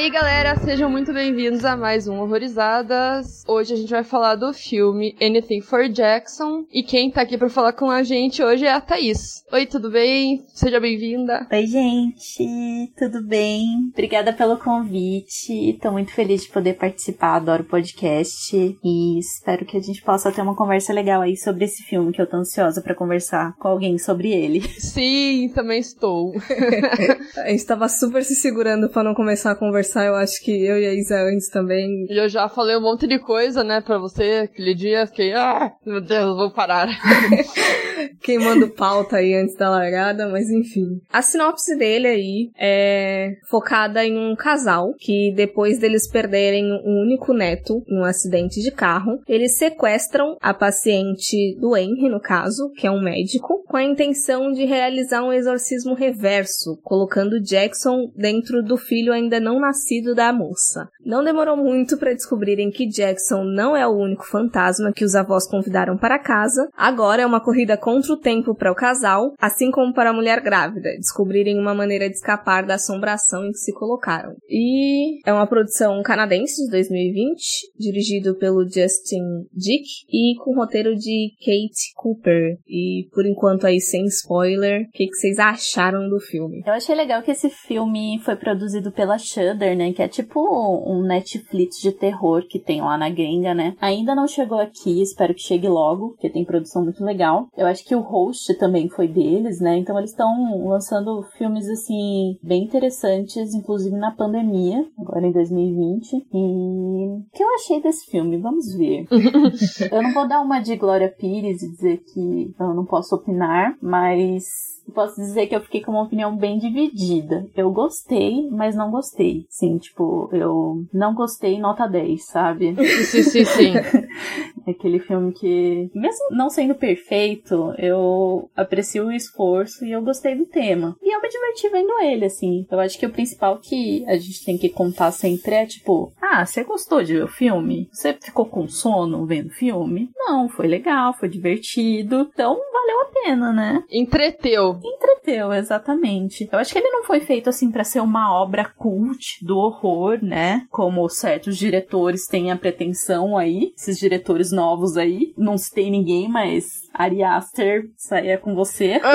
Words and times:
aí, 0.00 0.08
galera, 0.08 0.56
sejam 0.56 0.88
muito 0.88 1.12
bem-vindos 1.12 1.62
a 1.62 1.76
mais 1.76 2.08
um 2.08 2.22
Horrorizadas. 2.22 3.44
Hoje 3.46 3.74
a 3.74 3.76
gente 3.76 3.90
vai 3.90 4.02
falar 4.02 4.34
do 4.34 4.50
filme 4.54 5.14
Anything 5.20 5.60
for 5.60 5.90
Jackson. 5.90 6.64
E 6.72 6.82
quem 6.82 7.10
tá 7.10 7.20
aqui 7.20 7.36
pra 7.36 7.50
falar 7.50 7.74
com 7.74 7.90
a 7.90 8.02
gente 8.02 8.42
hoje 8.42 8.64
é 8.64 8.72
a 8.72 8.80
Thaís. 8.80 9.44
Oi, 9.52 9.66
tudo 9.66 9.90
bem? 9.90 10.42
Seja 10.54 10.80
bem-vinda. 10.80 11.46
Oi, 11.52 11.66
gente, 11.66 12.90
tudo 12.96 13.22
bem? 13.22 13.90
Obrigada 13.92 14.32
pelo 14.32 14.56
convite. 14.56 15.78
Tô 15.82 15.92
muito 15.92 16.12
feliz 16.12 16.44
de 16.44 16.48
poder 16.48 16.78
participar, 16.78 17.34
adoro 17.34 17.62
o 17.62 17.66
podcast. 17.66 18.56
E 18.82 19.18
espero 19.18 19.66
que 19.66 19.76
a 19.76 19.82
gente 19.82 20.00
possa 20.02 20.32
ter 20.32 20.40
uma 20.40 20.56
conversa 20.56 20.94
legal 20.94 21.20
aí 21.20 21.36
sobre 21.36 21.66
esse 21.66 21.82
filme, 21.82 22.10
que 22.10 22.22
eu 22.22 22.26
tô 22.26 22.38
ansiosa 22.38 22.80
pra 22.80 22.94
conversar 22.94 23.54
com 23.58 23.68
alguém 23.68 23.98
sobre 23.98 24.32
ele. 24.32 24.62
Sim, 24.80 25.50
também 25.54 25.80
estou. 25.80 26.32
a 27.36 27.50
gente 27.50 27.66
tava 27.66 27.86
super 27.86 28.24
se 28.24 28.34
segurando 28.36 28.88
pra 28.88 29.02
não 29.02 29.12
começar 29.12 29.50
a 29.50 29.54
conversar. 29.54 29.89
Eu 29.98 30.14
acho 30.14 30.42
que 30.42 30.50
eu 30.64 30.78
e 30.78 30.86
a 30.86 30.94
Isa 30.94 31.22
antes 31.22 31.48
também. 31.48 32.06
E 32.08 32.16
eu 32.16 32.28
já 32.28 32.48
falei 32.48 32.76
um 32.76 32.80
monte 32.80 33.06
de 33.06 33.18
coisa, 33.18 33.64
né, 33.64 33.80
pra 33.80 33.98
você 33.98 34.42
aquele 34.44 34.74
dia. 34.74 35.06
Fiquei, 35.06 35.32
ah, 35.32 35.72
meu 35.84 36.00
Deus, 36.00 36.36
vou 36.36 36.50
parar. 36.50 36.88
Queimando 38.20 38.68
pauta 38.68 39.16
aí 39.16 39.34
antes 39.34 39.56
da 39.56 39.70
largada, 39.70 40.28
mas 40.28 40.50
enfim. 40.50 41.00
A 41.12 41.22
sinopse 41.22 41.76
dele 41.76 42.06
aí 42.06 42.50
é 42.58 43.32
focada 43.48 44.04
em 44.04 44.18
um 44.18 44.34
casal 44.36 44.94
que, 44.98 45.32
depois 45.34 45.78
deles 45.78 46.08
perderem 46.08 46.72
um 46.72 47.02
único 47.02 47.32
neto 47.32 47.82
num 47.88 48.04
acidente 48.04 48.60
de 48.60 48.70
carro, 48.70 49.20
eles 49.28 49.56
sequestram 49.56 50.36
a 50.40 50.52
paciente 50.54 51.56
do 51.58 51.76
Henry, 51.76 52.08
no 52.08 52.20
caso, 52.20 52.70
que 52.76 52.86
é 52.86 52.90
um 52.90 53.02
médico, 53.02 53.62
com 53.66 53.76
a 53.76 53.84
intenção 53.84 54.52
de 54.52 54.64
realizar 54.64 55.22
um 55.22 55.32
exorcismo 55.32 55.94
reverso, 55.94 56.78
colocando 56.82 57.40
Jackson 57.40 58.10
dentro 58.16 58.62
do 58.62 58.76
filho 58.76 59.12
ainda 59.12 59.40
não 59.40 59.60
nascido 59.60 60.14
da 60.14 60.32
moça. 60.32 60.88
Não 61.04 61.24
demorou 61.24 61.56
muito 61.56 61.96
para 61.96 62.14
descobrirem 62.14 62.70
que 62.70 62.86
Jackson 62.86 63.44
não 63.44 63.76
é 63.76 63.86
o 63.86 63.96
único 63.96 64.26
fantasma 64.26 64.92
que 64.92 65.04
os 65.04 65.14
avós 65.14 65.48
convidaram 65.48 65.96
para 65.96 66.18
casa. 66.18 66.68
Agora 66.76 67.22
é 67.22 67.26
uma 67.26 67.42
corrida 67.42 67.76
contra 67.90 68.12
o 68.12 68.16
tempo 68.16 68.54
para 68.54 68.70
o 68.70 68.74
casal, 68.74 69.34
assim 69.36 69.68
como 69.72 69.92
para 69.92 70.10
a 70.10 70.12
mulher 70.12 70.40
grávida, 70.40 70.90
descobrirem 70.96 71.58
uma 71.58 71.74
maneira 71.74 72.08
de 72.08 72.14
escapar 72.14 72.64
da 72.64 72.74
assombração 72.74 73.44
em 73.44 73.50
que 73.50 73.58
se 73.58 73.72
colocaram. 73.72 74.32
E 74.48 75.18
é 75.28 75.32
uma 75.32 75.46
produção 75.46 76.00
canadense 76.02 76.64
de 76.64 76.70
2020, 76.70 77.72
dirigido 77.76 78.36
pelo 78.36 78.62
Justin 78.62 79.22
Dick 79.52 79.84
e 80.08 80.36
com 80.38 80.54
roteiro 80.54 80.94
de 80.94 81.32
Kate 81.40 81.92
Cooper. 81.96 82.58
E 82.68 83.08
por 83.12 83.26
enquanto 83.26 83.66
aí 83.66 83.80
sem 83.80 84.04
spoiler, 84.04 84.82
o 84.82 84.90
que, 84.92 85.08
que 85.08 85.14
vocês 85.14 85.40
acharam 85.40 86.08
do 86.08 86.20
filme? 86.20 86.62
Eu 86.64 86.74
achei 86.74 86.94
legal 86.94 87.22
que 87.22 87.32
esse 87.32 87.50
filme 87.50 88.20
foi 88.24 88.36
produzido 88.36 88.92
pela 88.92 89.18
Shudder, 89.18 89.76
né? 89.76 89.92
Que 89.92 90.02
é 90.02 90.08
tipo 90.08 90.40
um 90.86 91.02
Netflix 91.02 91.80
de 91.80 91.90
terror 91.90 92.46
que 92.48 92.60
tem 92.60 92.80
lá 92.80 92.96
na 92.96 93.10
gringa, 93.10 93.52
né? 93.52 93.74
Ainda 93.80 94.14
não 94.14 94.28
chegou 94.28 94.60
aqui, 94.60 95.02
espero 95.02 95.34
que 95.34 95.42
chegue 95.42 95.68
logo, 95.68 96.10
porque 96.10 96.30
tem 96.30 96.44
produção 96.44 96.84
muito 96.84 97.04
legal. 97.04 97.48
Eu 97.56 97.66
acho 97.66 97.79
que 97.84 97.94
o 97.94 98.00
host 98.00 98.54
também 98.54 98.88
foi 98.88 99.08
deles, 99.08 99.60
né? 99.60 99.78
Então 99.78 99.98
eles 99.98 100.10
estão 100.10 100.66
lançando 100.66 101.22
filmes 101.36 101.68
assim 101.68 102.38
bem 102.42 102.64
interessantes, 102.64 103.54
inclusive 103.54 103.96
na 103.96 104.12
pandemia, 104.12 104.86
agora 104.98 105.26
em 105.26 105.32
2020. 105.32 106.16
E 106.16 106.20
o 106.22 107.24
que 107.32 107.42
eu 107.42 107.54
achei 107.54 107.80
desse 107.82 108.10
filme? 108.10 108.38
Vamos 108.38 108.74
ver. 108.74 109.06
eu 109.90 110.02
não 110.02 110.12
vou 110.12 110.28
dar 110.28 110.40
uma 110.40 110.60
de 110.60 110.76
Glória 110.76 111.08
Pires 111.10 111.62
e 111.62 111.70
dizer 111.70 111.98
que 111.98 112.54
eu 112.58 112.74
não 112.74 112.84
posso 112.84 113.14
opinar, 113.14 113.76
mas 113.82 114.44
posso 114.90 115.16
dizer 115.16 115.46
que 115.46 115.54
eu 115.54 115.60
fiquei 115.60 115.80
com 115.80 115.92
uma 115.92 116.02
opinião 116.02 116.36
bem 116.36 116.58
dividida. 116.58 117.46
Eu 117.56 117.70
gostei, 117.70 118.48
mas 118.50 118.74
não 118.74 118.90
gostei. 118.90 119.46
Sim, 119.48 119.78
tipo, 119.78 120.28
eu 120.32 120.84
não 120.92 121.14
gostei 121.14 121.58
nota 121.58 121.86
10, 121.86 122.24
sabe? 122.24 122.74
Sim, 123.04 123.22
sim, 123.22 123.44
sim. 123.44 123.72
Aquele 124.66 124.98
filme 124.98 125.32
que, 125.32 125.90
mesmo 125.94 126.28
não 126.30 126.50
sendo 126.50 126.74
perfeito, 126.74 127.74
eu 127.78 128.48
aprecio 128.56 129.06
o 129.06 129.12
esforço 129.12 129.84
e 129.84 129.92
eu 129.92 130.02
gostei 130.02 130.34
do 130.34 130.46
tema. 130.46 130.96
E 131.02 131.14
eu 131.14 131.20
me 131.20 131.28
diverti 131.28 131.68
vendo 131.68 131.98
ele, 132.00 132.26
assim. 132.26 132.66
Eu 132.70 132.78
acho 132.78 132.98
que 132.98 133.06
o 133.06 133.10
principal 133.10 133.58
que 133.58 134.04
a 134.06 134.16
gente 134.16 134.44
tem 134.44 134.58
que 134.58 134.68
contar 134.68 135.10
sempre 135.12 135.54
é, 135.54 135.66
tipo, 135.66 136.12
ah, 136.20 136.44
você 136.44 136.62
gostou 136.62 137.02
de 137.02 137.14
ver 137.14 137.24
o 137.24 137.28
filme? 137.28 137.88
Você 137.92 138.12
ficou 138.14 138.46
com 138.46 138.68
sono 138.68 139.26
vendo 139.26 139.48
o 139.48 139.54
filme? 139.54 140.10
Não, 140.16 140.48
foi 140.48 140.66
legal, 140.66 141.14
foi 141.14 141.28
divertido. 141.28 142.28
Então, 142.32 142.56
valeu 142.72 143.00
a 143.00 143.10
pena, 143.24 143.52
né? 143.52 143.84
Entreteu. 143.90 144.78
Entreteu, 144.82 145.52
exatamente. 145.52 146.48
Eu 146.50 146.58
acho 146.58 146.72
que 146.72 146.78
ele 146.78 146.90
não 146.90 147.04
foi 147.04 147.20
feito 147.20 147.48
assim 147.48 147.70
para 147.70 147.84
ser 147.84 148.00
uma 148.00 148.34
obra 148.34 148.64
cult 148.76 149.44
do 149.44 149.56
horror, 149.56 150.18
né? 150.22 150.66
Como 150.70 151.08
certos 151.08 151.56
diretores 151.56 152.26
têm 152.26 152.50
a 152.50 152.56
pretensão 152.56 153.36
aí, 153.36 153.72
esses 153.76 153.98
diretores 153.98 154.50
novos 154.52 154.96
aí. 154.96 155.32
Não 155.36 155.58
citei 155.58 155.90
ninguém, 155.90 156.28
mas 156.28 156.88
Ari 156.94 157.22
Aster 157.22 157.90
saia 157.96 158.38
com 158.38 158.54
você. 158.54 159.00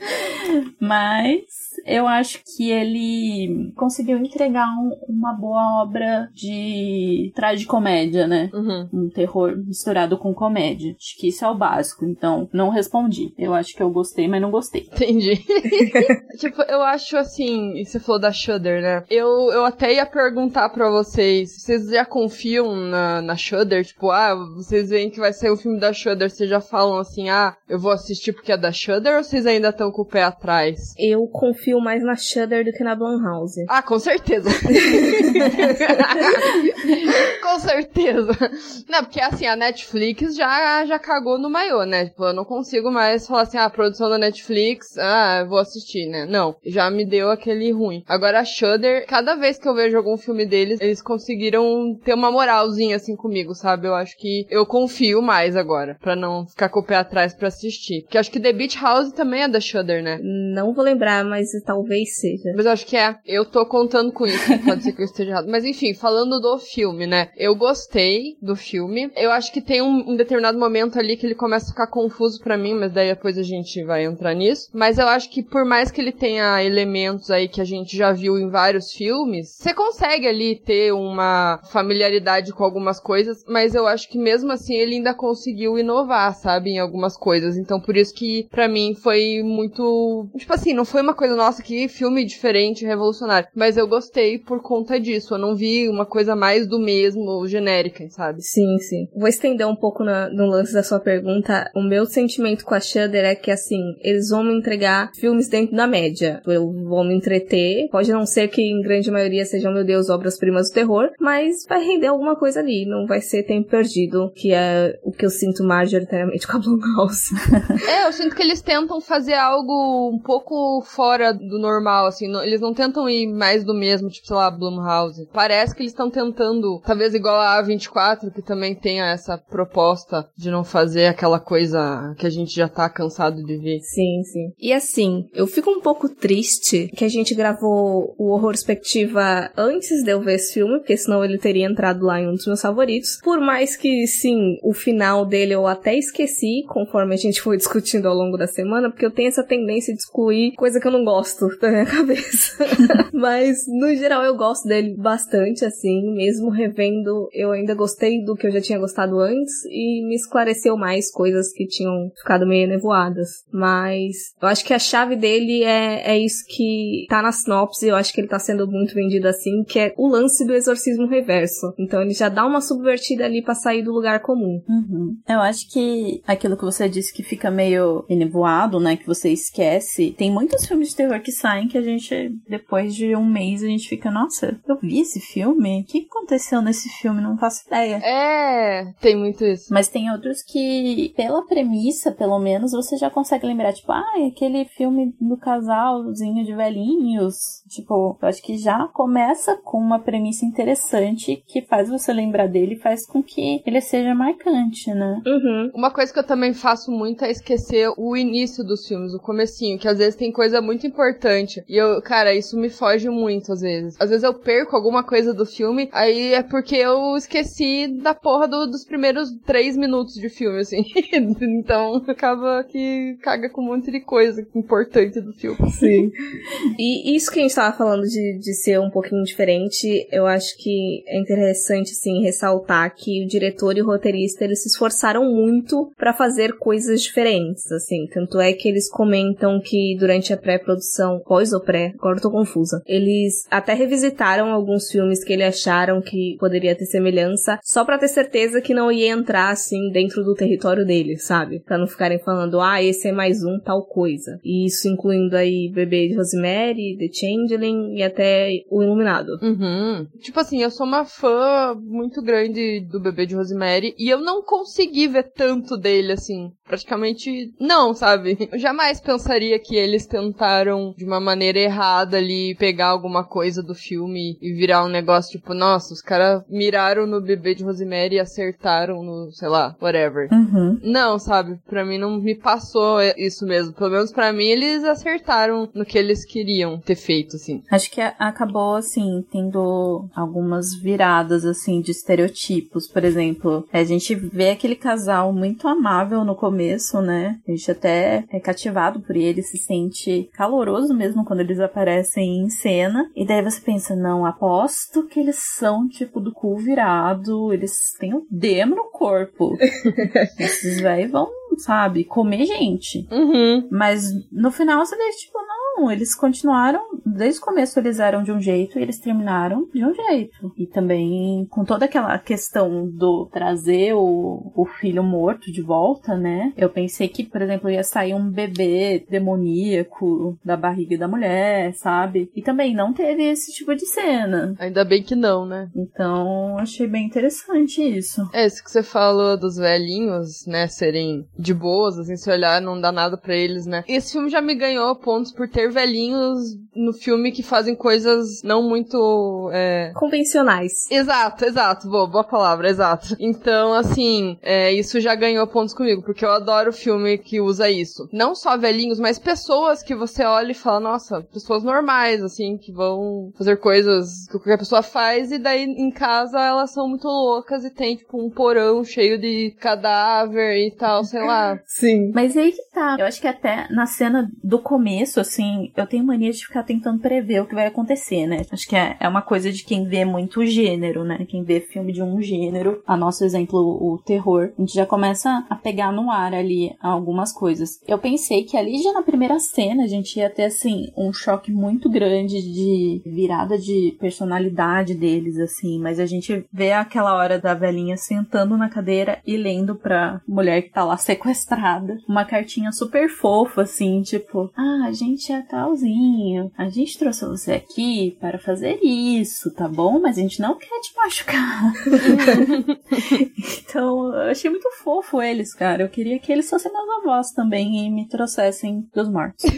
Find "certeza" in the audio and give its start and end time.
33.98-34.48, 37.58-38.32, 248.08-248.60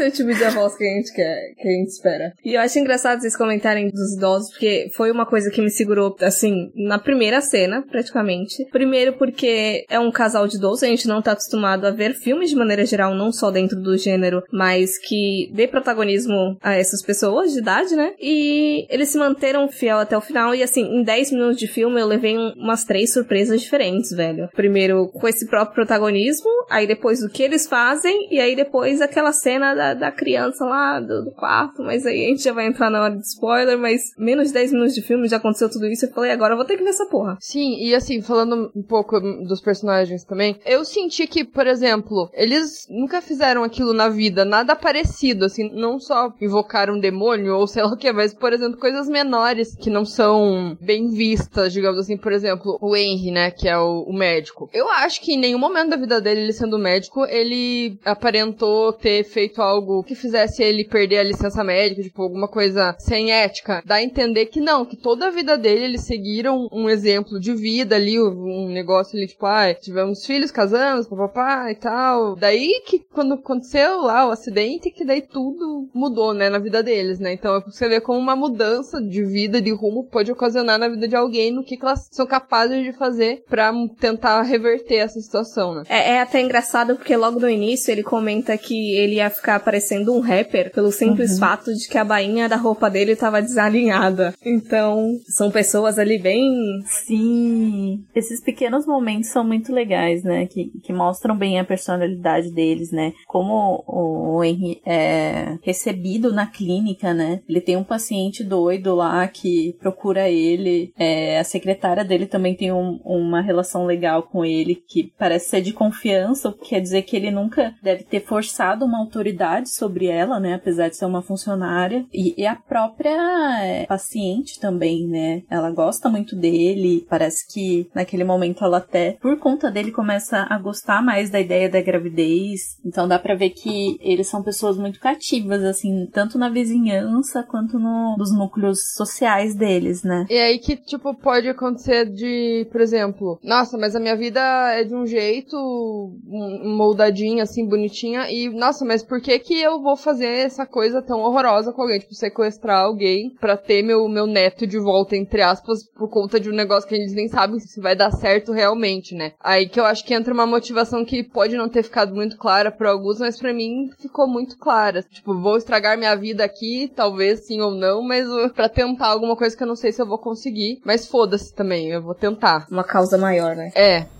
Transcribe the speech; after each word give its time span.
Esse 0.00 0.04
é 0.04 0.08
o 0.08 0.12
tipo 0.12 0.32
de 0.32 0.50
voz 0.54 0.74
que 0.76 0.84
a 0.84 0.94
gente 0.94 1.12
quer, 1.12 1.52
que 1.58 1.68
a 1.68 1.72
gente 1.72 1.88
espera. 1.88 2.32
E 2.42 2.54
eu 2.54 2.60
acho 2.60 2.78
engraçado 2.78 3.20
vocês 3.20 3.36
comentarem 3.36 3.88
dos 3.88 4.16
idosos, 4.16 4.50
porque 4.50 4.88
foi 4.94 5.10
uma 5.10 5.26
coisa 5.26 5.50
que 5.50 5.60
me 5.60 5.70
segurou, 5.70 6.16
assim, 6.22 6.72
na 6.74 6.98
primeira 6.98 7.42
cena, 7.42 7.82
praticamente. 7.82 8.64
Primeiro 8.70 9.12
porque 9.14 9.84
é 9.90 10.00
um 10.00 10.10
casal 10.10 10.48
de 10.48 10.56
idosos, 10.56 10.84
a 10.84 10.86
gente 10.86 11.06
não 11.06 11.20
tá 11.20 11.32
acostumado 11.32 11.86
a 11.86 11.90
ver 11.90 12.14
filmes 12.14 12.48
de 12.48 12.56
maneira 12.56 12.86
geral, 12.86 13.14
não 13.14 13.30
só 13.30 13.50
dentro 13.50 13.78
do 13.78 13.96
gênero, 13.98 14.42
mas 14.50 14.96
que 14.96 15.50
dê 15.52 15.68
protagonismo 15.68 16.56
a 16.62 16.74
essas 16.74 17.02
pessoas 17.02 17.52
de 17.52 17.58
idade, 17.58 17.94
né? 17.94 18.14
E 18.18 18.86
eles 18.88 19.10
se 19.10 19.18
manteram 19.18 19.68
fiel 19.68 19.98
até 19.98 20.16
o 20.16 20.22
final, 20.22 20.54
e 20.54 20.62
assim, 20.62 20.82
em 20.82 21.02
10 21.02 21.32
minutos 21.32 21.58
de 21.58 21.66
filme 21.66 22.00
eu 22.00 22.06
levei 22.06 22.38
um, 22.38 22.52
umas 22.56 22.84
três 22.84 23.12
surpresas 23.12 23.60
diferentes, 23.60 24.16
velho. 24.16 24.48
Primeiro 24.54 25.08
com 25.08 25.28
esse 25.28 25.46
próprio 25.46 25.74
protagonismo, 25.74 26.48
aí 26.70 26.86
depois 26.86 27.20
do 27.20 27.28
que 27.28 27.42
eles 27.42 27.66
fazem, 27.66 28.28
e 28.30 28.40
aí 28.40 28.56
depois 28.56 29.02
aquela 29.02 29.32
cena 29.32 29.74
da, 29.74 29.89
da 29.94 30.10
criança 30.10 30.64
lá 30.64 31.00
do, 31.00 31.24
do, 31.24 31.30
quarto, 31.32 31.82
mas 31.82 32.06
aí 32.06 32.24
a 32.24 32.28
gente 32.28 32.42
já 32.42 32.52
vai 32.52 32.66
entrar 32.66 32.90
na 32.90 33.02
hora 33.02 33.16
de 33.16 33.26
spoiler, 33.26 33.78
mas 33.78 34.02
menos 34.16 34.48
de 34.48 34.54
10 34.54 34.72
minutos 34.72 34.94
de 34.94 35.02
filme 35.02 35.28
já 35.28 35.36
aconteceu 35.36 35.70
tudo 35.70 35.86
isso. 35.86 36.06
Eu 36.06 36.12
falei, 36.12 36.30
agora 36.30 36.52
eu 36.52 36.56
vou 36.56 36.64
ter 36.64 36.76
que 36.76 36.84
ver 36.84 36.90
essa 36.90 37.06
porra. 37.06 37.36
Sim, 37.40 37.76
e 37.80 37.94
assim, 37.94 38.22
falando 38.22 38.70
um 38.74 38.82
pouco 38.82 39.20
dos 39.20 39.60
personagens 39.60 40.24
também, 40.24 40.58
eu 40.64 40.84
senti 40.84 41.26
que, 41.26 41.44
por 41.44 41.66
exemplo, 41.66 42.30
eles 42.32 42.86
nunca 42.88 43.20
fizeram 43.20 43.64
aquilo 43.64 43.92
na 43.92 44.08
vida, 44.08 44.44
nada 44.44 44.74
parecido, 44.76 45.44
assim, 45.44 45.70
não 45.72 45.98
só 45.98 46.32
invocaram 46.40 46.94
um 46.94 47.00
demônio 47.00 47.56
ou 47.56 47.66
sei 47.66 47.82
lá 47.82 47.92
o 47.92 47.96
que, 47.96 48.12
mas, 48.12 48.32
por 48.34 48.52
exemplo, 48.52 48.78
coisas 48.78 49.08
menores 49.08 49.74
que 49.76 49.90
não 49.90 50.04
são 50.04 50.76
bem 50.80 51.10
vistas, 51.10 51.72
digamos 51.72 52.00
assim, 52.00 52.16
por 52.16 52.32
exemplo, 52.32 52.78
o 52.80 52.96
Henry, 52.96 53.30
né, 53.30 53.50
que 53.50 53.68
é 53.68 53.78
o, 53.78 54.02
o 54.02 54.12
médico. 54.12 54.68
Eu 54.72 54.88
acho 54.88 55.20
que 55.20 55.34
em 55.34 55.38
nenhum 55.38 55.58
momento 55.58 55.90
da 55.90 55.96
vida 55.96 56.20
dele, 56.20 56.42
ele 56.42 56.52
sendo 56.52 56.78
médico, 56.78 57.24
ele 57.26 57.98
aparentou 58.04 58.92
ter 58.92 59.24
feito 59.24 59.40
feito 59.40 59.62
algo 59.80 60.04
que 60.04 60.14
fizesse 60.14 60.62
ele 60.62 60.84
perder 60.84 61.18
a 61.18 61.24
licença 61.24 61.64
médica, 61.64 62.02
tipo, 62.02 62.22
alguma 62.22 62.46
coisa 62.46 62.94
sem 62.98 63.32
ética, 63.32 63.82
dá 63.84 63.96
a 63.96 64.02
entender 64.02 64.46
que 64.46 64.60
não, 64.60 64.84
que 64.84 64.96
toda 64.96 65.26
a 65.26 65.30
vida 65.30 65.56
dele 65.56 65.84
eles 65.84 66.02
seguiram 66.02 66.68
um 66.70 66.88
exemplo 66.88 67.40
de 67.40 67.52
vida 67.54 67.96
ali, 67.96 68.20
um 68.20 68.68
negócio 68.68 69.16
ali, 69.16 69.26
tipo, 69.26 69.46
ah, 69.46 69.72
tivemos 69.74 70.24
filhos, 70.24 70.50
casamos, 70.50 71.08
papapá 71.08 71.70
e 71.70 71.74
tal. 71.74 72.36
Daí 72.36 72.82
que 72.86 73.00
quando 73.12 73.34
aconteceu 73.34 74.02
lá 74.02 74.28
o 74.28 74.30
acidente, 74.30 74.90
que 74.90 75.04
daí 75.04 75.22
tudo 75.22 75.88
mudou, 75.94 76.34
né, 76.34 76.48
na 76.48 76.58
vida 76.58 76.82
deles, 76.82 77.18
né? 77.18 77.32
Então 77.32 77.56
é 77.56 77.60
você 77.60 77.88
ver 77.88 78.02
como 78.02 78.18
uma 78.18 78.36
mudança 78.36 79.00
de 79.00 79.24
vida, 79.24 79.60
de 79.60 79.72
rumo, 79.72 80.04
pode 80.04 80.30
ocasionar 80.30 80.78
na 80.78 80.88
vida 80.88 81.08
de 81.08 81.16
alguém, 81.16 81.50
no 81.50 81.64
que, 81.64 81.76
que 81.76 81.84
elas 81.84 82.08
são 82.10 82.26
capazes 82.26 82.84
de 82.84 82.92
fazer 82.92 83.42
para 83.48 83.72
tentar 83.98 84.42
reverter 84.42 84.96
essa 84.96 85.20
situação, 85.20 85.74
né? 85.74 85.82
É, 85.88 86.12
é 86.12 86.20
até 86.20 86.40
engraçado 86.40 86.96
porque 86.96 87.16
logo 87.16 87.40
no 87.40 87.48
início 87.48 87.90
ele 87.90 88.02
comenta 88.02 88.56
que 88.58 88.94
ele 88.96 89.14
ia 89.16 89.30
ficar 89.30 89.60
parecendo 89.70 90.12
um 90.12 90.18
rapper 90.18 90.72
pelo 90.72 90.90
simples 90.90 91.34
uhum. 91.34 91.38
fato 91.38 91.72
de 91.72 91.86
que 91.86 91.96
a 91.96 92.04
bainha 92.04 92.48
da 92.48 92.56
roupa 92.56 92.90
dele 92.90 93.14
tava 93.14 93.40
desalinhada. 93.40 94.34
Então, 94.44 95.16
são 95.28 95.48
pessoas 95.48 95.96
ali 95.96 96.18
bem. 96.18 96.42
Sim. 96.86 98.02
Esses 98.12 98.42
pequenos 98.42 98.84
momentos 98.84 99.30
são 99.30 99.44
muito 99.44 99.72
legais, 99.72 100.24
né? 100.24 100.46
Que, 100.46 100.72
que 100.82 100.92
mostram 100.92 101.36
bem 101.36 101.60
a 101.60 101.64
personalidade 101.64 102.50
deles, 102.50 102.90
né? 102.90 103.12
Como 103.28 103.84
o 103.86 104.42
Henry 104.42 104.80
é 104.84 105.56
recebido 105.62 106.32
na 106.32 106.48
clínica, 106.48 107.14
né? 107.14 107.40
Ele 107.48 107.60
tem 107.60 107.76
um 107.76 107.84
paciente 107.84 108.42
doido 108.42 108.96
lá 108.96 109.28
que 109.28 109.76
procura 109.78 110.28
ele. 110.28 110.92
É, 110.98 111.38
a 111.38 111.44
secretária 111.44 112.04
dele 112.04 112.26
também 112.26 112.56
tem 112.56 112.72
um, 112.72 112.98
uma 113.04 113.40
relação 113.40 113.86
legal 113.86 114.24
com 114.24 114.44
ele 114.44 114.74
que 114.74 115.12
parece 115.16 115.50
ser 115.50 115.60
de 115.60 115.72
confiança, 115.72 116.48
o 116.48 116.52
que 116.52 116.70
quer 116.70 116.80
dizer 116.80 117.02
que 117.02 117.14
ele 117.14 117.30
nunca 117.30 117.72
deve 117.80 118.02
ter 118.02 118.20
forçado 118.20 118.84
uma 118.84 118.98
autoridade 118.98 119.59
sobre 119.68 120.06
ela, 120.06 120.40
né? 120.40 120.54
Apesar 120.54 120.88
de 120.88 120.96
ser 120.96 121.04
uma 121.04 121.22
funcionária. 121.22 122.04
E, 122.12 122.34
e 122.40 122.46
a 122.46 122.54
própria 122.54 123.10
é, 123.62 123.86
paciente 123.86 124.58
também, 124.58 125.06
né? 125.06 125.42
Ela 125.50 125.70
gosta 125.70 126.08
muito 126.08 126.36
dele. 126.36 127.06
Parece 127.08 127.46
que 127.52 127.88
naquele 127.94 128.24
momento 128.24 128.64
ela 128.64 128.78
até, 128.78 129.12
por 129.20 129.38
conta 129.38 129.70
dele, 129.70 129.92
começa 129.92 130.46
a 130.48 130.58
gostar 130.58 131.02
mais 131.02 131.30
da 131.30 131.40
ideia 131.40 131.68
da 131.68 131.80
gravidez. 131.80 132.78
Então 132.84 133.06
dá 133.06 133.18
pra 133.18 133.34
ver 133.34 133.50
que 133.50 133.98
eles 134.00 134.28
são 134.28 134.42
pessoas 134.42 134.76
muito 134.76 135.00
cativas, 135.00 135.62
assim, 135.64 136.06
tanto 136.12 136.38
na 136.38 136.48
vizinhança 136.48 137.42
quanto 137.42 137.78
no, 137.78 138.16
nos 138.16 138.32
núcleos 138.32 138.92
sociais 138.94 139.54
deles, 139.54 140.02
né? 140.02 140.26
E 140.28 140.38
aí 140.38 140.58
que, 140.58 140.76
tipo, 140.76 141.14
pode 141.14 141.48
acontecer 141.48 142.06
de, 142.06 142.66
por 142.70 142.80
exemplo, 142.80 143.38
nossa, 143.42 143.76
mas 143.76 143.96
a 143.96 144.00
minha 144.00 144.16
vida 144.16 144.40
é 144.72 144.84
de 144.84 144.94
um 144.94 145.06
jeito 145.06 145.56
moldadinha, 146.64 147.42
assim, 147.42 147.66
bonitinha, 147.66 148.30
e, 148.30 148.48
nossa, 148.48 148.84
mas 148.84 149.02
por 149.02 149.20
que 149.20 149.38
que 149.40 149.60
eu 149.60 149.80
vou 149.80 149.96
fazer 149.96 150.28
essa 150.28 150.64
coisa 150.64 151.02
tão 151.02 151.20
horrorosa 151.20 151.72
com 151.72 151.82
alguém? 151.82 151.98
Tipo, 151.98 152.14
sequestrar 152.14 152.84
alguém 152.84 153.30
pra 153.40 153.56
ter 153.56 153.82
meu, 153.82 154.08
meu 154.08 154.26
neto 154.26 154.66
de 154.66 154.78
volta, 154.78 155.16
entre 155.16 155.42
aspas, 155.42 155.84
por 155.84 156.08
conta 156.08 156.38
de 156.38 156.48
um 156.48 156.54
negócio 156.54 156.88
que 156.88 156.94
eles 156.94 157.12
nem 157.12 157.28
sabem 157.28 157.58
se 157.58 157.80
vai 157.80 157.96
dar 157.96 158.10
certo 158.10 158.52
realmente, 158.52 159.14
né? 159.14 159.32
Aí 159.40 159.68
que 159.68 159.80
eu 159.80 159.84
acho 159.84 160.04
que 160.04 160.14
entra 160.14 160.32
uma 160.32 160.46
motivação 160.46 161.04
que 161.04 161.22
pode 161.22 161.56
não 161.56 161.68
ter 161.68 161.82
ficado 161.82 162.14
muito 162.14 162.36
clara 162.36 162.70
pra 162.70 162.90
alguns, 162.90 163.18
mas 163.18 163.38
pra 163.38 163.52
mim 163.52 163.90
ficou 163.98 164.28
muito 164.28 164.56
clara. 164.58 165.02
Tipo, 165.02 165.40
vou 165.40 165.56
estragar 165.56 165.98
minha 165.98 166.14
vida 166.14 166.44
aqui, 166.44 166.90
talvez 166.94 167.46
sim 167.46 167.60
ou 167.60 167.70
não, 167.70 168.02
mas 168.02 168.28
uh, 168.28 168.52
pra 168.52 168.68
tentar 168.68 169.08
alguma 169.08 169.36
coisa 169.36 169.56
que 169.56 169.62
eu 169.62 169.68
não 169.68 169.76
sei 169.76 169.92
se 169.92 170.00
eu 170.00 170.06
vou 170.06 170.18
conseguir. 170.18 170.80
Mas 170.84 171.06
foda-se 171.06 171.54
também, 171.54 171.90
eu 171.90 172.02
vou 172.02 172.14
tentar. 172.14 172.66
Uma 172.70 172.84
causa 172.84 173.16
maior, 173.16 173.56
né? 173.56 173.70
É. 173.74 174.19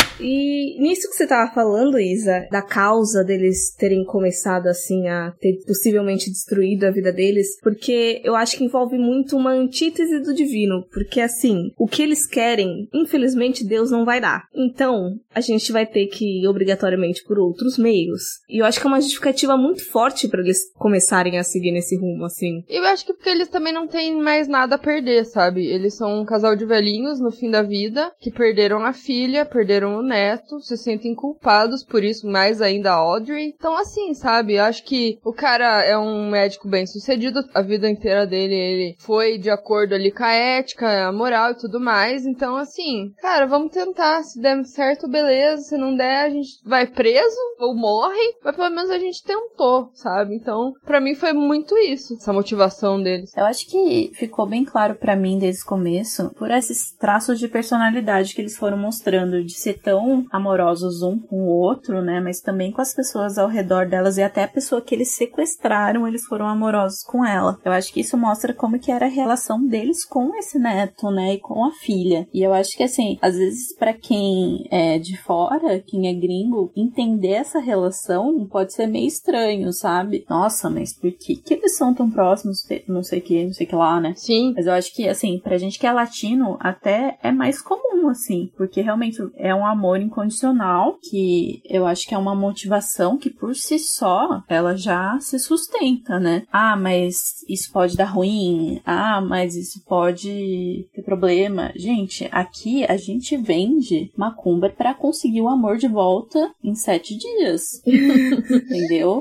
E 0.21 0.79
nisso 0.79 1.09
que 1.09 1.15
você 1.15 1.27
tava 1.27 1.51
falando, 1.53 1.99
Isa, 1.99 2.47
da 2.51 2.61
causa 2.61 3.23
deles 3.23 3.73
terem 3.75 4.05
começado 4.05 4.67
assim 4.67 5.07
a 5.07 5.33
ter 5.39 5.57
possivelmente 5.65 6.29
destruído 6.29 6.85
a 6.85 6.91
vida 6.91 7.11
deles, 7.11 7.59
porque 7.61 8.21
eu 8.23 8.35
acho 8.35 8.57
que 8.57 8.63
envolve 8.63 8.97
muito 8.97 9.35
uma 9.35 9.51
antítese 9.51 10.19
do 10.19 10.33
divino, 10.33 10.85
porque 10.91 11.19
assim, 11.19 11.71
o 11.77 11.87
que 11.87 12.03
eles 12.03 12.25
querem, 12.25 12.87
infelizmente 12.93 13.65
Deus 13.65 13.89
não 13.89 14.05
vai 14.05 14.21
dar. 14.21 14.45
Então, 14.53 15.19
a 15.33 15.41
gente 15.41 15.71
vai 15.71 15.85
ter 15.85 16.07
que 16.07 16.41
ir 16.41 16.47
obrigatoriamente 16.47 17.23
por 17.23 17.39
outros 17.39 17.77
meios. 17.77 18.21
E 18.49 18.61
eu 18.61 18.65
acho 18.65 18.79
que 18.79 18.85
é 18.85 18.89
uma 18.89 19.01
justificativa 19.01 19.57
muito 19.57 19.83
forte 19.89 20.27
para 20.27 20.41
eles 20.41 20.71
começarem 20.75 21.39
a 21.39 21.43
seguir 21.43 21.71
nesse 21.71 21.97
rumo, 21.97 22.25
assim. 22.25 22.63
Eu 22.69 22.83
acho 22.85 23.05
que 23.05 23.13
porque 23.13 23.29
eles 23.29 23.49
também 23.49 23.73
não 23.73 23.87
têm 23.87 24.15
mais 24.21 24.47
nada 24.47 24.75
a 24.75 24.79
perder, 24.79 25.25
sabe? 25.25 25.65
Eles 25.65 25.95
são 25.95 26.21
um 26.21 26.25
casal 26.25 26.55
de 26.55 26.65
velhinhos 26.65 27.19
no 27.19 27.31
fim 27.31 27.49
da 27.49 27.61
vida 27.61 28.11
que 28.19 28.31
perderam 28.31 28.83
a 28.83 28.93
filha, 28.93 29.45
perderam 29.45 29.97
o 29.97 30.01
neto, 30.11 30.59
se 30.59 30.77
sentem 30.77 31.15
culpados 31.15 31.83
por 31.83 32.03
isso, 32.03 32.27
mais 32.27 32.61
ainda 32.61 32.91
a 32.91 32.95
Audrey. 32.95 33.53
Então, 33.57 33.77
assim, 33.77 34.13
sabe? 34.13 34.55
Eu 34.55 34.63
acho 34.63 34.83
que 34.83 35.17
o 35.23 35.33
cara 35.33 35.83
é 35.83 35.97
um 35.97 36.29
médico 36.29 36.67
bem 36.67 36.85
sucedido, 36.85 37.39
a 37.53 37.61
vida 37.61 37.89
inteira 37.89 38.27
dele 38.27 38.53
ele 38.53 38.95
foi 38.99 39.37
de 39.37 39.49
acordo 39.49 39.95
ali 39.95 40.11
com 40.11 40.23
a 40.23 40.33
ética, 40.33 41.07
a 41.07 41.11
moral 41.11 41.51
e 41.51 41.57
tudo 41.57 41.79
mais. 41.79 42.25
Então, 42.25 42.57
assim, 42.57 43.13
cara, 43.21 43.45
vamos 43.45 43.71
tentar. 43.71 44.23
Se 44.23 44.39
der 44.39 44.63
certo, 44.65 45.07
beleza. 45.07 45.63
Se 45.63 45.77
não 45.77 45.95
der, 45.95 46.25
a 46.25 46.29
gente 46.29 46.59
vai 46.65 46.85
preso 46.85 47.37
ou 47.59 47.75
morre, 47.75 48.35
mas 48.43 48.55
pelo 48.55 48.69
menos 48.69 48.89
a 48.89 48.99
gente 48.99 49.23
tentou, 49.23 49.89
sabe? 49.93 50.35
Então, 50.35 50.73
para 50.85 50.99
mim 50.99 51.15
foi 51.15 51.33
muito 51.33 51.77
isso, 51.77 52.15
essa 52.15 52.33
motivação 52.33 53.01
deles. 53.01 53.31
Eu 53.35 53.45
acho 53.45 53.69
que 53.69 54.11
ficou 54.15 54.47
bem 54.47 54.65
claro 54.65 54.95
para 54.95 55.15
mim 55.15 55.37
desde 55.37 55.63
o 55.63 55.67
começo, 55.67 56.31
por 56.31 56.49
esses 56.51 56.91
traços 56.97 57.39
de 57.39 57.47
personalidade 57.47 58.33
que 58.33 58.41
eles 58.41 58.57
foram 58.57 58.77
mostrando, 58.77 59.43
de 59.43 59.53
ser 59.53 59.79
tão 59.79 59.90
tão 59.91 60.25
amorosos 60.31 61.03
um 61.03 61.19
com 61.19 61.41
o 61.43 61.47
outro, 61.47 62.01
né? 62.01 62.21
Mas 62.21 62.39
também 62.39 62.71
com 62.71 62.81
as 62.81 62.93
pessoas 62.93 63.37
ao 63.37 63.49
redor 63.49 63.87
delas 63.87 64.17
e 64.17 64.23
até 64.23 64.43
a 64.43 64.47
pessoa 64.47 64.81
que 64.81 64.95
eles 64.95 65.13
sequestraram, 65.15 66.07
eles 66.07 66.25
foram 66.25 66.47
amorosos 66.47 67.03
com 67.03 67.25
ela. 67.25 67.59
Eu 67.65 67.73
acho 67.73 67.91
que 67.91 67.99
isso 67.99 68.17
mostra 68.17 68.53
como 68.53 68.79
que 68.79 68.89
era 68.89 69.05
a 69.05 69.09
relação 69.09 69.65
deles 69.67 70.05
com 70.05 70.33
esse 70.37 70.57
neto, 70.57 71.11
né? 71.11 71.33
E 71.33 71.39
com 71.39 71.65
a 71.65 71.71
filha. 71.71 72.25
E 72.33 72.41
eu 72.41 72.53
acho 72.53 72.77
que 72.77 72.83
assim, 72.83 73.19
às 73.21 73.35
vezes 73.35 73.75
para 73.75 73.93
quem 73.93 74.65
é 74.71 74.97
de 74.97 75.17
fora, 75.17 75.83
quem 75.85 76.07
é 76.07 76.13
gringo, 76.13 76.71
entender 76.75 77.33
essa 77.33 77.59
relação 77.59 78.47
pode 78.49 78.73
ser 78.73 78.87
meio 78.87 79.07
estranho, 79.07 79.73
sabe? 79.73 80.25
Nossa, 80.29 80.69
mas 80.69 80.97
por 80.97 81.11
que 81.11 81.35
que 81.35 81.53
eles 81.53 81.75
são 81.75 81.93
tão 81.93 82.09
próximos? 82.09 82.65
Não 82.87 83.03
sei 83.03 83.19
o 83.19 83.21
que, 83.21 83.43
não 83.43 83.53
sei 83.53 83.67
o 83.67 83.69
que 83.69 83.75
lá, 83.75 83.99
né? 83.99 84.13
Sim. 84.15 84.53
Mas 84.55 84.67
eu 84.67 84.73
acho 84.73 84.95
que 84.95 85.09
assim, 85.09 85.37
pra 85.39 85.57
gente 85.57 85.77
que 85.77 85.85
é 85.85 85.91
latino, 85.91 86.55
até 86.61 87.17
é 87.21 87.31
mais 87.31 87.61
comum 87.61 88.07
assim, 88.07 88.49
porque 88.55 88.79
realmente 88.79 89.17
é 89.35 89.53
um 89.53 89.65
amor 89.65 89.80
amor 89.81 89.99
incondicional, 89.99 90.99
que 91.01 91.63
eu 91.65 91.87
acho 91.87 92.07
que 92.07 92.13
é 92.13 92.17
uma 92.17 92.35
motivação 92.35 93.17
que 93.17 93.31
por 93.31 93.55
si 93.55 93.79
só 93.79 94.43
ela 94.47 94.77
já 94.77 95.17
se 95.19 95.39
sustenta, 95.39 96.19
né? 96.19 96.43
Ah, 96.51 96.75
mas 96.77 97.43
isso 97.49 97.71
pode 97.71 97.97
dar 97.97 98.05
ruim. 98.05 98.79
Ah, 98.85 99.19
mas 99.19 99.55
isso 99.55 99.83
pode 99.85 100.87
ter 100.93 101.01
problema. 101.01 101.71
Gente, 101.75 102.29
aqui 102.31 102.85
a 102.85 102.95
gente 102.95 103.35
vende 103.35 104.11
macumba 104.15 104.69
para 104.69 104.93
conseguir 104.93 105.41
o 105.41 105.49
amor 105.49 105.77
de 105.77 105.87
volta 105.87 106.51
em 106.63 106.75
sete 106.75 107.17
dias. 107.17 107.81
Entendeu? 107.85 109.19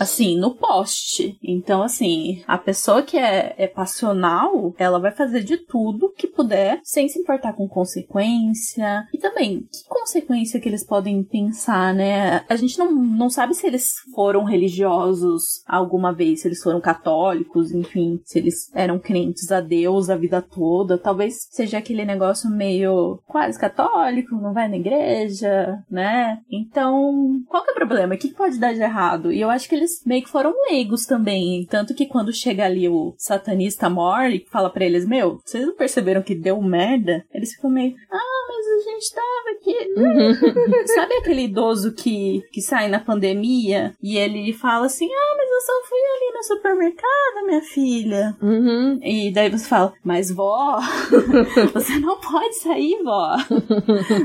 assim, 0.00 0.36
no 0.36 0.56
poste. 0.56 1.38
Então, 1.42 1.82
assim, 1.82 2.42
a 2.48 2.58
pessoa 2.58 3.02
que 3.02 3.16
é, 3.16 3.54
é 3.56 3.68
passional, 3.68 4.74
ela 4.76 4.98
vai 4.98 5.12
fazer 5.12 5.44
de 5.44 5.56
tudo 5.56 6.12
que 6.16 6.26
puder, 6.26 6.80
sem 6.82 7.08
se 7.08 7.20
importar 7.20 7.52
com 7.52 7.68
consequência. 7.68 9.06
E 9.12 9.18
também, 9.18 9.35
que 9.36 9.88
consequência 9.88 10.60
que 10.60 10.68
eles 10.68 10.84
podem 10.84 11.22
pensar, 11.22 11.94
né? 11.94 12.44
A 12.48 12.56
gente 12.56 12.78
não, 12.78 12.92
não 12.92 13.28
sabe 13.28 13.54
se 13.54 13.66
eles 13.66 13.94
foram 14.14 14.44
religiosos 14.44 15.62
alguma 15.66 16.12
vez, 16.12 16.40
se 16.40 16.48
eles 16.48 16.62
foram 16.62 16.80
católicos, 16.80 17.72
enfim, 17.72 18.20
se 18.24 18.38
eles 18.38 18.70
eram 18.74 18.98
crentes 18.98 19.50
a 19.50 19.60
Deus 19.60 20.08
a 20.08 20.16
vida 20.16 20.40
toda. 20.40 20.98
Talvez 20.98 21.48
seja 21.50 21.78
aquele 21.78 22.04
negócio 22.04 22.50
meio 22.50 23.20
quase 23.26 23.58
católico, 23.58 24.36
não 24.36 24.52
vai 24.52 24.68
na 24.68 24.76
igreja, 24.76 25.82
né? 25.90 26.38
Então, 26.50 27.42
qual 27.48 27.64
que 27.64 27.70
é 27.70 27.72
o 27.72 27.76
problema? 27.76 28.14
O 28.14 28.18
que 28.18 28.34
pode 28.34 28.58
dar 28.58 28.72
de 28.72 28.80
errado? 28.80 29.32
E 29.32 29.40
eu 29.40 29.50
acho 29.50 29.68
que 29.68 29.74
eles 29.74 30.02
meio 30.04 30.22
que 30.22 30.30
foram 30.30 30.54
leigos 30.70 31.04
também. 31.04 31.66
Tanto 31.68 31.94
que 31.94 32.06
quando 32.06 32.32
chega 32.32 32.64
ali 32.64 32.88
o 32.88 33.14
satanista 33.18 33.90
Mor 33.90 34.30
e 34.30 34.46
fala 34.50 34.70
para 34.70 34.84
eles, 34.84 35.06
meu, 35.06 35.40
vocês 35.44 35.66
não 35.66 35.74
perceberam 35.74 36.22
que 36.22 36.34
deu 36.34 36.60
merda? 36.62 37.24
Eles 37.32 37.54
ficam 37.54 37.70
meio, 37.70 37.94
ah, 38.10 38.46
mas 38.48 38.66
a 38.66 38.90
gente 38.90 39.14
tava 39.26 39.50
aqui. 39.56 40.86
Sabe 40.94 41.14
aquele 41.14 41.44
idoso 41.44 41.94
que, 41.94 42.42
que 42.52 42.60
sai 42.60 42.88
na 42.88 43.00
pandemia 43.00 43.94
e 44.02 44.16
ele 44.16 44.52
fala 44.52 44.86
assim, 44.86 45.08
ah, 45.12 45.34
mas 45.36 45.50
eu 45.50 45.60
só 45.60 45.88
fui 45.88 45.98
ali 45.98 46.32
no 46.34 46.42
supermercado, 46.42 47.46
minha 47.46 47.62
filha. 47.62 48.36
Uhum. 48.42 48.98
E 49.02 49.32
daí 49.32 49.50
você 49.50 49.68
fala, 49.68 49.92
mas 50.04 50.30
vó, 50.30 50.78
você 51.72 51.98
não 51.98 52.18
pode 52.20 52.54
sair, 52.56 53.02
vó. 53.02 53.36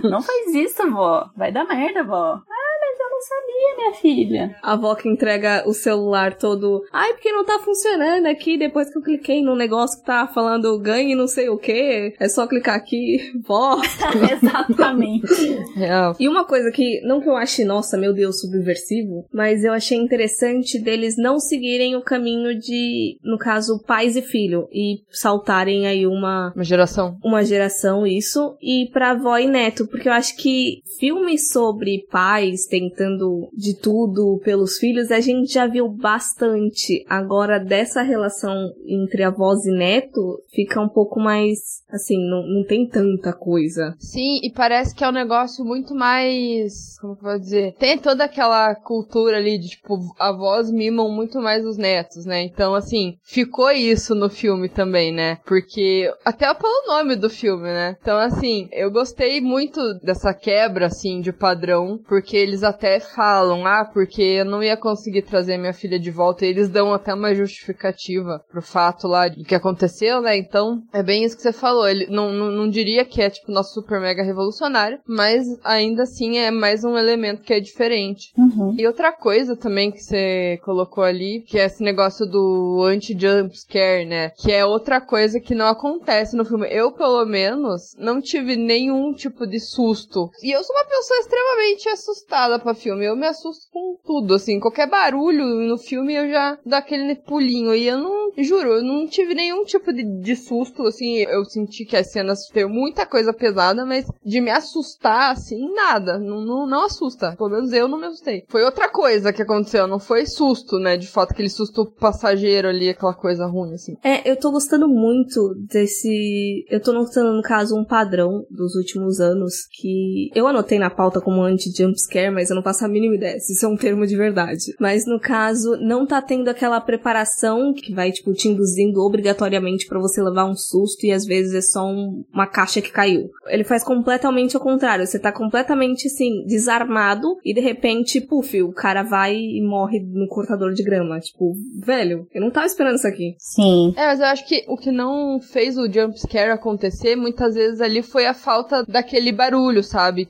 Não 0.09 0.21
faz 0.21 0.53
isso, 0.53 0.89
vó. 0.91 1.29
Vai 1.35 1.51
dar 1.51 1.65
merda, 1.65 2.03
vó. 2.03 2.33
Ah, 2.35 2.79
mas 2.81 2.99
eu 2.99 3.09
não 3.09 3.21
sabia, 3.61 3.77
minha 3.77 3.93
filha. 3.93 4.55
A 4.61 4.73
avó 4.73 4.95
que 4.95 5.09
entrega 5.09 5.63
o 5.67 5.73
celular 5.73 6.35
todo. 6.35 6.83
Ai, 6.91 7.13
porque 7.13 7.31
não 7.31 7.45
tá 7.45 7.59
funcionando 7.59 8.25
aqui 8.27 8.57
depois 8.57 8.91
que 8.91 8.97
eu 8.97 9.01
cliquei 9.01 9.41
no 9.41 9.55
negócio 9.55 9.99
que 9.99 10.05
tá 10.05 10.27
falando 10.27 10.79
ganhe 10.79 11.15
não 11.15 11.27
sei 11.27 11.49
o 11.49 11.57
que. 11.57 12.13
É 12.19 12.27
só 12.29 12.47
clicar 12.47 12.75
aqui, 12.75 13.31
vó. 13.45 13.79
Exatamente. 14.31 15.27
Real. 15.75 16.15
E 16.19 16.27
uma 16.27 16.45
coisa 16.45 16.71
que, 16.71 17.01
não 17.01 17.21
que 17.21 17.29
eu 17.29 17.35
ache, 17.35 17.63
nossa, 17.63 17.97
meu 17.97 18.13
Deus, 18.13 18.39
subversivo, 18.41 19.25
mas 19.33 19.63
eu 19.63 19.73
achei 19.73 19.97
interessante 19.97 20.79
deles 20.79 21.15
não 21.17 21.39
seguirem 21.39 21.95
o 21.95 22.01
caminho 22.01 22.57
de, 22.57 23.17
no 23.23 23.37
caso, 23.37 23.81
pais 23.85 24.15
e 24.15 24.21
filho, 24.21 24.67
e 24.71 24.99
saltarem 25.09 25.87
aí 25.87 26.05
uma, 26.05 26.51
Uma 26.55 26.63
geração. 26.63 27.17
uma 27.23 27.43
geração 27.43 28.05
isso, 28.05 28.55
e 28.61 28.89
pra 28.91 29.11
avó 29.11 29.37
e 29.37 29.47
neto, 29.47 29.87
porque 29.87 30.07
eu 30.07 30.13
acho 30.13 30.35
que 30.37 30.81
filmes 30.99 31.51
sobre 31.51 32.05
pais 32.11 32.65
tentando 32.67 33.49
de 33.53 33.75
tudo 33.75 34.39
pelos 34.43 34.77
filhos, 34.77 35.11
a 35.11 35.19
gente 35.19 35.53
já 35.53 35.67
viu 35.67 35.89
bastante. 35.89 37.05
Agora, 37.09 37.59
dessa 37.59 38.01
relação 38.01 38.71
entre 38.87 39.23
avós 39.23 39.65
e 39.65 39.71
neto, 39.71 40.41
fica 40.53 40.81
um 40.81 40.89
pouco 40.89 41.19
mais, 41.19 41.83
assim, 41.89 42.17
não, 42.29 42.45
não 42.47 42.63
tem 42.65 42.87
tanta 42.87 43.33
coisa. 43.33 43.95
Sim, 43.99 44.39
e 44.43 44.51
parece 44.51 44.95
que 44.95 45.03
é 45.03 45.09
um 45.09 45.13
negócio 45.13 45.65
muito 45.65 45.93
mais. 45.93 46.97
Como 46.99 47.13
eu 47.13 47.21
vou 47.21 47.39
dizer? 47.39 47.75
Tem 47.77 47.97
toda 47.97 48.23
aquela 48.23 48.75
cultura 48.75 49.37
ali 49.37 49.57
de, 49.57 49.69
tipo, 49.69 49.97
avós 50.19 50.71
mimam 50.71 51.11
muito 51.11 51.39
mais 51.39 51.65
os 51.65 51.77
netos, 51.77 52.25
né? 52.25 52.43
Então, 52.43 52.73
assim, 52.73 53.17
ficou 53.23 53.71
isso 53.71 54.15
no 54.15 54.29
filme 54.29 54.69
também, 54.69 55.11
né? 55.11 55.37
Porque. 55.45 56.11
Até 56.23 56.51
pelo 56.53 56.87
nome 56.87 57.15
do 57.15 57.29
filme, 57.29 57.63
né? 57.63 57.97
Então, 58.01 58.17
assim, 58.17 58.67
eu 58.71 58.91
gostei 58.91 59.41
muito 59.41 59.81
dessa 60.03 60.33
quebra, 60.33 60.87
assim, 60.87 61.21
de 61.21 61.31
padrão, 61.31 61.99
porque 62.07 62.37
eles 62.37 62.63
até 62.63 62.99
falam, 62.99 63.30
ah, 63.65 63.85
porque 63.85 64.21
eu 64.21 64.45
não 64.45 64.63
ia 64.63 64.77
conseguir 64.77 65.23
trazer 65.23 65.57
minha 65.57 65.73
filha 65.73 65.99
de 65.99 66.11
volta, 66.11 66.45
e 66.45 66.49
eles 66.49 66.69
dão 66.69 66.93
até 66.93 67.13
uma 67.13 67.33
justificativa 67.33 68.43
pro 68.49 68.61
fato 68.61 69.07
lá 69.07 69.27
de 69.27 69.43
que 69.43 69.55
aconteceu, 69.55 70.21
né? 70.21 70.37
Então, 70.37 70.81
é 70.93 71.03
bem 71.03 71.23
isso 71.23 71.35
que 71.35 71.41
você 71.41 71.53
falou. 71.53 71.87
Ele 71.87 72.07
não, 72.07 72.31
não, 72.31 72.51
não 72.51 72.69
diria 72.69 73.05
que 73.05 73.21
é, 73.21 73.29
tipo, 73.29 73.51
nosso 73.51 73.73
super 73.73 73.99
mega 73.99 74.23
revolucionário, 74.23 74.99
mas 75.07 75.45
ainda 75.63 76.03
assim 76.03 76.37
é 76.37 76.51
mais 76.51 76.83
um 76.83 76.97
elemento 76.97 77.41
que 77.41 77.53
é 77.53 77.59
diferente. 77.59 78.31
Uhum. 78.37 78.75
E 78.77 78.87
outra 78.87 79.11
coisa 79.11 79.55
também 79.55 79.91
que 79.91 79.99
você 79.99 80.59
colocou 80.63 81.03
ali, 81.03 81.43
que 81.47 81.59
é 81.59 81.65
esse 81.65 81.83
negócio 81.83 82.25
do 82.25 82.83
anti-jump 82.85 83.57
scare, 83.57 84.05
né? 84.05 84.29
Que 84.29 84.51
é 84.51 84.65
outra 84.65 85.01
coisa 85.01 85.39
que 85.39 85.55
não 85.55 85.67
acontece 85.67 86.35
no 86.35 86.45
filme. 86.45 86.67
Eu, 86.69 86.91
pelo 86.91 87.25
menos, 87.25 87.93
não 87.97 88.21
tive 88.21 88.55
nenhum 88.55 89.13
tipo 89.13 89.45
de 89.45 89.59
susto. 89.59 90.29
E 90.41 90.51
eu 90.51 90.63
sou 90.63 90.75
uma 90.75 90.85
pessoa 90.85 91.19
extremamente 91.19 91.89
assustada 91.89 92.59
pra 92.59 92.73
filme. 92.73 93.05
Eu 93.05 93.15
me 93.21 93.27
assusto 93.27 93.67
com 93.71 93.95
tudo, 94.03 94.33
assim. 94.33 94.59
Qualquer 94.59 94.89
barulho 94.89 95.45
no 95.45 95.77
filme 95.77 96.15
eu 96.15 96.27
já 96.29 96.57
dou 96.65 96.77
aquele 96.77 97.15
pulinho. 97.15 97.73
E 97.73 97.87
eu 97.87 97.97
não, 97.97 98.31
juro, 98.37 98.73
eu 98.73 98.83
não 98.83 99.07
tive 99.07 99.35
nenhum 99.35 99.63
tipo 99.63 99.93
de, 99.93 100.03
de 100.03 100.35
susto, 100.35 100.83
assim. 100.83 101.17
Eu 101.17 101.45
senti 101.45 101.85
que 101.85 101.95
as 101.95 102.11
cenas 102.11 102.47
tem 102.47 102.67
muita 102.67 103.05
coisa 103.05 103.31
pesada, 103.31 103.85
mas 103.85 104.05
de 104.25 104.41
me 104.41 104.49
assustar, 104.49 105.31
assim, 105.31 105.71
nada. 105.73 106.17
Não, 106.17 106.41
não, 106.41 106.67
não 106.67 106.85
assusta. 106.85 107.35
Pelo 107.37 107.51
menos 107.51 107.71
eu 107.71 107.87
não 107.87 107.99
me 107.99 108.07
assustei. 108.07 108.43
Foi 108.49 108.63
outra 108.63 108.89
coisa 108.89 109.31
que 109.31 109.43
aconteceu, 109.43 109.87
não 109.87 109.99
foi 109.99 110.25
susto, 110.25 110.79
né? 110.79 110.97
De 110.97 111.07
fato, 111.07 111.31
aquele 111.31 111.49
susto 111.49 111.85
passageiro 111.99 112.67
ali, 112.67 112.89
aquela 112.89 113.13
coisa 113.13 113.45
ruim, 113.45 113.73
assim. 113.73 113.95
É, 114.03 114.29
eu 114.29 114.35
tô 114.35 114.51
gostando 114.51 114.87
muito 114.87 115.53
desse. 115.67 116.65
Eu 116.69 116.81
tô 116.81 116.91
notando, 116.91 117.33
no 117.33 117.43
caso, 117.43 117.75
um 117.75 117.85
padrão 117.85 118.45
dos 118.49 118.75
últimos 118.75 119.19
anos 119.19 119.67
que 119.71 120.31
eu 120.33 120.47
anotei 120.47 120.79
na 120.79 120.89
pauta 120.89 121.21
como 121.21 121.43
anti-jumpscare, 121.43 122.31
mas 122.31 122.49
eu 122.49 122.55
não 122.55 122.63
faço 122.63 122.83
a 122.83 122.87
mínima 122.87 123.10
ideia 123.15 123.39
se 123.39 123.53
isso 123.53 123.65
é 123.65 123.69
um 123.69 123.75
termo 123.77 124.05
de 124.05 124.15
verdade. 124.15 124.73
Mas 124.79 125.05
no 125.05 125.19
caso, 125.19 125.77
não 125.81 126.05
tá 126.05 126.21
tendo 126.21 126.49
aquela 126.49 126.79
preparação 126.79 127.73
que 127.73 127.93
vai, 127.93 128.11
tipo, 128.11 128.33
te 128.33 128.47
induzindo 128.47 128.99
obrigatoriamente 129.01 129.85
pra 129.87 129.99
você 129.99 130.21
levar 130.21 130.45
um 130.45 130.55
susto 130.55 131.05
e 131.05 131.11
às 131.11 131.25
vezes 131.25 131.53
é 131.53 131.61
só 131.61 131.85
um- 131.85 132.23
uma 132.33 132.47
caixa 132.47 132.81
que 132.81 132.91
caiu. 132.91 133.29
Ele 133.47 133.63
faz 133.63 133.83
completamente 133.83 134.55
ao 134.55 134.61
contrário. 134.61 135.05
Você 135.05 135.19
tá 135.19 135.31
completamente, 135.31 136.07
assim, 136.07 136.45
desarmado 136.45 137.37
e 137.43 137.53
de 137.53 137.61
repente, 137.61 138.21
puf, 138.21 138.61
o 138.61 138.71
cara 138.73 139.03
vai 139.03 139.35
e 139.35 139.61
morre 139.61 139.99
no 139.99 140.27
cortador 140.27 140.73
de 140.73 140.83
grama. 140.83 141.19
Tipo, 141.19 141.53
velho, 141.83 142.27
eu 142.33 142.41
não 142.41 142.51
tava 142.51 142.65
esperando 142.67 142.95
isso 142.95 143.07
aqui. 143.07 143.35
Sim. 143.37 143.93
É, 143.97 144.05
mas 144.07 144.19
eu 144.19 144.25
acho 144.25 144.47
que 144.47 144.63
o 144.67 144.77
que 144.77 144.91
não 144.91 145.39
fez 145.39 145.77
o 145.77 145.91
jumpscare 145.91 146.51
acontecer, 146.51 147.15
muitas 147.15 147.55
vezes 147.55 147.81
ali 147.81 148.01
foi 148.01 148.25
a 148.25 148.33
falta 148.33 148.83
daquele 148.83 149.31
barulho, 149.31 149.83
sabe? 149.83 150.27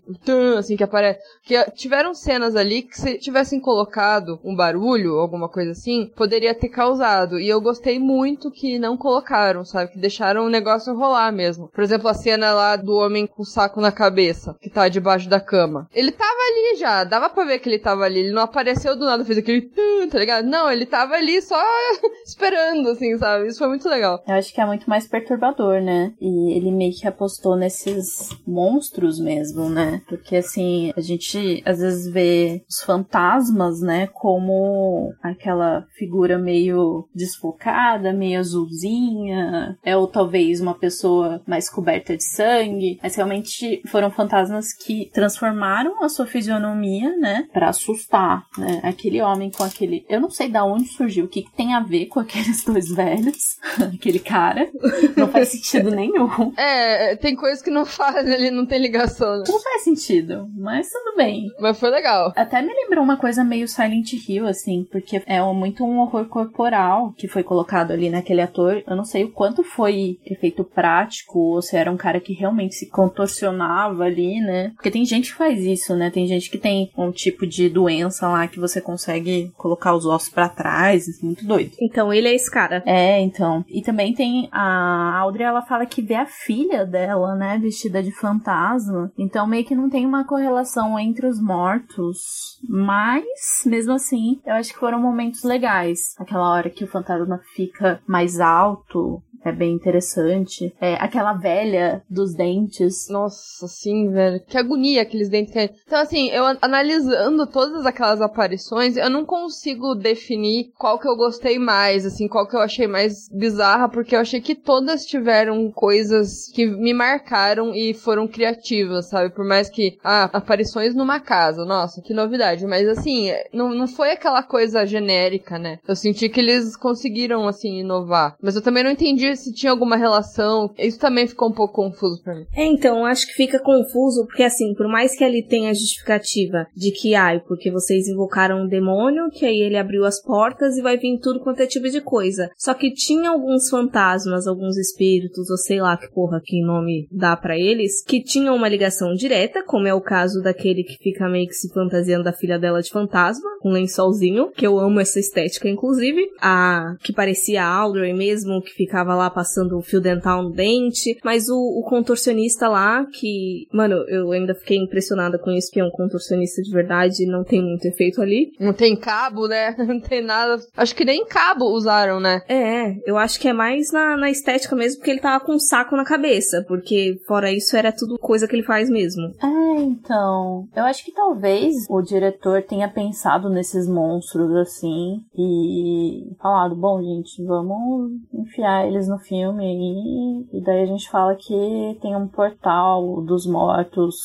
Assim, 0.58 0.76
que 0.76 0.84
aparece. 0.84 1.20
Porque 1.44 1.72
tiveram 1.72 2.13
cenas 2.13 2.56
ali 2.56 2.71
que 2.82 2.96
se 3.00 3.18
tivessem 3.18 3.60
colocado 3.60 4.40
um 4.44 4.56
barulho, 4.56 5.18
alguma 5.18 5.50
coisa 5.50 5.72
assim, 5.72 6.12
poderia 6.16 6.54
ter 6.54 6.70
causado. 6.70 7.40
E 7.40 7.50
eu 7.50 7.60
gostei 7.60 7.98
muito 7.98 8.52
que 8.52 8.78
não 8.78 8.96
colocaram, 8.96 9.66
sabe? 9.66 9.92
Que 9.92 10.00
deixaram 10.00 10.46
o 10.46 10.50
negócio 10.50 10.96
rolar 10.96 11.32
mesmo. 11.32 11.70
Por 11.74 11.84
exemplo, 11.84 12.08
a 12.08 12.14
cena 12.14 12.54
lá 12.54 12.76
do 12.76 12.96
homem 12.96 13.26
com 13.26 13.42
o 13.42 13.46
saco 13.46 13.82
na 13.82 13.92
cabeça, 13.92 14.56
que 14.62 14.70
tá 14.70 14.88
debaixo 14.88 15.28
da 15.28 15.40
cama. 15.40 15.88
Ele 15.94 16.12
tava 16.12 16.40
ali 16.52 16.78
já, 16.78 17.04
dava 17.04 17.30
pra 17.30 17.46
ver 17.46 17.60
que 17.60 17.70
ele 17.70 17.80
tava 17.80 18.04
ali. 18.04 18.20
Ele 18.20 18.32
não 18.32 18.44
apareceu 18.44 18.96
do 18.96 19.06
nada, 19.06 19.26
fez 19.26 19.38
aquele 19.38 19.72
tá 20.10 20.20
ligado? 20.20 20.46
Não, 20.46 20.72
ele 20.72 20.86
tava 20.86 21.16
ali 21.16 21.42
só 21.42 21.62
esperando, 22.26 22.90
assim, 22.90 23.18
sabe? 23.18 23.48
Isso 23.48 23.60
foi 23.60 23.68
muito 23.68 23.88
legal. 23.88 24.24
Eu 24.28 24.36
acho 24.36 24.54
que 24.54 24.62
é 24.62 24.66
muito 24.66 24.90
mais 24.90 25.08
perturbador, 25.08 25.82
né? 25.82 26.14
E 26.20 26.56
ele 26.56 26.72
meio 26.72 26.94
que 26.94 27.08
apostou 27.08 27.56
nesses 27.56 28.30
monstros 28.46 29.20
mesmo, 29.20 29.70
né? 29.70 30.02
Porque 30.08 30.36
assim, 30.36 30.92
a 30.96 31.02
gente 31.02 31.62
às 31.66 31.80
vezes 31.80 32.12
vê 32.12 32.64
os 32.70 32.82
fantasmas, 32.82 33.82
né? 33.82 34.08
Como 34.08 35.14
aquela 35.22 35.86
figura 35.98 36.38
meio 36.38 37.08
desfocada, 37.14 38.14
meio 38.14 38.40
azulzinha, 38.40 39.78
é 39.84 39.96
ou 39.96 40.08
talvez 40.08 40.60
uma 40.60 40.78
pessoa 40.78 41.42
mais 41.48 41.70
coberta 41.70 42.16
de 42.16 42.24
sangue. 42.24 43.00
Mas 43.02 43.16
realmente 43.16 43.82
foram 43.88 44.12
fantasmas 44.12 44.74
que 44.74 45.10
transformaram 45.14 46.04
a 46.04 46.10
sua 46.10 46.26
fisionomia, 46.41 47.15
né? 47.17 47.47
Pra 47.54 47.69
assustar, 47.69 48.45
né? 48.58 48.82
Aquele 48.84 49.21
homem 49.21 49.51
com 49.51 49.63
aquele. 49.63 50.04
Eu 50.10 50.19
não 50.19 50.30
sei 50.30 50.49
da 50.49 50.65
onde 50.65 50.88
surgiu, 50.88 51.25
o 51.25 51.27
que, 51.27 51.43
que 51.43 51.56
tem 51.56 51.73
a 51.73 51.80
ver 51.80 52.08
com 52.08 52.19
aqueles 52.19 52.63
dois 52.65 52.89
velhos, 52.89 53.58
aquele 53.93 54.19
cara. 54.19 54.69
Não 55.15 55.27
faz 55.27 55.49
sentido 55.49 55.91
nenhum. 55.91 56.51
É, 56.58 57.15
tem 57.15 57.36
coisas 57.36 57.62
que 57.62 57.69
não 57.69 57.86
fazem, 57.86 58.34
ele 58.34 58.51
não 58.51 58.65
tem 58.65 58.80
ligação. 58.80 59.38
Né? 59.38 59.43
Não 59.47 59.62
faz 59.62 59.84
sentido, 59.84 60.49
mas 60.56 60.89
tudo 60.89 61.15
bem. 61.15 61.47
Mas 61.60 61.80
foi 61.80 61.89
legal. 61.89 62.34
Até 62.36 62.62
me 62.62 62.73
lembrou 62.73 63.04
uma 63.04 63.17
coisa 63.17 63.43
meio 63.43 63.67
Silent 63.67 64.13
Hill, 64.13 64.47
assim, 64.47 64.86
porque 64.91 65.21
é 65.25 65.41
muito 65.54 65.84
um 65.84 65.99
horror 65.99 66.25
corporal 66.25 67.13
que 67.17 67.27
foi 67.27 67.43
colocado 67.43 67.91
ali 67.91 68.10
naquele 68.10 68.41
ator. 68.41 68.84
Eu 68.88 68.95
não 68.95 69.06
sei 69.06 69.23
o 69.23 69.32
quanto 69.32 69.63
foi 69.63 70.17
efeito 70.25 70.63
prático, 70.63 71.39
ou 71.39 71.62
se 71.62 71.75
era 71.75 71.91
um 71.91 71.97
cara 71.97 72.19
que 72.19 72.34
realmente 72.34 72.75
se 72.75 72.89
contorcionava 72.89 74.06
ali, 74.06 74.39
né? 74.39 74.71
Porque 74.75 74.91
tem 74.91 75.06
gente 75.06 75.32
que 75.32 75.38
faz 75.38 75.60
isso, 75.63 75.95
né? 75.95 76.10
Tem 76.10 76.21
gente 76.28 76.50
que 76.50 76.58
tem 76.58 76.92
um 76.98 77.12
tipo 77.12 77.46
de 77.46 77.70
doença 77.70 78.28
lá 78.28 78.48
que 78.48 78.60
você 78.60 78.82
consegue 78.82 79.52
colocar 79.58 79.96
os 79.96 80.06
ossos 80.06 80.30
para 80.30 80.50
trás, 80.50 81.08
é 81.08 81.26
muito 81.26 81.46
doido. 81.46 81.72
Então 81.82 82.14
ele 82.14 82.28
é 82.28 82.36
esse 82.36 82.50
cara. 82.50 82.84
É, 82.86 83.20
então. 83.22 83.64
E 83.68 83.82
também 83.82 84.14
tem 84.14 84.50
a 84.52 85.18
Audrey, 85.20 85.46
ela 85.46 85.62
fala 85.62 85.86
que 85.86 86.02
vê 86.02 86.16
a 86.16 86.26
filha 86.26 86.86
dela, 86.86 87.36
né, 87.36 87.58
vestida 87.58 88.02
de 88.02 88.12
fantasma. 88.12 89.12
Então 89.18 89.48
meio 89.48 89.66
que 89.66 89.76
não 89.76 89.90
tem 89.90 90.06
uma 90.06 90.26
correlação 90.26 90.98
entre 91.00 91.26
os 91.28 91.42
mortos. 91.42 92.60
Mas, 92.68 93.26
mesmo 93.66 93.94
assim, 93.94 94.40
eu 94.46 94.54
acho 94.54 94.74
que 94.74 94.80
foram 94.80 95.00
momentos 95.00 95.44
legais. 95.44 96.16
Aquela 96.18 96.50
hora 96.52 96.70
que 96.70 96.84
o 96.84 96.88
fantasma 96.88 97.42
fica 97.56 98.02
mais 98.08 98.40
alto, 98.40 99.22
é 99.43 99.51
bem 99.51 99.73
interessante. 99.73 100.73
É 100.80 100.93
aquela 100.95 101.34
velha 101.34 102.04
dos 102.10 102.34
dentes. 102.34 103.08
Nossa, 103.10 103.67
sim, 103.67 104.10
velho. 104.10 104.41
Que 104.47 104.58
agonia 104.58 105.01
aqueles 105.01 105.30
dentes. 105.30 105.54
Que... 105.54 105.71
Então, 105.86 105.99
assim, 105.99 106.30
eu 106.30 106.43
analisando 106.62 107.47
todas 107.47 107.86
aquelas 107.86 108.21
aparições, 108.21 108.97
eu 108.97 109.10
não 109.10 109.25
consigo 109.25 109.95
definir 109.95 110.71
qual 110.77 110.99
que 110.99 111.08
eu 111.08 111.15
gostei 111.15 111.58
mais, 111.58 112.06
assim, 112.06 112.27
qual 112.27 112.47
que 112.47 112.56
eu 112.56 112.62
achei 112.62 112.88
mais 112.88 113.27
bizarra, 113.32 113.89
porque 113.89 114.15
eu 114.15 114.19
achei 114.19 114.39
que 114.39 114.56
todas 114.56 115.06
tiveram 115.06 115.71
coisas 115.71 116.47
que 116.54 116.65
me 116.65 116.93
marcaram 116.93 117.73
e 117.73 117.93
foram 117.93 118.27
criativas, 118.27 119.10
sabe? 119.10 119.34
Por 119.34 119.45
mais 119.45 119.69
que, 119.69 119.97
ah, 120.04 120.30
aparições 120.34 120.93
numa 120.93 121.19
casa, 121.19 121.65
nossa, 121.65 122.01
que 122.01 122.13
novidade. 122.13 122.65
Mas, 122.65 122.88
assim, 122.88 123.32
não, 123.54 123.69
não 123.69 123.88
foi 123.88 124.12
aquela 124.12 124.43
coisa 124.43 124.86
genérica, 124.86 125.58
né? 125.58 125.80
Eu 125.88 125.95
senti 125.95 126.30
que 126.30 126.39
eles 126.39 126.75
conseguiram, 126.75 127.47
assim, 127.47 127.80
inovar. 127.80 128.36
Mas 128.41 128.56
eu 128.56 128.62
também 128.62 128.84
não 128.84 128.91
entendi 128.91 129.31
se 129.36 129.54
tinha 129.54 129.72
alguma 129.72 129.96
relação. 129.96 130.72
Isso 130.78 131.00
também 131.00 131.28
ficou 131.28 131.50
um 131.50 131.54
pouco 131.54 131.74
confuso 131.74 132.22
pra 132.24 132.36
mim. 132.36 132.46
É, 132.56 132.65
então, 132.65 133.06
acho 133.06 133.28
que 133.28 133.34
fica 133.34 133.60
confuso, 133.60 134.26
porque 134.26 134.44
assim, 134.44 134.74
por 134.74 134.88
mais 134.88 135.15
que 135.15 135.24
ele 135.24 135.44
tenha 135.44 135.72
a 135.72 135.74
justificativa 135.74 136.67
de 136.76 136.91
que, 136.91 137.15
ai, 137.15 137.39
porque 137.39 137.72
vocês 137.72 138.08
invocaram 138.08 138.63
um 138.63 138.67
demônio, 138.67 139.30
que 139.32 139.46
aí 139.46 139.62
ele 139.62 139.78
abriu 139.78 140.06
as 140.06 140.22
portas 140.22 140.78
e 140.78 140.82
vai 140.82 140.98
vir 140.98 141.20
tudo 141.20 141.39
quanto 141.39 141.62
é 141.62 141.67
tipo 141.67 141.89
de 141.89 142.02
coisa. 142.02 142.50
Só 142.58 142.74
que 142.74 142.94
tinha 142.94 143.30
alguns 143.30 143.70
fantasmas, 143.70 144.48
alguns 144.48 144.78
espíritos, 144.78 145.50
ou 145.50 145.58
sei 145.58 145.82
lá 145.82 145.98
que 145.98 146.12
porra 146.12 146.41
que 146.44 146.62
nome 146.62 147.08
dá 147.12 147.36
para 147.36 147.58
eles, 147.58 148.04
que 148.04 148.24
tinham 148.24 148.56
uma 148.56 148.70
ligação 148.70 149.13
direta, 149.13 149.63
como 149.63 149.88
é 149.88 149.94
o 149.94 150.02
caso 150.02 150.41
daquele 150.41 150.84
que 150.84 150.98
fica 150.98 151.30
meio 151.30 151.48
que 151.48 151.54
se 151.54 151.72
fantasiando 151.74 152.24
da 152.24 152.34
filha 152.34 152.60
dela 152.60 152.82
de 152.82 152.89
fantasma, 152.89 153.50
com 153.60 153.70
um 153.70 153.74
lençolzinho, 153.74 154.52
que 154.52 154.65
eu 154.65 154.80
amo 154.80 155.00
essa 155.00 155.20
estética, 155.20 155.70
inclusive. 155.70 156.30
A 156.41 156.96
que 157.02 157.13
parecia 157.13 157.63
a 157.63 157.67
Audrey 157.67 158.13
mesmo, 158.13 158.62
que 158.62 158.74
ficava 158.74 159.15
lá 159.15 159.21
lá 159.22 159.30
passando 159.30 159.78
o 159.78 159.82
fio 159.82 160.02
dental 160.02 160.44
no 160.44 160.52
dente. 160.52 161.18
Mas 161.24 161.50
o, 161.50 161.56
o 161.56 161.84
contorcionista 161.84 162.68
lá, 162.68 163.06
que, 163.06 163.68
mano, 163.74 163.96
eu 164.08 164.32
ainda 164.32 164.56
fiquei 164.56 164.78
impressionada 164.78 165.38
com 165.38 165.52
isso, 165.52 165.72
que 165.72 165.80
é 165.80 165.86
um 165.86 165.92
contorcionista 165.92 166.62
de 166.62 166.72
verdade, 166.72 167.26
não 167.26 167.44
tem 167.44 167.62
muito 167.62 167.86
efeito 167.86 168.22
ali. 168.22 168.52
Não 168.60 168.74
tem 168.74 168.96
cabo, 168.96 169.48
né? 169.48 169.76
Não 169.92 170.00
tem 170.00 170.22
nada. 170.22 170.58
Acho 170.78 170.96
que 170.96 171.04
nem 171.04 171.26
cabo 171.26 171.66
usaram, 171.66 172.20
né? 172.20 172.42
É, 172.48 172.96
eu 173.06 173.18
acho 173.18 173.40
que 173.40 173.48
é 173.48 173.54
mais 173.54 173.92
na, 173.92 174.16
na 174.16 174.30
estética 174.30 174.76
mesmo, 174.76 175.00
porque 175.00 175.12
ele 175.12 175.20
tava 175.20 175.44
com 175.44 175.54
um 175.54 175.60
saco 175.60 175.96
na 175.96 176.06
cabeça. 176.06 176.64
Porque 176.68 177.20
fora 177.28 177.52
isso 177.52 177.76
era 177.76 177.92
tudo 177.92 178.18
coisa 178.18 178.48
que 178.48 178.56
ele 178.56 178.64
faz 178.64 178.90
mesmo. 178.90 179.24
É, 179.42 179.82
então. 179.82 180.68
Eu 180.76 180.84
acho 180.84 181.04
que 181.04 181.12
talvez 181.12 181.76
o 181.90 182.02
diretor 182.02 182.64
tenha 182.64 182.90
pensado 182.90 183.50
nesses 183.50 183.88
monstros 183.88 184.52
assim 184.56 185.24
e 185.38 186.36
falado: 186.42 186.76
bom, 186.76 187.02
gente, 187.02 187.44
vamos 187.44 188.12
enfiar 188.34 188.88
eles 188.88 189.08
no 189.12 189.19
filme 189.19 189.65
aí, 189.65 190.58
e 190.58 190.63
daí 190.63 190.84
a 190.84 190.86
gente 190.86 191.10
fala 191.10 191.36
que 191.36 191.97
tem 192.02 192.15
um 192.15 192.28
portal 192.28 193.21
dos 193.21 193.45
mortos. 193.45 194.15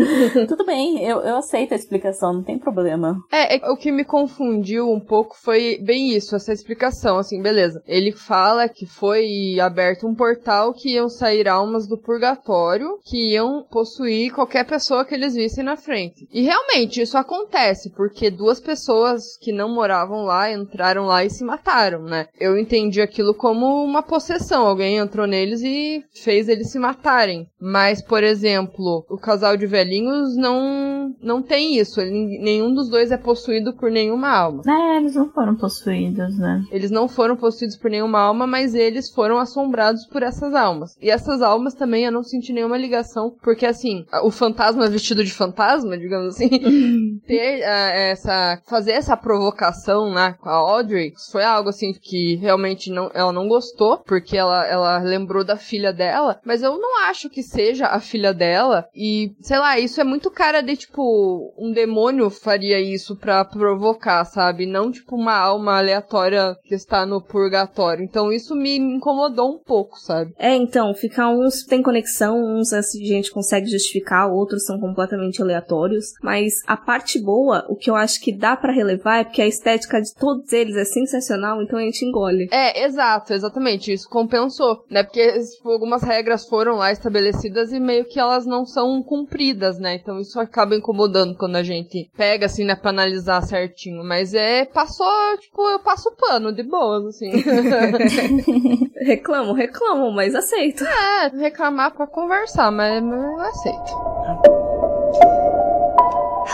Tudo 0.46 0.64
bem, 0.64 1.02
eu, 1.02 1.20
eu 1.20 1.36
aceito 1.36 1.72
a 1.72 1.76
explicação, 1.76 2.34
não 2.34 2.42
tem 2.42 2.58
problema. 2.58 3.16
É, 3.32 3.56
é, 3.56 3.70
o 3.70 3.76
que 3.76 3.90
me 3.90 4.04
confundiu 4.04 4.90
um 4.90 5.00
pouco 5.00 5.34
foi 5.42 5.78
bem 5.82 6.10
isso, 6.10 6.36
essa 6.36 6.52
explicação, 6.52 7.16
assim, 7.16 7.40
beleza. 7.40 7.82
Ele 7.86 8.12
fala 8.12 8.68
que 8.68 8.84
foi 8.84 9.58
aberto 9.58 10.06
um 10.06 10.14
portal 10.14 10.74
que 10.74 10.94
iam 10.94 11.08
sair 11.08 11.48
almas 11.48 11.86
do 11.86 11.96
purgatório, 11.96 12.98
que 13.04 13.32
iam 13.32 13.64
possuir 13.70 14.34
qualquer 14.34 14.66
pessoa 14.66 15.04
que 15.04 15.14
eles 15.14 15.34
vissem 15.34 15.64
na 15.64 15.76
frente. 15.76 16.28
E 16.30 16.42
realmente, 16.42 17.00
isso 17.00 17.16
acontece, 17.16 17.90
porque 17.90 18.30
duas 18.30 18.60
pessoas 18.60 19.36
que 19.40 19.50
não 19.50 19.74
moravam 19.74 20.24
lá 20.24 20.52
entraram 20.52 21.06
lá 21.06 21.24
e 21.24 21.30
se 21.30 21.42
mataram, 21.42 22.02
né? 22.02 22.26
Eu 22.38 22.58
entendi 22.58 23.00
aquilo 23.00 23.34
como 23.34 23.82
uma 23.82 24.02
possibilidade 24.02 24.25
possessão. 24.26 24.66
Alguém 24.66 24.98
entrou 24.98 25.26
neles 25.26 25.62
e 25.62 26.04
fez 26.12 26.48
eles 26.48 26.70
se 26.70 26.78
matarem. 26.78 27.46
Mas, 27.60 28.02
por 28.02 28.24
exemplo, 28.24 29.06
o 29.08 29.16
casal 29.16 29.56
de 29.56 29.66
velhinhos 29.66 30.36
não 30.36 31.14
não 31.22 31.42
tem 31.42 31.78
isso. 31.78 32.00
Ele, 32.00 32.38
nenhum 32.40 32.74
dos 32.74 32.88
dois 32.88 33.12
é 33.12 33.16
possuído 33.16 33.74
por 33.74 33.90
nenhuma 33.90 34.28
alma. 34.28 34.62
É, 34.66 34.96
eles 34.96 35.14
não 35.14 35.30
foram 35.30 35.54
possuídos, 35.54 36.38
né? 36.38 36.64
Eles 36.70 36.90
não 36.90 37.08
foram 37.08 37.36
possuídos 37.36 37.76
por 37.76 37.90
nenhuma 37.90 38.20
alma, 38.20 38.46
mas 38.46 38.74
eles 38.74 39.10
foram 39.10 39.38
assombrados 39.38 40.04
por 40.06 40.22
essas 40.22 40.54
almas. 40.54 40.96
E 41.00 41.10
essas 41.10 41.42
almas 41.42 41.74
também 41.74 42.04
eu 42.04 42.12
não 42.12 42.22
senti 42.22 42.52
nenhuma 42.52 42.76
ligação, 42.76 43.34
porque 43.42 43.66
assim, 43.66 44.04
o 44.24 44.30
fantasma 44.30 44.88
vestido 44.88 45.24
de 45.24 45.32
fantasma, 45.32 45.96
digamos 45.96 46.34
assim, 46.34 46.48
ter 47.26 47.60
uh, 47.60 47.92
essa 48.10 48.60
fazer 48.68 48.92
essa 48.92 49.16
provocação, 49.16 50.12
né, 50.12 50.34
com 50.40 50.48
a 50.48 50.54
Audrey, 50.54 51.12
foi 51.30 51.44
algo 51.44 51.68
assim 51.68 51.92
que 51.92 52.36
realmente 52.36 52.90
não 52.90 53.10
ela 53.14 53.32
não 53.32 53.48
gostou, 53.48 53.98
porque 54.16 54.36
ela, 54.36 54.66
ela 54.66 54.98
lembrou 54.98 55.44
da 55.44 55.56
filha 55.56 55.92
dela, 55.92 56.40
mas 56.44 56.62
eu 56.62 56.78
não 56.78 57.02
acho 57.04 57.28
que 57.28 57.42
seja 57.42 57.86
a 57.86 58.00
filha 58.00 58.32
dela. 58.32 58.86
E, 58.94 59.32
sei 59.40 59.58
lá, 59.58 59.78
isso 59.78 60.00
é 60.00 60.04
muito 60.04 60.30
cara 60.30 60.62
de, 60.62 60.76
tipo, 60.76 61.54
um 61.58 61.70
demônio 61.70 62.30
faria 62.30 62.80
isso 62.80 63.14
pra 63.16 63.44
provocar, 63.44 64.24
sabe? 64.24 64.64
Não, 64.64 64.90
tipo, 64.90 65.16
uma 65.16 65.36
alma 65.36 65.76
aleatória 65.78 66.56
que 66.64 66.74
está 66.74 67.04
no 67.04 67.20
purgatório. 67.20 68.02
Então, 68.02 68.32
isso 68.32 68.54
me 68.54 68.76
incomodou 68.78 69.54
um 69.54 69.58
pouco, 69.58 69.98
sabe? 69.98 70.32
É, 70.38 70.54
então, 70.54 70.94
fica 70.94 71.28
uns 71.28 71.64
tem 71.64 71.82
conexão, 71.82 72.38
uns 72.42 72.72
a 72.72 72.80
gente 72.82 73.30
consegue 73.30 73.66
justificar, 73.66 74.32
outros 74.32 74.64
são 74.64 74.80
completamente 74.80 75.42
aleatórios. 75.42 76.14
Mas 76.22 76.62
a 76.66 76.76
parte 76.76 77.20
boa, 77.20 77.66
o 77.68 77.76
que 77.76 77.90
eu 77.90 77.96
acho 77.96 78.20
que 78.20 78.32
dá 78.32 78.56
para 78.56 78.72
relevar 78.72 79.20
é 79.20 79.24
porque 79.24 79.42
a 79.42 79.46
estética 79.46 80.00
de 80.00 80.14
todos 80.14 80.52
eles 80.52 80.76
é 80.76 80.84
sensacional, 80.84 81.62
então 81.62 81.78
a 81.78 81.82
gente 81.82 82.04
engole. 82.04 82.48
É, 82.50 82.84
exato, 82.84 83.34
exatamente 83.34 83.95
isso 83.96 84.08
compensou, 84.08 84.84
né? 84.90 85.02
Porque 85.02 85.26
tipo, 85.40 85.70
algumas 85.70 86.02
regras 86.02 86.46
foram 86.46 86.76
lá 86.76 86.92
estabelecidas 86.92 87.72
e 87.72 87.80
meio 87.80 88.04
que 88.04 88.20
elas 88.20 88.46
não 88.46 88.64
são 88.64 89.02
cumpridas, 89.02 89.78
né? 89.78 89.94
Então 89.94 90.20
isso 90.20 90.38
acaba 90.38 90.76
incomodando 90.76 91.36
quando 91.36 91.56
a 91.56 91.62
gente 91.62 92.10
pega 92.16 92.46
assim, 92.46 92.64
né, 92.64 92.76
pra 92.76 92.90
analisar 92.90 93.42
certinho. 93.42 94.04
Mas 94.04 94.34
é, 94.34 94.64
passou, 94.64 95.06
tipo, 95.40 95.68
eu 95.68 95.80
passo 95.80 96.08
o 96.08 96.16
pano 96.16 96.52
de 96.52 96.62
boas, 96.62 97.06
assim. 97.06 97.30
reclamo, 99.04 99.52
reclamo, 99.52 100.12
mas 100.12 100.34
aceito. 100.34 100.84
É, 100.84 101.28
reclamar 101.28 101.94
pra 101.94 102.06
conversar, 102.06 102.70
mas, 102.70 103.02
mas 103.02 103.24
eu 103.24 103.40
aceito. 103.40 104.06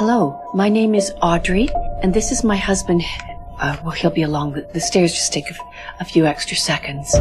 Hello, 0.01 0.35
my 0.55 0.71
name 0.71 0.97
is 0.97 1.15
Audrey, 1.21 1.69
and 2.03 2.13
this 2.13 2.33
is 2.33 2.43
my 2.43 2.57
husband. 2.57 3.03
Uh, 3.61 3.77
well, 3.83 3.93
he'll 3.93 4.11
be 4.11 4.23
along. 4.23 4.55
The, 4.55 4.69
the 4.73 4.81
stairs 4.81 5.12
just 5.12 5.33
take 5.33 5.51
a, 5.51 5.55
a 6.01 6.05
few 6.05 6.27
extra 6.27 6.57
seconds. 6.57 7.15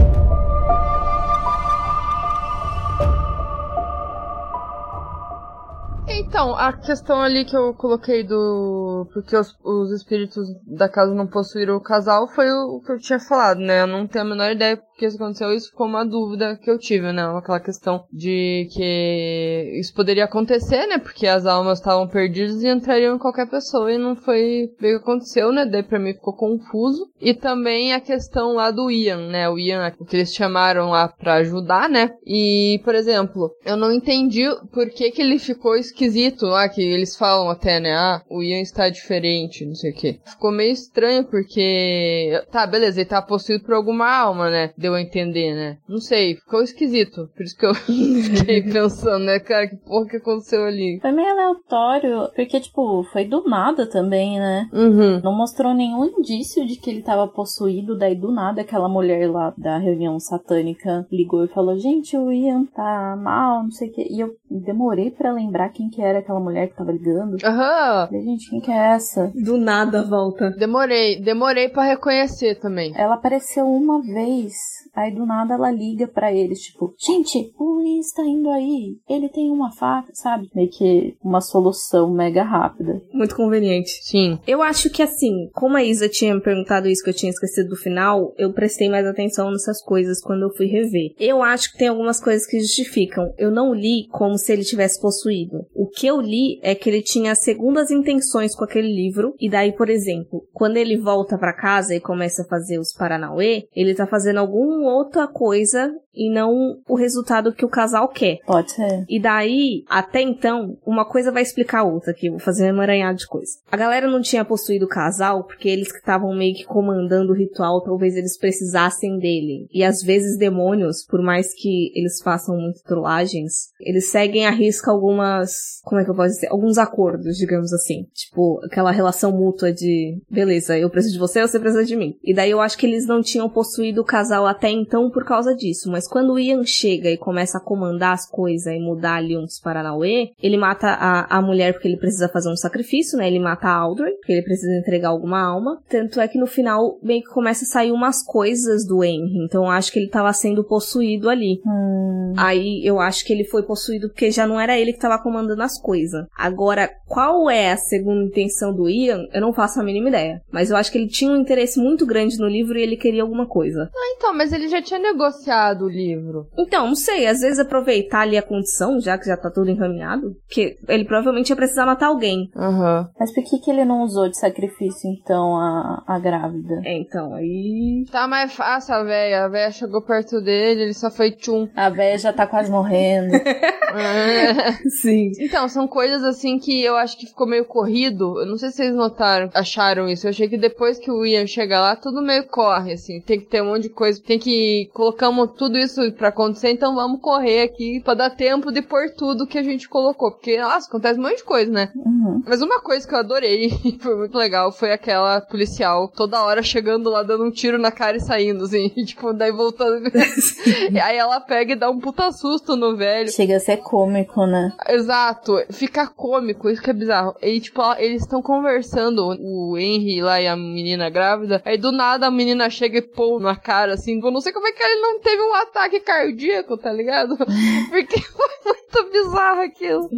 Então, 6.08 6.56
a 6.56 6.74
questão 6.74 7.22
ali 7.22 7.46
que 7.46 7.56
eu 7.56 7.74
coloquei 7.74 8.24
do. 8.24 9.06
Porque 9.14 9.36
os, 9.36 9.56
os 9.64 9.92
espíritos 9.92 10.48
da 10.66 10.88
casa 10.88 11.14
não 11.14 11.28
possuíram 11.28 11.76
o 11.76 11.82
casal 11.82 12.28
foi 12.30 12.50
o, 12.50 12.78
o, 12.78 12.82
que 12.82 12.92
eu 12.92 13.00
tinha 13.00 13.20
falado, 13.20 13.60
né? 13.60 13.82
Eu 13.82 13.88
não 13.88 14.08
tenho 14.08 14.26
a 14.26 14.28
menor 14.28 14.52
ideia 14.52 14.82
que 15.02 15.08
isso 15.08 15.16
aconteceu, 15.18 15.52
isso 15.52 15.72
ficou 15.72 15.88
uma 15.88 16.06
dúvida 16.06 16.56
que 16.56 16.70
eu 16.70 16.78
tive, 16.78 17.12
né? 17.12 17.24
Aquela 17.36 17.60
questão 17.60 18.06
de 18.14 18.70
que 18.72 19.80
isso 19.80 19.92
poderia 19.96 20.26
acontecer, 20.26 20.86
né? 20.86 21.00
Porque 21.00 21.26
as 21.26 21.48
almas 21.48 21.80
estavam 21.80 22.08
perdidas 22.08 22.62
e 22.62 22.68
entrariam 22.68 23.16
em 23.16 23.20
qualquer 23.20 23.50
pessoa 23.50 23.92
e 23.92 23.98
não 23.98 24.16
foi 24.16 24.70
bem 24.80 24.96
o 24.96 25.00
que 25.00 25.04
aconteceu, 25.04 25.52
né? 25.52 25.66
Daí 25.66 25.82
pra 25.82 25.98
mim 25.98 26.14
ficou 26.14 26.36
confuso. 26.36 27.10
E 27.20 27.34
também 27.34 27.94
a 27.94 28.00
questão 28.00 28.54
lá 28.54 28.70
do 28.70 28.92
Ian, 28.92 29.30
né? 29.30 29.50
O 29.50 29.58
Ian, 29.58 29.92
o 30.00 30.06
que 30.06 30.18
eles 30.18 30.36
chamaram 30.36 30.92
lá 30.92 31.08
pra 31.08 31.36
ajudar, 31.36 31.90
né? 31.90 32.12
E, 32.24 32.80
por 32.84 32.94
exemplo, 32.94 33.52
eu 33.66 33.76
não 33.76 33.92
entendi 33.92 34.44
por 34.72 34.88
que 34.92 35.10
que 35.10 35.22
ele 35.22 35.40
ficou 35.40 35.76
esquisito 35.76 36.46
lá, 36.46 36.70
que 36.70 36.82
eles 36.82 37.16
falam 37.16 37.50
até, 37.50 37.80
né? 37.80 37.94
Ah, 37.94 38.22
o 38.30 38.44
Ian 38.44 38.62
está 38.62 38.88
diferente, 38.88 39.66
não 39.66 39.74
sei 39.74 39.92
o 39.92 39.96
que. 39.96 40.20
Ficou 40.26 40.52
meio 40.52 40.72
estranho 40.72 41.24
porque. 41.24 42.40
Tá, 42.52 42.68
beleza, 42.68 43.00
ele 43.02 43.10
tá 43.10 43.20
possuído 43.20 43.64
por 43.64 43.74
alguma 43.74 44.08
alma, 44.08 44.52
né? 44.52 44.72
Deu 44.78 44.91
a 44.94 45.02
entender, 45.02 45.54
né? 45.54 45.78
Não 45.88 46.00
sei, 46.00 46.36
ficou 46.36 46.62
esquisito. 46.62 47.30
Por 47.36 47.44
isso 47.44 47.58
que 47.58 47.66
eu 47.66 47.74
fiquei 47.76 48.62
pensando, 48.72 49.26
né, 49.26 49.40
cara, 49.40 49.68
que 49.68 49.76
porra 49.78 50.08
que 50.08 50.18
aconteceu 50.18 50.64
ali. 50.66 51.00
Foi 51.02 51.12
meio 51.12 51.30
aleatório, 51.30 52.30
porque, 52.36 52.60
tipo, 52.60 53.04
foi 53.12 53.26
do 53.26 53.44
nada 53.44 53.90
também, 53.90 54.40
né? 54.40 54.70
Uhum. 54.74 55.22
Não 55.22 55.36
mostrou 55.36 55.74
nenhum 55.74 56.06
indício 56.06 56.66
de 56.66 56.76
que 56.76 56.90
ele 56.90 57.02
tava 57.02 57.28
possuído, 57.28 57.98
daí 57.98 58.16
do 58.16 58.32
nada 58.32 58.62
aquela 58.62 58.90
mulher 58.90 59.30
lá 59.30 59.54
da 59.58 59.78
reunião 59.78 60.20
satânica 60.20 61.06
ligou 61.12 61.44
e 61.44 61.50
falou: 61.50 61.78
Gente, 61.78 62.18
o 62.18 62.32
Ian 62.32 62.66
tá 62.66 63.16
mal, 63.22 63.64
não 63.64 63.72
sei 63.72 63.90
o 63.90 63.92
que. 63.92 64.08
E 64.12 64.20
eu 64.20 64.36
demorei 64.50 65.12
para 65.12 65.32
lembrar 65.32 65.70
quem 65.70 65.90
que 65.90 66.02
era 66.02 66.20
aquela 66.20 66.40
mulher 66.40 66.70
que 66.70 66.76
tava 66.76 66.92
ligando. 66.92 67.38
Aham. 67.44 68.08
Falei, 68.08 68.24
gente, 68.24 68.50
quem 68.50 68.62
que 68.62 68.72
é 68.72 68.94
essa? 68.94 69.32
Do 69.36 69.58
nada 69.58 70.04
volta. 70.04 70.52
Demorei, 70.52 71.22
demorei 71.22 71.70
para 71.70 71.84
reconhecer 71.84 72.60
também. 72.60 72.94
Ela 72.96 73.16
apareceu 73.16 73.66
uma 73.66 74.02
vez, 74.02 74.54
aí 74.94 75.14
do 75.14 75.26
nada 75.26 75.54
ela 75.54 75.72
liga 75.72 76.08
para 76.08 76.34
eles, 76.34 76.60
tipo, 76.60 76.94
gente, 76.98 77.54
o 77.58 77.82
Ian 77.82 78.00
está 78.00 78.24
indo 78.24 78.50
aí, 78.50 78.98
ele 79.10 79.30
tem 79.30 79.50
uma 79.50 79.72
faca, 79.72 80.12
sabe? 80.14 80.50
Meio 80.54 80.70
que 80.70 81.16
uma 81.24 81.42
solução 81.42 82.12
mega 82.12 82.44
rápida. 82.44 83.02
Muito 83.14 83.36
conveniente. 83.36 84.00
Sim. 84.04 84.40
Eu 84.48 84.62
acho 84.62 84.90
que 84.90 85.02
assim, 85.02 85.50
como 85.54 85.78
a 85.78 85.84
Isa 85.84 86.10
tinha 86.10 86.34
me 86.34 86.42
perguntado 86.42 86.88
isso 86.88 87.04
que 87.04 87.10
eu 87.10 87.16
tinha 87.16 87.30
esquecido 87.30 87.70
do 87.70 87.76
final, 87.76 88.34
eu 88.38 88.54
prestei 88.54 88.90
mais 88.90 89.06
atenção 89.06 89.52
nessas 89.52 89.82
coisas 89.84 90.22
quando 90.22 90.44
eu 90.44 90.54
fui 90.56 90.68
rever. 90.68 91.14
Eu 91.20 91.42
acho 91.42 91.72
que 91.72 91.78
tem 91.78 91.88
algumas 91.88 92.22
coisas 92.22 92.46
que 92.46 92.60
justificam. 92.60 93.34
Eu 93.38 93.52
não 93.52 93.74
li 93.74 94.08
como 94.10 94.38
se 94.38 94.52
ele 94.52 94.64
tivesse 94.64 95.02
possuído. 95.02 95.66
O 95.74 95.88
que 95.88 96.08
eu 96.08 96.20
li 96.20 96.60
é 96.62 96.76
que 96.76 96.90
ele 96.90 97.02
tinha 97.02 97.36
segundas 97.36 97.92
intenções 97.92 98.56
com 98.56 98.64
aquele 98.64 98.94
livro, 98.94 99.36
e 99.40 99.50
daí, 99.50 99.72
por 99.72 99.90
exemplo, 99.90 100.46
quando 100.54 100.78
ele 100.78 100.98
volta 100.98 101.38
para 101.38 101.54
casa 101.54 101.96
e 101.96 102.00
começa 102.00 102.42
a 102.42 102.48
fazer 102.48 102.80
os 102.80 102.94
Paranauê, 102.94 103.68
ele 103.76 103.96
tá 103.96 104.06
fazendo 104.06 104.40
outra 104.84 105.28
coisa 105.28 105.94
e 106.14 106.32
não 106.32 106.80
o 106.88 106.96
resultado 106.96 107.54
que 107.54 107.66
o 107.66 107.70
casal 107.70 108.08
quer. 108.08 108.40
Pode 108.46 108.72
ser. 108.72 109.06
E 109.08 109.20
daí, 109.20 109.84
até 109.88 110.22
então, 110.22 110.78
uma 110.86 111.06
coisa 111.06 111.32
vai 111.32 111.42
explicar 111.42 111.80
a 111.80 111.84
outra 111.84 112.12
aqui. 112.12 112.30
Vou 112.30 112.40
fazer 112.40 112.66
um 112.66 112.70
emaranhado 112.70 113.18
de 113.18 113.28
coisa. 113.28 113.52
A 113.72 113.78
galera 113.78 114.10
não 114.10 114.22
tinha 114.22 114.46
possuído 114.46 114.86
o 114.86 114.90
casal 114.90 115.44
porque 115.44 115.70
eles 115.70 115.92
que 115.92 116.00
estavam 116.00 116.36
meio 116.36 116.56
que 116.56 116.66
comandando 116.66 117.32
o 117.32 117.36
ritual, 117.36 117.82
talvez 117.82 118.16
eles 118.16 118.38
precisassem 118.38 119.18
dele. 119.18 119.68
E 119.72 119.84
às 119.84 120.02
vezes 120.02 120.38
demônios, 120.38 121.06
por 121.06 121.22
mais 121.22 121.54
que 121.54 121.92
eles 121.96 122.22
façam 122.22 122.56
muito 122.58 122.84
trollagens, 122.84 123.72
eles 123.80 124.10
seguem 124.10 124.46
a 124.46 124.52
risca 124.52 124.92
algumas. 124.92 125.82
Como 125.84 126.00
é 126.00 126.04
que 126.04 126.12
eu 126.12 126.16
posso 126.16 126.36
dizer? 126.36 126.48
Alguns 126.48 126.78
acordos, 126.78 127.38
digamos 127.38 127.74
assim. 127.74 128.06
Tipo, 128.14 128.60
aquela 128.66 128.92
relação 128.92 129.32
mútua 129.32 129.72
de 129.72 130.22
beleza, 130.30 130.78
eu 130.78 130.90
preciso 130.90 131.14
de 131.14 131.20
você, 131.20 131.42
você 131.42 131.60
precisa 131.60 131.86
de 131.86 131.96
mim. 131.96 132.16
E 132.24 132.34
daí 132.34 132.52
eu 132.52 132.62
acho 132.62 132.78
que 132.78 132.86
eles 132.86 133.06
não 133.08 133.22
tinham 133.22 133.50
possuído 133.50 134.02
o 134.02 134.06
casal 134.06 134.46
até 134.46 134.70
então 134.70 135.10
por 135.10 135.26
causa 135.26 135.56
disso. 135.56 135.90
Mas 135.90 136.01
quando 136.08 136.34
o 136.34 136.40
Ian 136.40 136.64
chega 136.66 137.10
e 137.10 137.18
começa 137.18 137.58
a 137.58 137.62
comandar 137.62 138.14
as 138.14 138.30
coisas 138.30 138.74
e 138.74 138.80
mudar 138.80 139.16
ali 139.16 139.38
uns 139.38 139.60
Paranauê, 139.60 140.32
ele 140.42 140.58
mata 140.58 140.88
a, 140.88 141.38
a 141.38 141.42
mulher 141.42 141.74
porque 141.74 141.88
ele 141.88 141.98
precisa 141.98 142.30
fazer 142.30 142.50
um 142.50 142.56
sacrifício, 142.58 143.18
né? 143.18 143.28
Ele 143.28 143.40
mata 143.40 143.68
a 143.68 143.76
Audrey, 143.76 144.14
porque 144.16 144.34
ele 144.34 144.44
precisa 144.44 144.78
entregar 144.78 145.10
alguma 145.10 145.42
alma. 145.42 145.82
Tanto 145.90 146.20
é 146.20 146.28
que 146.28 146.40
no 146.40 146.48
final 146.48 146.98
meio 147.02 147.22
que 147.22 147.30
começa 147.30 147.64
a 147.64 147.68
sair 147.68 147.92
umas 147.92 148.24
coisas 148.24 148.86
do 148.86 149.04
Henry. 149.04 149.46
Então 149.46 149.64
eu 149.64 149.70
acho 149.70 149.92
que 149.92 150.00
ele 150.00 150.10
tava 150.10 150.32
sendo 150.34 150.64
possuído 150.64 151.30
ali. 151.30 151.62
Hum, 151.66 152.34
Aí 152.38 152.86
eu 152.86 153.00
acho 153.00 153.26
que 153.26 153.34
ele 153.34 153.44
foi 153.44 153.64
possuído 153.64 154.10
porque 154.10 154.32
já 154.32 154.48
não 154.48 154.60
era 154.60 154.78
ele 154.78 154.94
que 154.94 155.00
tava 155.00 155.22
comandando 155.22 155.62
as 155.62 155.80
coisas. 155.80 156.26
Agora, 156.38 156.90
qual 157.08 157.50
é 157.50 157.72
a 157.72 157.78
segunda 157.78 158.24
intenção 158.24 158.74
do 158.74 158.90
Ian? 158.90 159.28
Eu 159.34 159.42
não 159.42 159.54
faço 159.54 159.80
a 159.80 159.84
mínima 159.84 160.10
ideia. 160.10 160.42
Mas 160.52 160.70
eu 160.70 160.78
acho 160.78 160.92
que 160.92 160.98
ele 160.98 161.08
tinha 161.08 161.32
um 161.32 161.38
interesse 161.38 161.80
muito 161.80 162.06
grande 162.06 162.38
no 162.38 162.48
livro 162.48 162.78
e 162.78 162.82
ele 162.82 162.98
queria 162.98 163.22
alguma 163.22 163.46
coisa. 163.48 163.90
Ah, 163.94 164.16
então, 164.16 164.34
mas 164.34 164.54
ele 164.54 164.68
já 164.68 164.82
tinha 164.82 165.00
negociado 165.00 165.91
livro. 165.92 166.48
Então, 166.58 166.88
não 166.88 166.96
sei, 166.96 167.28
às 167.28 167.42
vezes 167.42 167.60
aproveitar 167.60 168.22
ali 168.22 168.38
a 168.38 168.42
condição, 168.42 169.00
já 169.00 169.18
que 169.18 169.26
já 169.26 169.38
tá 169.38 169.50
tudo 169.50 169.70
encaminhado, 169.70 170.36
que 170.50 170.78
ele 170.88 171.06
provavelmente 171.06 171.50
ia 171.50 171.56
precisar 171.56 171.86
matar 171.86 172.08
alguém. 172.08 172.50
Aham. 172.56 173.10
Mas 173.20 173.34
por 173.34 173.44
que, 173.44 173.60
que 173.60 173.72
ele 173.72 173.86
não 173.86 174.04
usou 174.04 174.30
de 174.30 174.38
sacrifício, 174.38 175.10
então, 175.10 175.56
a, 175.56 176.04
a 176.08 176.20
grávida? 176.20 176.82
É, 176.86 176.98
então, 176.98 177.34
aí. 177.34 178.06
Tá 178.12 178.28
mais 178.28 178.54
fácil 178.54 178.96
a 178.96 179.04
véia. 179.04 179.46
A 179.46 179.48
véia 179.48 179.72
chegou 179.72 180.02
perto 180.02 180.42
dele, 180.42 180.84
ele 180.84 180.94
só 180.94 181.12
foi 181.12 181.32
tchum. 181.32 181.68
A 181.76 181.90
véia 181.90 182.18
já 182.18 182.34
tá 182.34 182.48
quase 182.48 182.72
morrendo. 182.72 183.36
É. 183.36 184.72
Sim. 185.02 185.32
Então, 185.40 185.68
são 185.68 185.88
coisas 185.88 186.24
assim 186.24 186.60
que 186.60 186.82
eu 186.84 186.96
acho 186.96 187.18
que 187.18 187.28
ficou 187.28 187.48
meio 187.48 187.66
corrido. 187.66 188.40
Eu 188.40 188.46
não 188.46 188.58
sei 188.58 188.70
se 188.70 188.78
vocês 188.78 188.96
notaram, 188.96 189.50
acharam 189.54 190.10
isso. 190.10 190.26
Eu 190.26 190.30
achei 190.30 190.48
que 190.48 190.58
depois 190.58 191.00
que 191.00 191.12
o 191.12 191.26
Ian 191.26 191.48
chega 191.48 191.80
lá, 191.80 191.96
tudo 191.96 192.22
meio 192.22 192.48
corre, 192.48 192.94
assim. 192.94 193.22
Tem 193.22 193.40
que 193.40 193.48
ter 193.48 193.62
um 193.62 193.68
monte 193.68 193.84
de 193.84 193.90
coisa. 193.90 194.22
Tem 194.22 194.40
que. 194.40 194.90
Colocamos 194.94 195.52
tudo 195.58 195.78
isso 195.82 196.12
pra 196.14 196.30
acontecer, 196.30 196.72
então 196.72 196.96
vamos 196.96 197.22
correr 197.22 197.64
aqui 197.64 198.02
pra 198.04 198.14
dar 198.14 198.30
tempo 198.30 198.72
de 198.72 198.82
pôr 198.82 199.10
tudo 199.16 199.48
que 199.48 199.58
a 199.58 199.64
gente 199.64 199.88
colocou. 199.88 200.32
Porque, 200.32 200.58
nossa, 200.60 200.88
acontece 200.88 201.20
um 201.20 201.24
monte 201.24 201.38
de 201.38 201.44
coisa, 201.44 201.72
né? 201.72 201.92
Uhum. 201.96 202.44
Mas 202.46 202.62
uma 202.62 202.82
coisa 202.82 203.08
que 203.08 203.14
eu 203.14 203.20
adorei, 203.20 203.72
e 203.84 203.98
foi 204.02 204.16
muito 204.16 204.38
legal, 204.38 204.72
foi 204.72 204.92
aquela 204.92 205.42
policial 205.42 206.08
toda 206.08 206.44
hora 206.44 206.64
chegando 206.64 207.10
lá, 207.10 207.24
dando 207.24 207.46
um 207.46 207.52
tiro 207.52 207.78
na 207.78 207.92
cara 207.92 208.18
e 208.18 208.22
saindo, 208.22 208.66
assim. 208.66 208.92
E, 208.96 209.06
tipo, 209.06 209.34
daí 209.34 209.52
voltando. 209.52 210.10
e 210.92 211.00
aí 211.00 211.18
ela 211.18 211.40
pega 211.40 211.74
e 211.74 211.76
dá 211.76 211.90
um 211.90 212.00
puta 212.00 212.32
susto 212.32 212.76
no 212.76 212.96
velho. 212.96 213.32
Chega 213.32 213.58
a 213.58 213.60
ser 213.60 213.78
cômico, 213.78 214.46
né? 214.46 214.72
Exato, 214.90 215.54
fica 215.72 216.08
cômico, 216.08 216.70
isso 216.70 216.82
que 216.82 216.90
é 216.90 216.94
bizarro. 216.94 217.36
E 217.42 217.60
tipo, 217.60 217.82
eles 217.98 218.22
estão 218.22 218.42
conversando, 218.42 219.38
o 219.40 219.78
Henry 219.78 220.22
lá 220.22 220.42
e 220.42 220.48
a 220.48 220.56
menina 220.56 221.10
grávida. 221.10 221.62
Aí 221.66 221.78
do 221.78 221.92
nada 221.92 222.28
a 222.28 222.32
menina 222.32 222.70
chega 222.70 222.98
e 222.98 223.02
pô 223.02 223.40
na 223.40 223.56
cara 223.56 223.94
assim. 223.94 224.20
Eu 224.24 224.32
não 224.32 224.42
sei 224.42 224.54
como 224.54 224.68
é 224.68 224.72
que 224.72 224.84
ele 224.84 225.02
não 225.02 225.20
teve 225.20 225.42
um 225.42 225.54
ataque 225.72 226.02
cardíaco, 226.02 226.78
tá 226.78 226.92
ligado? 226.92 227.38
Porque 227.90 228.22
foi 228.22 228.48
muito 228.66 229.12
bizarro 229.12 229.62
aquilo. 229.62 230.10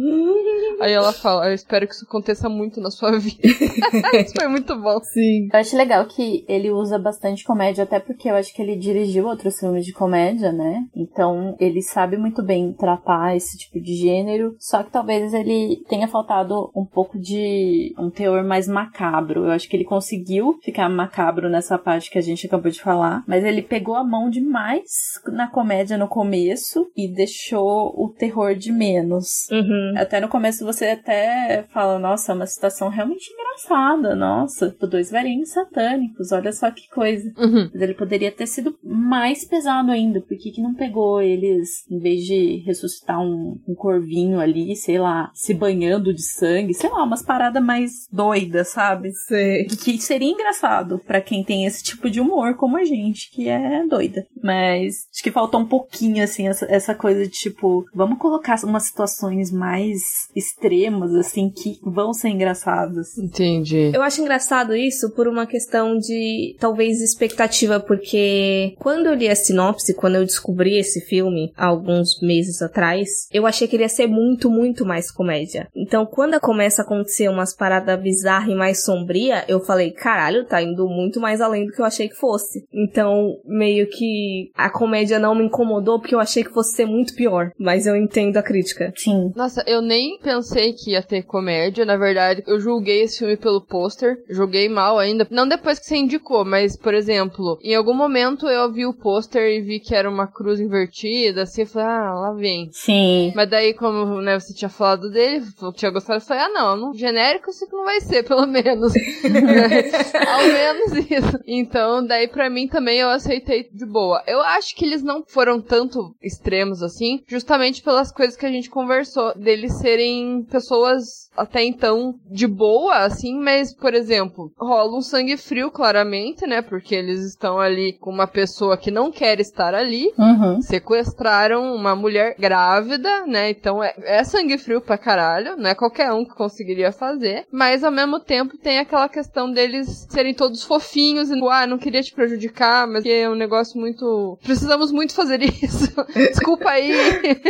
Aí 0.80 0.92
ela 0.92 1.12
fala: 1.12 1.48
Eu 1.48 1.54
espero 1.54 1.86
que 1.86 1.94
isso 1.94 2.04
aconteça 2.04 2.48
muito 2.48 2.80
na 2.80 2.90
sua 2.90 3.18
vida. 3.18 3.38
isso 4.20 4.34
foi 4.36 4.48
muito 4.48 4.76
bom. 4.80 5.00
Sim. 5.00 5.48
Eu 5.52 5.60
acho 5.60 5.76
legal 5.76 6.04
que 6.06 6.44
ele 6.48 6.70
usa 6.70 6.98
bastante 6.98 7.44
comédia, 7.44 7.84
até 7.84 7.98
porque 7.98 8.28
eu 8.28 8.34
acho 8.34 8.52
que 8.52 8.60
ele 8.60 8.76
dirigiu 8.76 9.26
outros 9.26 9.58
filmes 9.58 9.86
de 9.86 9.92
comédia, 9.92 10.52
né? 10.52 10.84
Então 10.94 11.56
ele 11.58 11.82
sabe 11.82 12.16
muito 12.16 12.42
bem 12.42 12.72
tratar 12.72 13.36
esse 13.36 13.56
tipo 13.56 13.80
de 13.80 13.94
gênero. 13.94 14.56
Só 14.58 14.82
que 14.82 14.90
talvez 14.90 15.32
ele 15.32 15.82
tenha 15.88 16.08
faltado 16.08 16.70
um 16.74 16.84
pouco 16.84 17.18
de 17.18 17.94
um 17.98 18.10
teor 18.10 18.44
mais 18.44 18.66
macabro. 18.66 19.44
Eu 19.44 19.52
acho 19.52 19.68
que 19.68 19.76
ele 19.76 19.84
conseguiu 19.84 20.58
ficar 20.62 20.88
macabro 20.88 21.48
nessa 21.48 21.78
parte 21.78 22.10
que 22.10 22.18
a 22.18 22.22
gente 22.22 22.46
acabou 22.46 22.70
de 22.70 22.82
falar. 22.82 23.22
Mas 23.26 23.44
ele 23.44 23.62
pegou 23.62 23.94
a 23.94 24.04
mão 24.04 24.28
demais 24.28 24.82
na 25.28 25.43
comédia 25.48 25.96
no 25.96 26.08
começo 26.08 26.90
e 26.96 27.08
deixou 27.08 27.94
o 27.96 28.08
terror 28.08 28.54
de 28.54 28.72
menos. 28.72 29.48
Uhum. 29.50 29.94
Até 29.96 30.20
no 30.20 30.28
começo 30.28 30.64
você 30.64 30.86
até 30.86 31.64
fala, 31.72 31.98
nossa, 31.98 32.32
é 32.32 32.34
uma 32.34 32.46
situação 32.46 32.88
realmente 32.88 33.30
engraçada, 33.32 34.14
nossa, 34.14 34.70
tipo, 34.70 34.86
dois 34.86 35.10
velhinhos 35.10 35.50
satânicos, 35.50 36.32
olha 36.32 36.52
só 36.52 36.70
que 36.70 36.88
coisa. 36.88 37.32
Uhum. 37.38 37.70
Mas 37.72 37.82
ele 37.82 37.94
poderia 37.94 38.32
ter 38.32 38.46
sido 38.46 38.76
mais 38.82 39.44
pesado 39.44 39.90
ainda, 39.90 40.20
por 40.20 40.36
que 40.36 40.50
que 40.50 40.62
não 40.62 40.74
pegou 40.74 41.20
eles, 41.20 41.88
em 41.90 41.98
vez 41.98 42.24
de 42.24 42.62
ressuscitar 42.66 43.20
um, 43.20 43.58
um 43.68 43.74
corvinho 43.74 44.40
ali, 44.40 44.74
sei 44.76 44.98
lá, 44.98 45.30
se 45.34 45.54
banhando 45.54 46.12
de 46.12 46.22
sangue, 46.22 46.74
sei 46.74 46.90
lá, 46.90 47.02
umas 47.02 47.22
paradas 47.22 47.62
mais 47.62 48.08
doidas, 48.12 48.68
sabe? 48.68 49.12
Sei. 49.12 49.64
Que, 49.64 49.98
seria 50.00 50.30
engraçado 50.30 51.00
pra 51.06 51.20
quem 51.20 51.44
tem 51.44 51.66
esse 51.66 51.82
tipo 51.82 52.10
de 52.10 52.20
humor 52.20 52.54
como 52.56 52.76
a 52.76 52.84
gente, 52.84 53.30
que 53.30 53.48
é 53.48 53.86
doida. 53.86 54.26
Mas 54.42 55.06
acho 55.12 55.22
que 55.22 55.30
faltou 55.34 55.60
um 55.60 55.66
pouquinho, 55.66 56.22
assim, 56.22 56.48
essa, 56.48 56.64
essa 56.66 56.94
coisa 56.94 57.24
de 57.24 57.28
tipo, 57.28 57.84
vamos 57.92 58.18
colocar 58.18 58.56
umas 58.64 58.84
situações 58.84 59.50
mais 59.50 60.28
extremas, 60.34 61.12
assim, 61.14 61.50
que 61.50 61.78
vão 61.82 62.14
ser 62.14 62.28
engraçadas. 62.28 63.18
Entendi. 63.18 63.90
Eu 63.92 64.02
acho 64.02 64.20
engraçado 64.20 64.74
isso 64.74 65.10
por 65.10 65.26
uma 65.26 65.46
questão 65.46 65.98
de 65.98 66.56
talvez 66.60 67.00
expectativa, 67.02 67.80
porque 67.80 68.74
quando 68.78 69.06
eu 69.06 69.14
li 69.14 69.28
a 69.28 69.34
sinopse, 69.34 69.92
quando 69.94 70.14
eu 70.16 70.24
descobri 70.24 70.78
esse 70.78 71.00
filme 71.00 71.52
há 71.56 71.66
alguns 71.66 72.20
meses 72.22 72.62
atrás, 72.62 73.26
eu 73.32 73.46
achei 73.46 73.66
que 73.66 73.74
ele 73.74 73.82
ia 73.82 73.88
ser 73.88 74.06
muito, 74.06 74.48
muito 74.48 74.86
mais 74.86 75.10
comédia. 75.10 75.68
Então, 75.74 76.06
quando 76.06 76.38
começa 76.40 76.82
a 76.82 76.84
acontecer 76.84 77.28
umas 77.28 77.54
paradas 77.54 78.00
bizarras 78.00 78.52
e 78.52 78.54
mais 78.54 78.84
sombria, 78.84 79.44
eu 79.48 79.60
falei, 79.60 79.90
caralho, 79.90 80.44
tá 80.44 80.62
indo 80.62 80.86
muito 80.88 81.20
mais 81.20 81.40
além 81.40 81.66
do 81.66 81.72
que 81.72 81.80
eu 81.80 81.84
achei 81.84 82.08
que 82.08 82.14
fosse. 82.14 82.64
Então, 82.72 83.36
meio 83.44 83.88
que 83.88 84.50
a 84.54 84.70
comédia 84.70 85.18
não 85.24 85.34
me 85.34 85.44
incomodou 85.44 85.98
porque 85.98 86.14
eu 86.14 86.20
achei 86.20 86.44
que 86.44 86.52
fosse 86.52 86.76
ser 86.76 86.84
muito 86.84 87.14
pior. 87.14 87.50
Mas 87.58 87.86
eu 87.86 87.96
entendo 87.96 88.36
a 88.36 88.42
crítica. 88.42 88.92
Sim. 88.94 89.32
Nossa, 89.34 89.64
eu 89.66 89.80
nem 89.80 90.18
pensei 90.18 90.74
que 90.74 90.90
ia 90.90 91.02
ter 91.02 91.22
comédia. 91.22 91.84
Na 91.86 91.96
verdade, 91.96 92.42
eu 92.46 92.60
julguei 92.60 93.02
esse 93.02 93.20
filme 93.20 93.36
pelo 93.36 93.62
pôster. 93.62 94.18
Joguei 94.28 94.68
mal 94.68 94.98
ainda. 94.98 95.26
Não 95.30 95.48
depois 95.48 95.78
que 95.78 95.86
você 95.86 95.96
indicou, 95.96 96.44
mas, 96.44 96.76
por 96.76 96.92
exemplo, 96.92 97.58
em 97.62 97.74
algum 97.74 97.94
momento 97.94 98.46
eu 98.46 98.70
vi 98.70 98.84
o 98.84 98.92
pôster 98.92 99.42
e 99.42 99.62
vi 99.62 99.80
que 99.80 99.94
era 99.94 100.10
uma 100.10 100.26
cruz 100.26 100.60
invertida, 100.60 101.42
assim, 101.42 101.62
eu 101.62 101.66
falei, 101.66 101.88
ah, 101.88 102.14
lá 102.14 102.32
vem. 102.34 102.68
Sim. 102.72 103.32
Mas 103.34 103.48
daí, 103.48 103.72
como 103.72 104.20
né, 104.20 104.38
você 104.38 104.52
tinha 104.52 104.68
falado 104.68 105.10
dele, 105.10 105.44
eu 105.62 105.72
tinha 105.72 105.90
gostado, 105.90 106.18
eu 106.18 106.26
falei, 106.26 106.44
ah, 106.44 106.48
não, 106.48 106.76
não 106.76 106.94
genérico 106.94 107.50
isso 107.50 107.66
não 107.72 107.84
vai 107.84 108.00
ser, 108.00 108.24
pelo 108.24 108.46
menos. 108.46 108.92
Ao 110.28 110.42
menos 110.42 111.10
isso. 111.10 111.40
Então, 111.46 112.06
daí 112.06 112.28
pra 112.28 112.50
mim 112.50 112.68
também 112.68 112.98
eu 112.98 113.08
aceitei 113.08 113.68
de 113.72 113.86
boa. 113.86 114.22
Eu 114.26 114.40
acho 114.42 114.74
que 114.74 114.84
eles 114.84 115.02
não 115.02 115.13
foram 115.28 115.60
tanto 115.60 116.14
extremos 116.22 116.82
assim, 116.82 117.22
justamente 117.28 117.82
pelas 117.82 118.12
coisas 118.12 118.36
que 118.36 118.46
a 118.46 118.50
gente 118.50 118.70
conversou, 118.70 119.34
deles 119.36 119.78
serem 119.78 120.44
pessoas 120.44 121.28
até 121.36 121.62
então 121.64 122.14
de 122.30 122.46
boa, 122.46 122.98
assim, 122.98 123.38
mas, 123.38 123.74
por 123.74 123.94
exemplo, 123.94 124.50
rola 124.58 124.96
um 124.96 125.02
sangue 125.02 125.36
frio, 125.36 125.70
claramente, 125.70 126.46
né? 126.46 126.62
Porque 126.62 126.94
eles 126.94 127.20
estão 127.20 127.58
ali 127.58 127.92
com 127.98 128.10
uma 128.10 128.26
pessoa 128.26 128.76
que 128.76 128.90
não 128.90 129.10
quer 129.10 129.40
estar 129.40 129.74
ali. 129.74 130.12
Uhum. 130.18 130.60
Sequestraram 130.62 131.74
uma 131.74 131.96
mulher 131.96 132.36
grávida, 132.38 133.26
né? 133.26 133.50
Então 133.50 133.82
é, 133.82 133.94
é 133.98 134.24
sangue 134.24 134.58
frio 134.58 134.80
pra 134.80 134.98
caralho, 134.98 135.56
não 135.56 135.70
é 135.70 135.74
qualquer 135.74 136.12
um 136.12 136.24
que 136.24 136.34
conseguiria 136.34 136.92
fazer. 136.92 137.46
Mas 137.50 137.82
ao 137.82 137.92
mesmo 137.92 138.20
tempo 138.20 138.56
tem 138.56 138.78
aquela 138.78 139.08
questão 139.08 139.50
deles 139.50 140.06
serem 140.08 140.34
todos 140.34 140.62
fofinhos 140.62 141.30
e, 141.30 141.34
ah, 141.48 141.66
não 141.66 141.78
queria 141.78 142.02
te 142.02 142.14
prejudicar, 142.14 142.86
mas 142.86 143.04
é 143.04 143.28
um 143.28 143.34
negócio 143.34 143.78
muito. 143.78 144.38
Precisamos 144.42 144.92
muito 144.94 145.14
fazer 145.14 145.42
isso. 145.42 145.92
Desculpa 146.14 146.70
aí. 146.70 146.92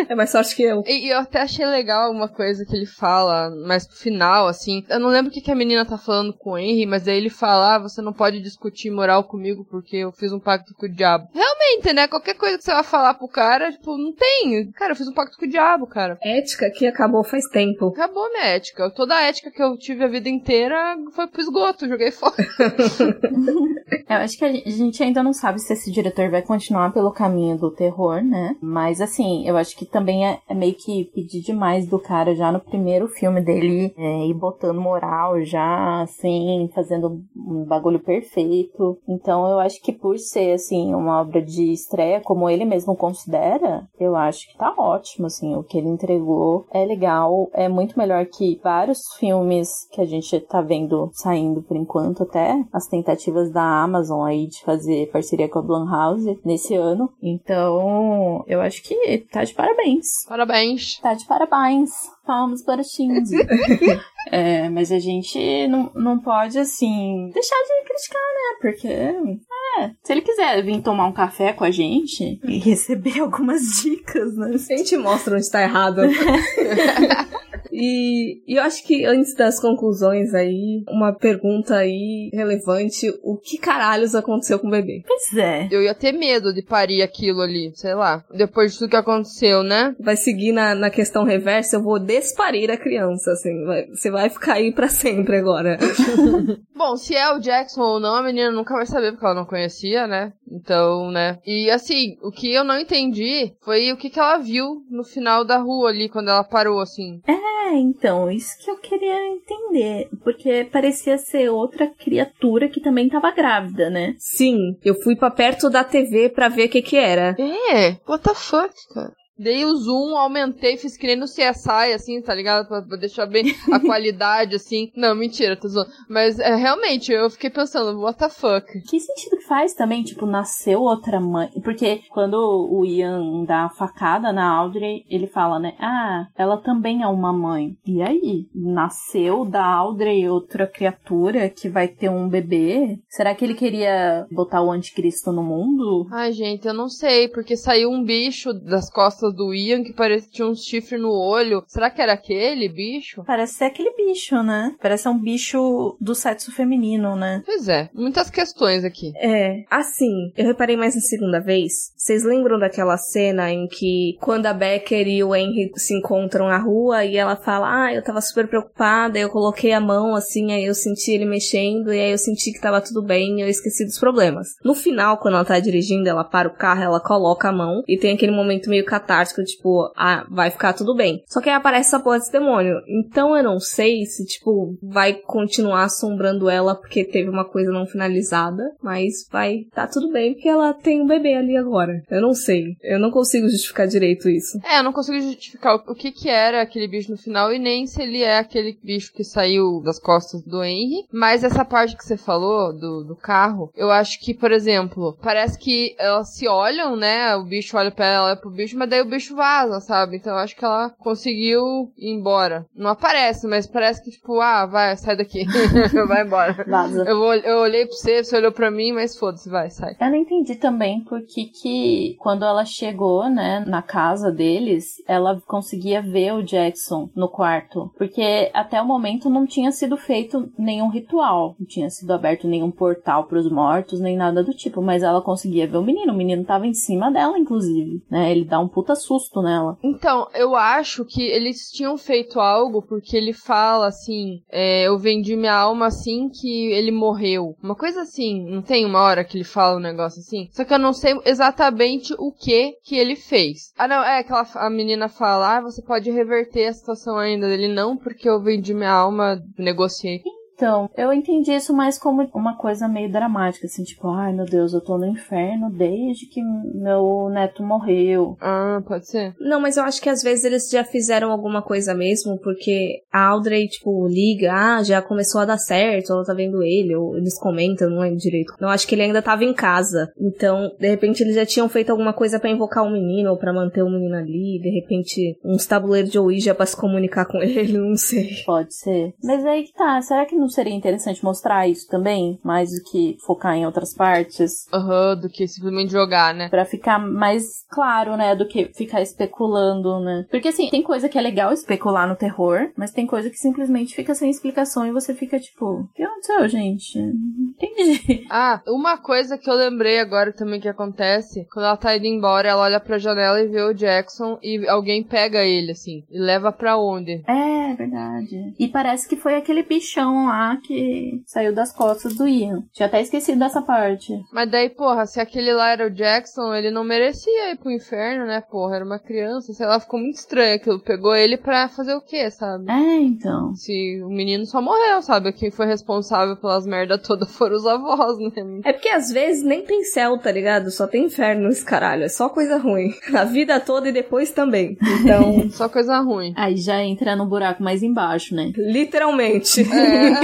É 0.09 0.15
mais 0.15 0.31
sorte 0.31 0.57
que 0.57 0.63
eu. 0.63 0.83
E, 0.87 1.07
e 1.07 1.11
eu 1.11 1.19
até 1.19 1.43
achei 1.43 1.65
legal 1.67 2.11
uma 2.11 2.29
coisa 2.29 2.65
que 2.65 2.75
ele 2.75 2.87
fala, 2.87 3.51
mais 3.67 3.87
pro 3.87 3.97
final, 3.97 4.49
assim. 4.49 4.85
Eu 4.89 4.99
não 4.99 5.09
lembro 5.09 5.31
o 5.31 5.35
que, 5.35 5.41
que 5.41 5.51
a 5.51 5.55
menina 5.55 5.85
tá 5.85 5.99
falando 5.99 6.33
com 6.33 6.53
o 6.53 6.59
Henry, 6.59 6.87
mas 6.87 7.07
aí 7.07 7.17
ele 7.17 7.31
fala: 7.31 7.77
ah, 7.77 7.79
você 7.79 8.01
não 8.01 8.13
pode 8.13 8.41
discutir 8.41 8.91
moral 8.91 9.25
comigo 9.25 9.67
porque 9.71 9.97
eu 9.99 10.13
fiz 10.13 10.33
um 10.33 10.41
pacto 10.41 10.75
com 10.75 10.87
o 10.87 10.89
diabo. 10.89 11.29
Realmente, 11.33 11.93
né? 11.93 12.09
Qualquer 12.09 12.35
coisa 12.35 12.57
que 12.57 12.65
você 12.65 12.73
vai 12.73 12.85
falar 12.85 13.15
pro 13.15 13.29
cara, 13.29 13.71
tipo, 13.71 13.97
não 13.97 14.13
tem. 14.13 14.71
Cara, 14.73 14.93
eu 14.93 14.97
fiz 14.97 15.09
um 15.09 15.15
pacto 15.15 15.37
com 15.37 15.45
o 15.45 15.49
diabo, 15.49 15.87
cara. 15.87 16.19
Ética 16.23 16.71
que 16.71 16.87
acabou 16.87 17.23
faz 17.23 17.47
tempo. 17.49 17.89
Acabou 17.89 18.31
minha 18.31 18.47
ética. 18.47 18.91
Toda 18.91 19.15
a 19.15 19.23
ética 19.23 19.51
que 19.51 19.63
eu 19.63 19.77
tive 19.77 20.05
a 20.05 20.09
vida 20.09 20.29
inteira 20.29 20.97
foi 21.13 21.27
pro 21.27 21.41
esgoto, 21.41 21.89
joguei 21.89 22.11
fora. 22.11 22.35
Eu 24.09 24.17
acho 24.17 24.37
que 24.37 24.45
a 24.45 24.53
gente 24.53 25.03
ainda 25.03 25.23
não 25.23 25.33
sabe 25.33 25.59
se 25.61 25.73
esse 25.73 25.91
diretor 25.91 26.31
vai 26.31 26.43
continuar 26.43 26.93
pelo 26.93 27.13
caminho 27.13 27.34
do 27.57 27.71
terror, 27.71 28.23
né? 28.23 28.57
Mas 28.61 29.01
assim, 29.01 29.47
eu 29.47 29.57
acho 29.57 29.77
que 29.77 29.85
também 29.85 30.27
é, 30.27 30.39
é 30.49 30.55
meio 30.55 30.75
que 30.75 31.05
pedir 31.15 31.41
demais 31.43 31.87
do 31.87 31.99
cara 31.99 32.35
já 32.35 32.51
no 32.53 32.61
primeiro 32.61 33.09
filme 33.09 33.41
dele 33.41 33.95
é, 33.97 34.27
ir 34.27 34.35
botando 34.35 34.81
moral 34.81 35.43
já, 35.43 36.03
assim, 36.03 36.71
fazendo 36.75 37.23
um 37.37 37.65
bagulho 37.65 38.01
perfeito. 38.01 38.99
Então 39.09 39.49
eu 39.49 39.59
acho 39.59 39.83
que 39.83 39.93
por 39.93 40.19
ser, 40.19 40.53
assim, 40.53 40.95
uma 40.95 41.21
obra 41.21 41.43
de 41.43 41.73
estreia, 41.73 42.21
como 42.21 42.49
ele 42.49 42.65
mesmo 42.65 42.97
considera, 42.97 43.89
eu 43.99 44.15
acho 44.17 44.49
que 44.49 44.59
tá 44.59 44.75
ótimo, 44.77 45.27
assim, 45.27 45.55
o 45.55 45.63
que 45.63 45.79
ele 45.79 45.89
entregou 45.89 46.67
é 46.73 46.85
legal, 46.85 47.49
é 47.53 47.69
muito 47.69 47.99
melhor 47.99 48.27
que 48.27 48.61
vários 48.63 49.01
filmes 49.19 49.89
que 49.91 50.01
a 50.01 50.05
gente 50.05 50.39
tá 50.41 50.61
vendo 50.61 51.11
saindo 51.13 51.63
por 51.63 51.77
enquanto, 51.77 52.23
até 52.23 52.65
as 52.73 52.87
tentativas 52.87 53.51
da 53.51 53.83
Amazon 53.83 54.23
aí 54.23 54.47
de 54.47 54.63
fazer 54.63 55.11
parceria 55.11 55.49
com 55.49 55.59
a 55.59 55.63
Blumhouse 55.63 56.39
nesse 56.45 56.75
ano. 56.75 57.11
Então, 57.27 58.45
eu 58.47 58.61
acho 58.61 58.83
que 58.83 59.27
tá 59.33 59.45
de 59.45 59.55
parabéns. 59.55 60.27
Parabéns. 60.29 60.99
Tá 61.01 61.15
de 61.15 61.25
parabéns. 61.25 61.91
Palmas 62.27 62.63
para 62.63 62.83
o 62.83 62.85
Shinji. 62.85 63.37
é, 64.31 64.69
mas 64.69 64.93
a 64.93 64.99
gente 64.99 65.67
não, 65.69 65.91
não 65.95 66.19
pode, 66.19 66.59
assim, 66.59 67.31
deixar 67.33 67.57
de 67.57 67.89
criticar, 67.89 68.21
né? 68.21 68.59
Porque, 68.61 68.89
é, 68.89 69.91
se 70.03 70.13
ele 70.13 70.21
quiser 70.21 70.63
vir 70.63 70.83
tomar 70.83 71.07
um 71.07 71.13
café 71.13 71.55
com 71.55 71.65
a 71.65 71.71
gente 71.71 72.39
e 72.45 72.59
receber 72.59 73.21
algumas 73.25 73.63
dicas, 73.83 74.37
né? 74.37 74.51
A 74.55 74.77
gente 74.77 74.97
mostra 74.99 75.35
onde 75.35 75.51
tá 75.51 75.63
errado. 75.63 76.03
E, 77.77 78.41
e 78.47 78.57
eu 78.57 78.63
acho 78.63 78.87
que 78.87 79.05
antes 79.05 79.35
das 79.35 79.59
conclusões 79.61 80.33
aí, 80.33 80.85
uma 80.89 81.13
pergunta 81.13 81.75
aí 81.77 82.31
relevante: 82.33 83.13
o 83.23 83.37
que 83.37 83.59
caralhos 83.59 84.15
aconteceu 84.15 84.59
com 84.61 84.69
o 84.69 84.71
bebê? 84.71 85.03
Pois 85.07 85.37
é. 85.37 85.69
Eu 85.71 85.83
ia 85.83 85.95
ter 85.95 86.13
medo 86.13 86.55
de 86.55 86.63
parir 86.63 87.03
aquilo 87.03 87.41
ali, 87.41 87.73
sei 87.75 87.95
lá. 87.95 88.25
Depois 88.33 88.73
de 88.73 88.79
tudo 88.79 88.91
que 88.91 88.97
aconteceu, 88.97 89.63
né? 89.65 89.95
Vai 89.99 90.17
seguir 90.17 90.53
na, 90.53 90.75
na 90.75 90.89
questão 90.91 91.25
reversa, 91.25 91.77
eu 91.77 91.83
vou 91.83 91.99
desparir 91.99 92.71
a 92.71 92.77
criança, 92.77 93.33
assim. 93.33 93.65
vai- 93.65 93.87
você 93.89 94.11
vai 94.11 94.31
ficar 94.31 94.55
aí 94.55 94.73
pra 94.73 94.89
sempre 94.89 95.37
agora. 95.37 95.77
Bom, 96.77 96.97
se 96.97 97.15
é 97.17 97.31
o 97.33 97.39
Jackson 97.41 97.81
ou 97.83 98.01
não, 98.01 98.15
a 98.17 98.23
menina 98.23 98.51
nunca 98.51 98.75
vai 98.75 98.87
saber 98.87 99.13
porque 99.13 99.25
ela 99.25 99.35
não 99.35 99.45
conhecia, 99.47 100.07
né? 100.07 100.33
Então, 100.51 101.11
né? 101.11 101.39
E 101.47 101.71
assim, 101.71 102.17
o 102.23 102.31
que 102.31 102.53
eu 102.53 102.63
não 102.65 102.79
entendi 102.79 103.53
foi 103.65 103.91
o 103.93 103.97
que, 103.97 104.11
que 104.11 104.19
ela 104.21 104.39
viu 104.39 104.83
no 104.91 105.03
final 105.05 105.45
da 105.45 105.59
rua 105.59 105.89
ali, 105.89 106.09
quando 106.09 106.29
ela 106.29 106.45
parou, 106.45 106.81
assim. 106.81 107.21
É, 107.27 107.64
então, 107.73 108.31
isso 108.31 108.59
que 108.59 108.71
eu 108.71 108.77
queria 108.79 109.27
entender. 109.29 110.09
Porque 110.23 110.65
parecia 110.71 111.17
ser 111.19 111.49
outra 111.49 111.87
criatura 111.87 112.69
que 112.69 112.81
também 112.81 113.09
tava 113.09 113.31
grávida, 113.31 113.89
né? 113.91 114.15
Sim, 114.19 114.77
eu 114.85 114.95
fui 115.03 115.17
pra 115.17 115.31
perto 115.31 115.71
da 115.71 115.85
TV 115.85 116.29
pra 116.29 116.49
ver 116.49 116.67
o 116.67 116.69
que 116.71 116.83
que 116.83 116.97
era. 116.97 117.35
É, 117.39 117.97
what 118.07 118.23
the 118.23 118.35
fuck, 118.35 118.75
cara? 118.93 119.13
Dei 119.37 119.65
o 119.65 119.75
zoom, 119.77 120.17
aumentei, 120.17 120.77
fiz 120.77 120.97
que 120.97 121.07
nem 121.07 121.17
no 121.17 121.27
CSI, 121.27 121.93
assim, 121.95 122.21
tá 122.23 122.35
ligado? 122.35 122.69
Pra, 122.69 122.83
pra 122.83 122.97
deixar 122.97 123.27
bem 123.27 123.55
a 123.73 123.81
qualidade, 123.81 124.55
assim. 124.55 124.93
Não, 124.97 125.15
mentira, 125.15 125.57
tô 125.57 125.69
zoando. 125.69 125.91
Mas, 126.09 126.39
é, 126.39 126.55
realmente, 126.55 127.13
eu 127.13 127.29
fiquei 127.31 127.51
pensando, 127.51 128.01
what 128.01 128.19
the 128.19 128.29
fuck? 128.29 128.67
Que 128.83 129.01
sentido 129.01 129.37
que 129.37 129.47
faz 129.47 129.75
também, 129.75 130.03
tipo, 130.05 130.25
nasceu 130.25 130.83
outra 130.83 131.21
mãe? 131.21 131.51
Porque 131.65 132.01
quando 132.11 132.35
o 132.35 132.85
Ian 132.85 133.45
dá 133.45 133.65
a 133.65 133.71
facada 133.71 134.33
na 134.33 134.49
Audrey, 134.49 135.05
ele 135.11 135.27
fala, 135.27 135.59
né? 135.59 135.75
Ah, 135.81 136.27
ela 136.37 136.57
também 136.59 137.03
é 137.03 137.09
uma 137.09 137.33
mãe. 137.33 137.77
E 137.85 138.03
aí? 138.03 138.47
Nasceu 138.55 139.45
da 139.45 139.65
Audrey 139.65 140.29
outra 140.29 140.67
criatura 140.67 141.49
que 141.51 141.69
vai 141.69 141.89
ter 141.89 142.09
um 142.09 142.29
bebê? 142.29 142.99
Será 143.09 143.35
que 143.35 143.45
ele 143.45 143.55
queria 143.55 144.27
botar 144.31 144.63
o 144.63 144.71
anticristo 144.71 145.33
no 145.33 145.43
mundo? 145.43 146.07
Ai, 146.13 146.33
gente, 146.33 146.67
eu 146.67 146.75
não 146.75 146.89
sei, 146.89 147.29
porque 147.29 147.57
saiu 147.57 147.91
um 147.91 148.05
bicho 148.05 148.53
das 148.53 148.91
costas 148.91 149.24
do 149.33 149.55
Ian 149.55 149.83
que 149.83 149.93
parecia 149.93 150.31
tinha 150.31 150.49
um 150.49 150.55
chifre 150.55 150.99
no 150.99 151.11
olho. 151.11 151.63
Será 151.67 151.91
que 151.91 152.01
era 152.01 152.13
aquele 152.13 152.69
bicho? 152.69 153.23
Parece 153.25 153.55
ser 153.55 153.65
aquele 153.65 153.93
bicho, 153.95 154.43
né? 154.43 154.75
Parece 154.81 155.09
um 155.09 155.19
bicho 155.19 155.97
do 156.01 156.15
sexo 156.15 156.53
feminino, 156.53 157.17
né? 157.17 157.43
Pois 157.45 157.69
é, 157.69 157.89
muitas 157.95 158.31
questões 158.31 158.85
aqui. 158.85 159.13
É, 159.17 159.65
assim, 159.71 160.33
eu 160.37 160.47
reparei 160.47 160.77
mais 160.77 160.95
na 160.95 161.01
segunda 161.01 161.41
vez. 161.41 161.93
Vocês 161.97 162.25
lembram 162.25 162.59
daquela 162.59 162.97
cena 162.97 163.51
em 163.51 163.67
que 163.67 164.17
quando 164.21 164.47
a 164.47 164.53
Becker 164.53 165.07
e 165.07 165.23
o 165.23 165.35
Henry 165.35 165.71
se 165.77 165.95
encontram 165.95 166.49
na 166.49 166.59
rua 166.59 167.05
e 167.05 167.17
ela 167.17 167.37
fala: 167.37 167.87
Ah, 167.87 167.95
eu 167.95 168.03
tava 168.03 168.21
super 168.21 168.49
preocupada, 168.49 169.19
eu 169.19 169.31
coloquei 169.31 169.73
a 169.73 169.81
mão 169.81 170.15
assim, 170.15 170.53
aí 170.53 170.65
eu 170.65 170.75
senti 170.75 171.13
ele 171.13 171.25
mexendo 171.25 171.93
e 171.93 172.01
aí 172.01 172.11
eu 172.11 172.19
senti 172.19 172.53
que 172.53 172.61
tava 172.61 172.81
tudo 172.81 173.03
bem 173.03 173.39
e 173.39 173.43
eu 173.43 173.49
esqueci 173.49 173.85
dos 173.85 173.99
problemas. 173.99 174.49
No 174.65 174.75
final, 174.75 175.19
quando 175.19 175.35
ela 175.35 175.45
tá 175.45 175.59
dirigindo, 175.59 176.09
ela 176.09 176.25
para 176.25 176.49
o 176.49 176.55
carro, 176.55 176.83
ela 176.83 177.01
coloca 177.01 177.49
a 177.49 177.53
mão 177.53 177.83
e 177.87 177.97
tem 177.97 178.15
aquele 178.15 178.33
momento 178.33 178.69
meio 178.69 178.85
catártico, 179.15 179.45
tipo, 179.45 179.93
ah, 179.97 180.27
vai 180.29 180.51
ficar 180.51 180.73
tudo 180.73 180.95
bem. 180.95 181.23
Só 181.27 181.41
que 181.41 181.49
aí 181.49 181.55
aparece 181.55 181.89
essa 181.89 182.01
porra 182.01 182.19
desse 182.19 182.33
demônio. 182.33 182.77
Então 182.89 183.37
eu 183.37 183.43
não 183.43 183.61
sei 183.61 184.05
se, 184.05 184.25
tipo, 184.25 184.77
vai 184.83 185.15
continuar 185.15 185.85
assombrando 185.85 186.51
ela 186.51 186.75
porque 186.75 187.05
teve 187.05 187.29
uma 187.29 187.45
coisa 187.45 187.71
não 187.71 187.87
finalizada, 187.87 188.63
mas 188.83 189.27
vai 189.31 189.65
tá 189.73 189.87
tudo 189.87 190.11
bem 190.11 190.35
porque 190.35 190.49
ela 190.49 190.75
tem 190.75 191.01
um 191.01 191.07
bebê 191.07 191.35
ali 191.35 191.57
agora. 191.57 192.03
Eu 192.11 192.21
não 192.21 192.35
sei. 192.35 192.65
Eu 192.83 192.99
não 192.99 193.11
consigo 193.11 193.49
justificar 193.49 193.87
direito 193.87 194.29
isso. 194.29 194.59
É, 194.65 194.79
eu 194.79 194.83
não 194.83 194.93
consigo 194.93 195.21
justificar 195.21 195.77
o, 195.77 195.93
o 195.93 195.95
que 195.95 196.11
que 196.11 196.29
era 196.29 196.63
aquele 196.63 196.89
bicho 196.89 197.11
no 197.11 197.19
final 197.19 197.53
e 197.53 197.59
nem 197.59 197.87
se 197.87 198.03
ele 198.03 198.23
é 198.23 198.39
aquele 198.39 198.77
bicho 198.83 199.13
que 199.13 199.23
saiu 199.23 199.81
das 199.83 199.99
costas 199.99 200.43
do 200.43 200.63
Henry. 200.65 201.07
Mas 201.13 201.45
essa 201.45 201.65
parte 201.65 201.97
que 201.97 202.05
você 202.05 202.17
falou 202.17 202.73
do, 202.73 203.05
do 203.05 203.17
carro, 203.17 203.71
eu 203.77 203.91
acho 203.91 204.21
que, 204.21 204.35
por 204.35 204.51
exemplo, 204.51 205.17
parece 205.23 205.59
que 205.59 205.95
elas 205.99 206.35
se 206.35 206.49
olham, 206.49 206.97
né? 206.97 207.37
O 207.37 207.45
bicho 207.45 207.77
olha 207.77 207.91
pra 207.91 208.07
ela, 208.07 208.27
olha 208.29 208.37
pro 208.37 208.51
bicho, 208.51 208.77
mas 208.77 208.89
daí 208.89 209.04
o 209.05 209.11
bicho 209.11 209.37
vaza, 209.37 209.81
sabe? 209.81 210.17
Então 210.17 210.33
eu 210.33 210.39
acho 210.39 210.57
que 210.57 210.65
ela 210.65 210.91
conseguiu 210.99 211.93
ir 211.97 212.13
embora. 212.13 212.67
Não 212.75 212.91
aparece, 212.91 213.47
mas 213.47 213.67
parece 213.67 214.03
que, 214.03 214.11
tipo, 214.11 214.41
ah, 214.41 214.67
vai, 214.67 214.97
sai 214.97 215.17
daqui. 215.17 215.45
vai 216.09 216.25
embora. 216.25 216.65
Vaza. 216.67 217.05
Eu, 217.05 217.19
vou, 217.19 217.35
eu 217.35 217.59
olhei 217.59 217.87
pra 217.87 217.95
você, 217.95 218.23
você 218.23 218.37
olhou 218.37 218.53
pra 218.53 218.71
mim, 218.71 218.93
mas 218.93 219.17
foda-se, 219.17 219.49
vai, 219.49 219.71
sai. 219.71 219.97
Eu 220.01 220.11
não 220.11 220.17
entendi 220.17 220.57
também 220.57 221.03
por 221.05 221.21
que 221.23 222.17
quando 222.19 222.45
ela 222.45 222.65
chegou, 222.65 223.29
né, 223.29 223.65
na 223.67 223.83
casa 223.83 224.31
deles, 224.31 225.03
ela 225.07 225.41
conseguia 225.47 226.03
ver 226.03 226.33
o 226.33 226.43
Jackson 226.43 227.09
no 227.15 227.29
quarto. 227.29 227.91
Porque 227.97 228.51
até 228.53 228.81
o 228.81 228.87
momento 228.87 229.31
não 229.31 229.47
tinha 229.47 229.71
sido 229.73 229.97
feito 229.97 230.51
nenhum 230.59 230.89
ritual. 230.89 231.57
Não 231.59 231.67
tinha 231.67 231.91
sido 231.91 232.13
aberto 232.13 232.49
nenhum 232.49 232.71
portal 232.71 233.25
pros 233.25 233.51
mortos, 233.51 234.01
nem 234.01 234.17
nada 234.17 234.43
do 234.43 234.53
tipo. 234.53 234.83
Mas 234.83 235.03
ela 235.03 235.23
conseguia 235.23 235.67
ver 235.67 235.77
o 235.77 235.83
menino. 235.83 236.13
O 236.13 236.17
menino 236.17 236.45
tava 236.45 236.67
em 236.67 236.75
cima 236.75 237.11
dela, 237.11 237.39
inclusive. 237.39 238.03
Né? 238.11 238.31
Ele 238.31 238.45
dá 238.45 238.59
um 238.59 238.69
puta 238.69 238.94
susto 238.95 239.43
nela. 239.43 239.77
Então, 239.83 240.29
eu 240.35 240.55
acho 240.55 241.05
que 241.05 241.23
eles 241.23 241.71
tinham 241.71 241.97
feito 241.97 242.41
algo 242.41 242.83
porque 242.83 243.17
ele 243.17 243.33
fala 243.33 243.89
assim: 243.89 244.43
é, 244.51 244.87
eu 244.87 244.99
vendi 244.99 245.37
minha 245.37 245.55
alma 245.55 245.87
assim 245.87 246.29
que 246.29 246.73
ele 246.73 246.91
morreu. 246.91 247.57
Uma 247.63 247.75
coisa 247.75 248.03
assim, 248.03 248.45
não 248.49 248.63
tem 248.63 248.85
uma 248.85 249.01
hora 249.01 249.25
que 249.25 249.37
ele 249.37 249.45
fala 249.45 249.77
um 249.77 249.81
negócio 249.83 250.21
assim? 250.21 250.49
Só 250.53 250.65
que 250.65 250.73
eu 250.73 250.79
não 250.79 250.93
sei 250.93 251.19
exatamente 251.25 252.15
o 252.19 252.33
que 252.33 252.77
que 252.85 252.97
ele 252.97 253.17
fez. 253.17 253.73
Ah, 253.77 253.89
não, 253.89 254.03
é 254.03 254.19
aquela 254.19 254.47
a 254.55 254.71
menina 254.71 255.09
fala: 255.09 255.59
ah, 255.59 255.61
você 255.63 255.83
pode 255.83 256.11
reverter 256.11 256.67
a 256.67 256.73
situação 256.73 257.17
ainda. 257.17 257.49
Ele 257.49 257.69
não, 257.69 257.97
porque 257.97 258.29
eu 258.29 258.41
vendi 258.41 258.75
minha 258.75 258.93
alma, 258.93 259.43
negociei. 259.59 260.23
Então, 260.55 260.89
eu 260.97 261.13
entendi 261.13 261.53
isso 261.53 261.75
mais 261.75 261.99
como 261.99 262.29
uma 262.33 262.57
coisa 262.57 262.87
meio 262.87 263.11
dramática, 263.11 263.67
assim, 263.67 263.83
tipo, 263.83 264.09
ai 264.09 264.33
meu 264.33 264.45
Deus, 264.45 264.73
eu 264.73 264.81
tô 264.81 264.97
no 264.97 265.07
inferno 265.07 265.71
desde 265.71 266.27
que 266.27 266.41
meu 266.43 267.29
neto 267.29 267.63
morreu. 267.63 268.37
Ah, 268.41 268.81
pode 268.87 269.09
ser. 269.09 269.35
Não, 269.41 269.61
mas 269.61 269.77
eu 269.77 269.83
acho 269.83 270.01
que 270.01 270.09
às 270.09 270.23
vezes 270.23 270.45
eles 270.45 270.69
já 270.71 270.85
fizeram 270.85 271.33
alguma 271.33 271.61
coisa 271.61 271.93
mesmo, 271.95 272.39
porque 272.39 273.03
a 273.13 273.27
Audrey, 273.29 273.67
tipo, 273.67 274.07
liga, 274.07 274.53
ah, 274.53 274.83
já 274.83 275.03
começou 275.03 275.41
a 275.41 275.45
dar 275.45 275.59
certo, 275.59 276.13
ela 276.13 276.25
tá 276.25 276.33
vendo 276.33 276.63
ele, 276.63 276.95
ou 276.95 277.17
eles 277.17 277.39
comentam, 277.39 277.91
não 277.91 278.01
lembro 278.01 278.19
direito. 278.19 278.55
Não, 278.61 278.69
acho 278.69 278.87
que 278.87 278.95
ele 278.95 279.03
ainda 279.03 279.23
tava 279.23 279.45
em 279.45 279.53
casa. 279.53 280.13
Então, 280.21 280.71
de 280.79 280.89
repente, 280.89 281.23
eles 281.23 281.35
já 281.35 281.45
tinham 281.45 281.69
feito 281.69 281.91
alguma 281.91 282.13
coisa 282.13 282.39
para 282.39 282.51
invocar 282.51 282.85
o 282.85 282.89
um 282.89 282.93
menino, 282.93 283.31
ou 283.31 283.37
pra 283.37 283.53
manter 283.53 283.83
o 283.83 283.91
menino 283.91 284.15
ali, 284.15 284.61
de 284.61 284.71
repente, 284.71 285.37
uns 285.45 285.67
tabuleiros 285.67 286.11
de 286.11 286.19
Ouija 286.19 286.55
pra 286.55 286.67
se 286.67 286.77
comunicar 286.77 287.27
com 287.27 287.39
ele, 287.43 287.77
não 287.77 287.97
sei. 287.97 288.43
Pode 288.47 288.75
ser. 288.75 289.15
Mas 289.23 289.45
aí 289.45 289.65
que 289.65 289.73
tá, 289.73 290.01
será 290.01 290.25
que 290.25 290.44
não 290.45 290.51
seria 290.51 290.75
interessante 290.75 291.25
mostrar 291.25 291.67
isso 291.69 291.89
também? 291.89 292.39
Mais 292.45 292.71
do 292.71 292.91
que 292.91 293.17
focar 293.25 293.55
em 293.55 293.67
outras 293.67 293.95
partes? 293.95 294.67
Aham, 294.73 295.15
uhum, 295.15 295.21
do 295.23 295.29
que 295.29 295.49
simplesmente 295.49 295.93
jogar, 295.93 296.35
né? 296.35 296.49
Pra 296.49 296.65
ficar 296.65 296.99
mais 296.99 297.65
claro, 297.71 298.17
né? 298.17 298.35
Do 298.37 298.47
que 298.47 298.67
ficar 298.75 299.01
especulando, 299.01 300.01
né? 300.01 300.27
Porque 300.31 300.49
assim, 300.49 300.69
tem 300.71 300.83
coisa 300.83 301.09
que 301.09 301.19
é 301.19 301.21
legal 301.23 301.53
especular 301.53 302.09
no 302.09 302.17
terror, 302.17 302.71
mas 302.77 302.93
tem 302.93 303.07
coisa 303.07 303.31
que 303.31 303.37
simplesmente 303.37 303.95
fica 303.95 304.15
sem 304.15 304.31
explicação 304.31 304.87
e 304.87 304.93
você 304.93 305.15
fica 305.15 305.39
tipo, 305.39 305.65
o 305.65 305.89
que 305.95 306.03
aconteceu, 306.03 306.49
gente? 306.49 306.99
Entendi. 306.99 308.25
Ah, 308.37 308.61
uma 308.67 308.97
coisa 308.99 309.39
que 309.39 309.49
eu 309.49 309.55
lembrei 309.55 310.01
agora 310.01 310.33
também 310.33 310.61
que 310.61 310.69
acontece, 310.69 311.47
quando 311.53 311.67
ela 311.67 311.77
tá 311.77 311.97
indo 311.97 312.07
embora, 312.07 312.49
ela 312.49 312.63
olha 312.63 312.81
pra 312.81 312.99
janela 312.99 313.41
e 313.41 313.47
vê 313.47 313.63
o 313.63 313.73
Jackson 313.75 314.39
e 314.43 314.67
alguém 314.69 315.05
pega 315.05 315.45
ele, 315.45 315.73
assim, 315.73 316.05
e 316.11 316.19
leva 316.19 316.51
pra 316.51 316.77
onde? 316.77 317.23
É, 317.27 317.75
verdade. 317.75 318.55
E 318.59 318.69
parece 318.69 319.09
que 319.09 319.17
foi 319.17 319.37
aquele 319.37 319.63
bichão 319.63 320.27
lá 320.27 320.34
que 320.63 321.23
saiu 321.27 321.55
das 321.55 321.73
costas 321.73 322.15
do 322.15 322.27
Ian. 322.27 322.63
Tinha 322.73 322.87
até 322.87 323.01
esquecido 323.01 323.39
dessa 323.39 323.63
parte. 323.63 324.13
Mas 324.33 324.51
daí, 324.51 324.71
porra, 324.71 325.07
se 325.07 325.21
aquele 325.21 325.53
lá 325.53 325.71
era 325.71 325.87
o 325.87 325.91
Jackson, 325.91 326.55
ele 326.55 326.71
não 326.71 326.85
merecia 326.85 327.53
ir 327.53 327.59
pro 327.59 327.71
inferno, 327.71 328.27
né, 328.27 328.41
porra? 328.41 328.77
Era 328.77 328.85
uma 328.85 328.99
criança, 328.99 329.53
sei 329.53 329.67
lá, 329.67 329.81
ficou 329.81 330.01
muito 330.01 330.17
estranho 330.17 330.57
aquilo. 330.57 330.81
Pegou 330.81 331.15
ele 331.15 331.37
pra 331.37 331.69
fazer 331.69 331.95
o 331.95 332.01
quê, 332.01 332.31
sabe? 332.31 332.71
É, 332.71 333.01
então. 333.01 333.55
Se 333.55 334.03
o 334.03 334.09
menino 334.09 334.47
só 334.47 334.61
morreu, 334.61 335.03
sabe? 335.03 335.33
Quem 335.33 335.51
foi 335.51 335.67
responsável 335.67 336.37
pelas 336.37 336.67
merda 336.67 336.99
toda 336.99 337.27
foram 337.27 337.57
os 337.57 337.67
avós, 337.67 338.19
né? 338.19 338.31
É 338.65 338.73
porque 338.73 338.89
às 338.89 339.11
vezes 339.11 339.43
nem 339.43 339.63
tem 339.65 339.85
céu, 339.85 340.19
tá 340.19 340.31
ligado? 340.31 340.71
Só 340.71 340.87
tem 340.87 341.05
inferno 341.05 341.49
esse 341.49 341.65
caralho. 341.65 342.05
É 342.05 342.09
só 342.09 342.29
coisa 342.29 342.57
ruim. 342.57 342.95
A 343.15 343.25
vida 343.25 343.61
toda 343.61 343.89
e 343.89 343.93
depois 343.93 344.31
também. 344.31 344.77
Então. 345.01 345.49
só 345.53 345.69
coisa 345.69 345.99
ruim. 346.01 346.33
Aí 346.37 346.57
já 346.57 346.83
entra 346.83 347.15
no 347.15 347.27
buraco 347.27 347.63
mais 347.63 347.83
embaixo, 347.83 348.35
né? 348.35 348.53
Literalmente. 348.57 349.63
É. 349.63 350.24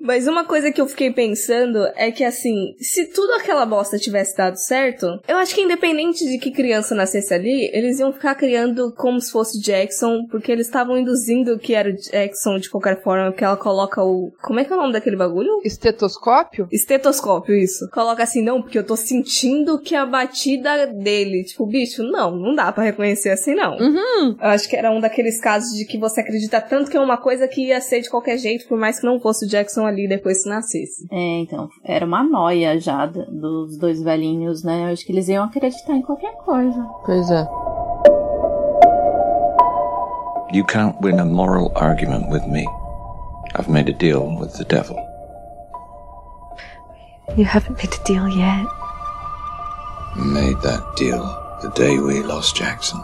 Mas 0.00 0.26
uma 0.26 0.44
coisa 0.44 0.72
que 0.72 0.80
eu 0.80 0.88
fiquei 0.88 1.12
pensando 1.12 1.86
é 1.94 2.10
que, 2.10 2.24
assim, 2.24 2.74
se 2.80 3.06
tudo 3.06 3.34
aquela 3.34 3.66
bosta 3.66 3.98
tivesse 3.98 4.36
dado 4.36 4.56
certo, 4.56 5.20
eu 5.28 5.36
acho 5.36 5.54
que 5.54 5.60
independente 5.60 6.24
de 6.24 6.38
que 6.38 6.50
criança 6.50 6.94
nascesse 6.94 7.34
ali, 7.34 7.70
eles 7.72 7.98
iam 8.00 8.12
ficar 8.12 8.34
criando 8.34 8.92
como 8.96 9.20
se 9.20 9.30
fosse 9.30 9.60
Jackson, 9.60 10.26
porque 10.30 10.50
eles 10.50 10.66
estavam 10.66 10.96
induzindo 10.96 11.58
que 11.58 11.74
era 11.74 11.90
o 11.90 11.92
Jackson 11.92 12.58
de 12.58 12.70
qualquer 12.70 13.02
forma, 13.02 13.30
porque 13.30 13.44
ela 13.44 13.56
coloca 13.56 14.02
o. 14.02 14.32
Como 14.40 14.58
é 14.58 14.64
que 14.64 14.72
é 14.72 14.76
o 14.76 14.80
nome 14.80 14.92
daquele 14.92 15.16
bagulho? 15.16 15.60
Estetoscópio? 15.64 16.66
Estetoscópio, 16.72 17.54
isso. 17.54 17.88
Coloca 17.90 18.22
assim, 18.22 18.42
não, 18.42 18.62
porque 18.62 18.78
eu 18.78 18.86
tô 18.86 18.96
sentindo 18.96 19.78
que 19.78 19.94
a 19.94 20.06
batida 20.06 20.86
dele. 20.86 21.44
Tipo, 21.44 21.66
bicho, 21.66 22.02
não, 22.02 22.34
não 22.34 22.54
dá 22.54 22.72
para 22.72 22.84
reconhecer 22.84 23.30
assim, 23.30 23.54
não. 23.54 23.76
Uhum. 23.76 24.36
Eu 24.40 24.48
acho 24.48 24.68
que 24.68 24.76
era 24.76 24.90
um 24.90 25.00
daqueles 25.00 25.38
casos 25.40 25.76
de 25.76 25.84
que 25.84 25.98
você 25.98 26.20
acredita 26.20 26.60
tanto 26.60 26.90
que 26.90 26.96
é 26.96 27.00
uma 27.00 27.18
coisa 27.18 27.46
que 27.46 27.66
ia 27.66 27.80
ser 27.80 28.00
de 28.00 28.08
qualquer 28.08 28.38
jeito, 28.38 28.66
por 28.66 28.78
mais 28.78 28.98
que 28.98 29.06
não 29.06 29.20
fosse 29.20 29.44
o 29.44 29.48
Jackson 29.48 29.89
ali 29.90 30.08
depois 30.08 30.42
que 30.42 30.48
nascesse. 30.48 31.06
É, 31.10 31.40
então, 31.40 31.68
era 31.84 32.06
uma 32.06 32.22
noia 32.22 32.78
já 32.78 33.06
dos 33.06 33.76
dois 33.78 34.02
velhinhos, 34.02 34.64
né? 34.64 34.88
Eu 34.88 34.92
acho 34.92 35.04
que 35.04 35.12
eles 35.12 35.28
iam 35.28 35.44
acreditar 35.44 35.94
em 35.94 36.02
qualquer 36.02 36.34
coisa. 36.38 36.82
Pois 37.04 37.30
é. 37.30 37.46
You 40.52 40.64
can't 40.64 40.96
win 41.00 41.20
a 41.20 41.24
moral 41.24 41.70
argument 41.76 42.28
with 42.30 42.46
me. 42.48 42.66
I've 43.54 43.68
made 43.68 43.88
a 43.88 43.92
deal 43.92 44.36
with 44.38 44.56
the 44.58 44.64
devil. 44.64 44.96
You 47.36 47.44
haven't 47.44 47.76
made 47.76 47.94
a 47.94 48.04
deal 48.04 48.28
yet. 48.28 48.66
Made 50.16 50.60
that 50.62 50.82
deal 50.96 51.22
the 51.62 51.70
day 51.70 51.98
we 51.98 52.22
lost 52.22 52.56
Jackson. 52.56 53.00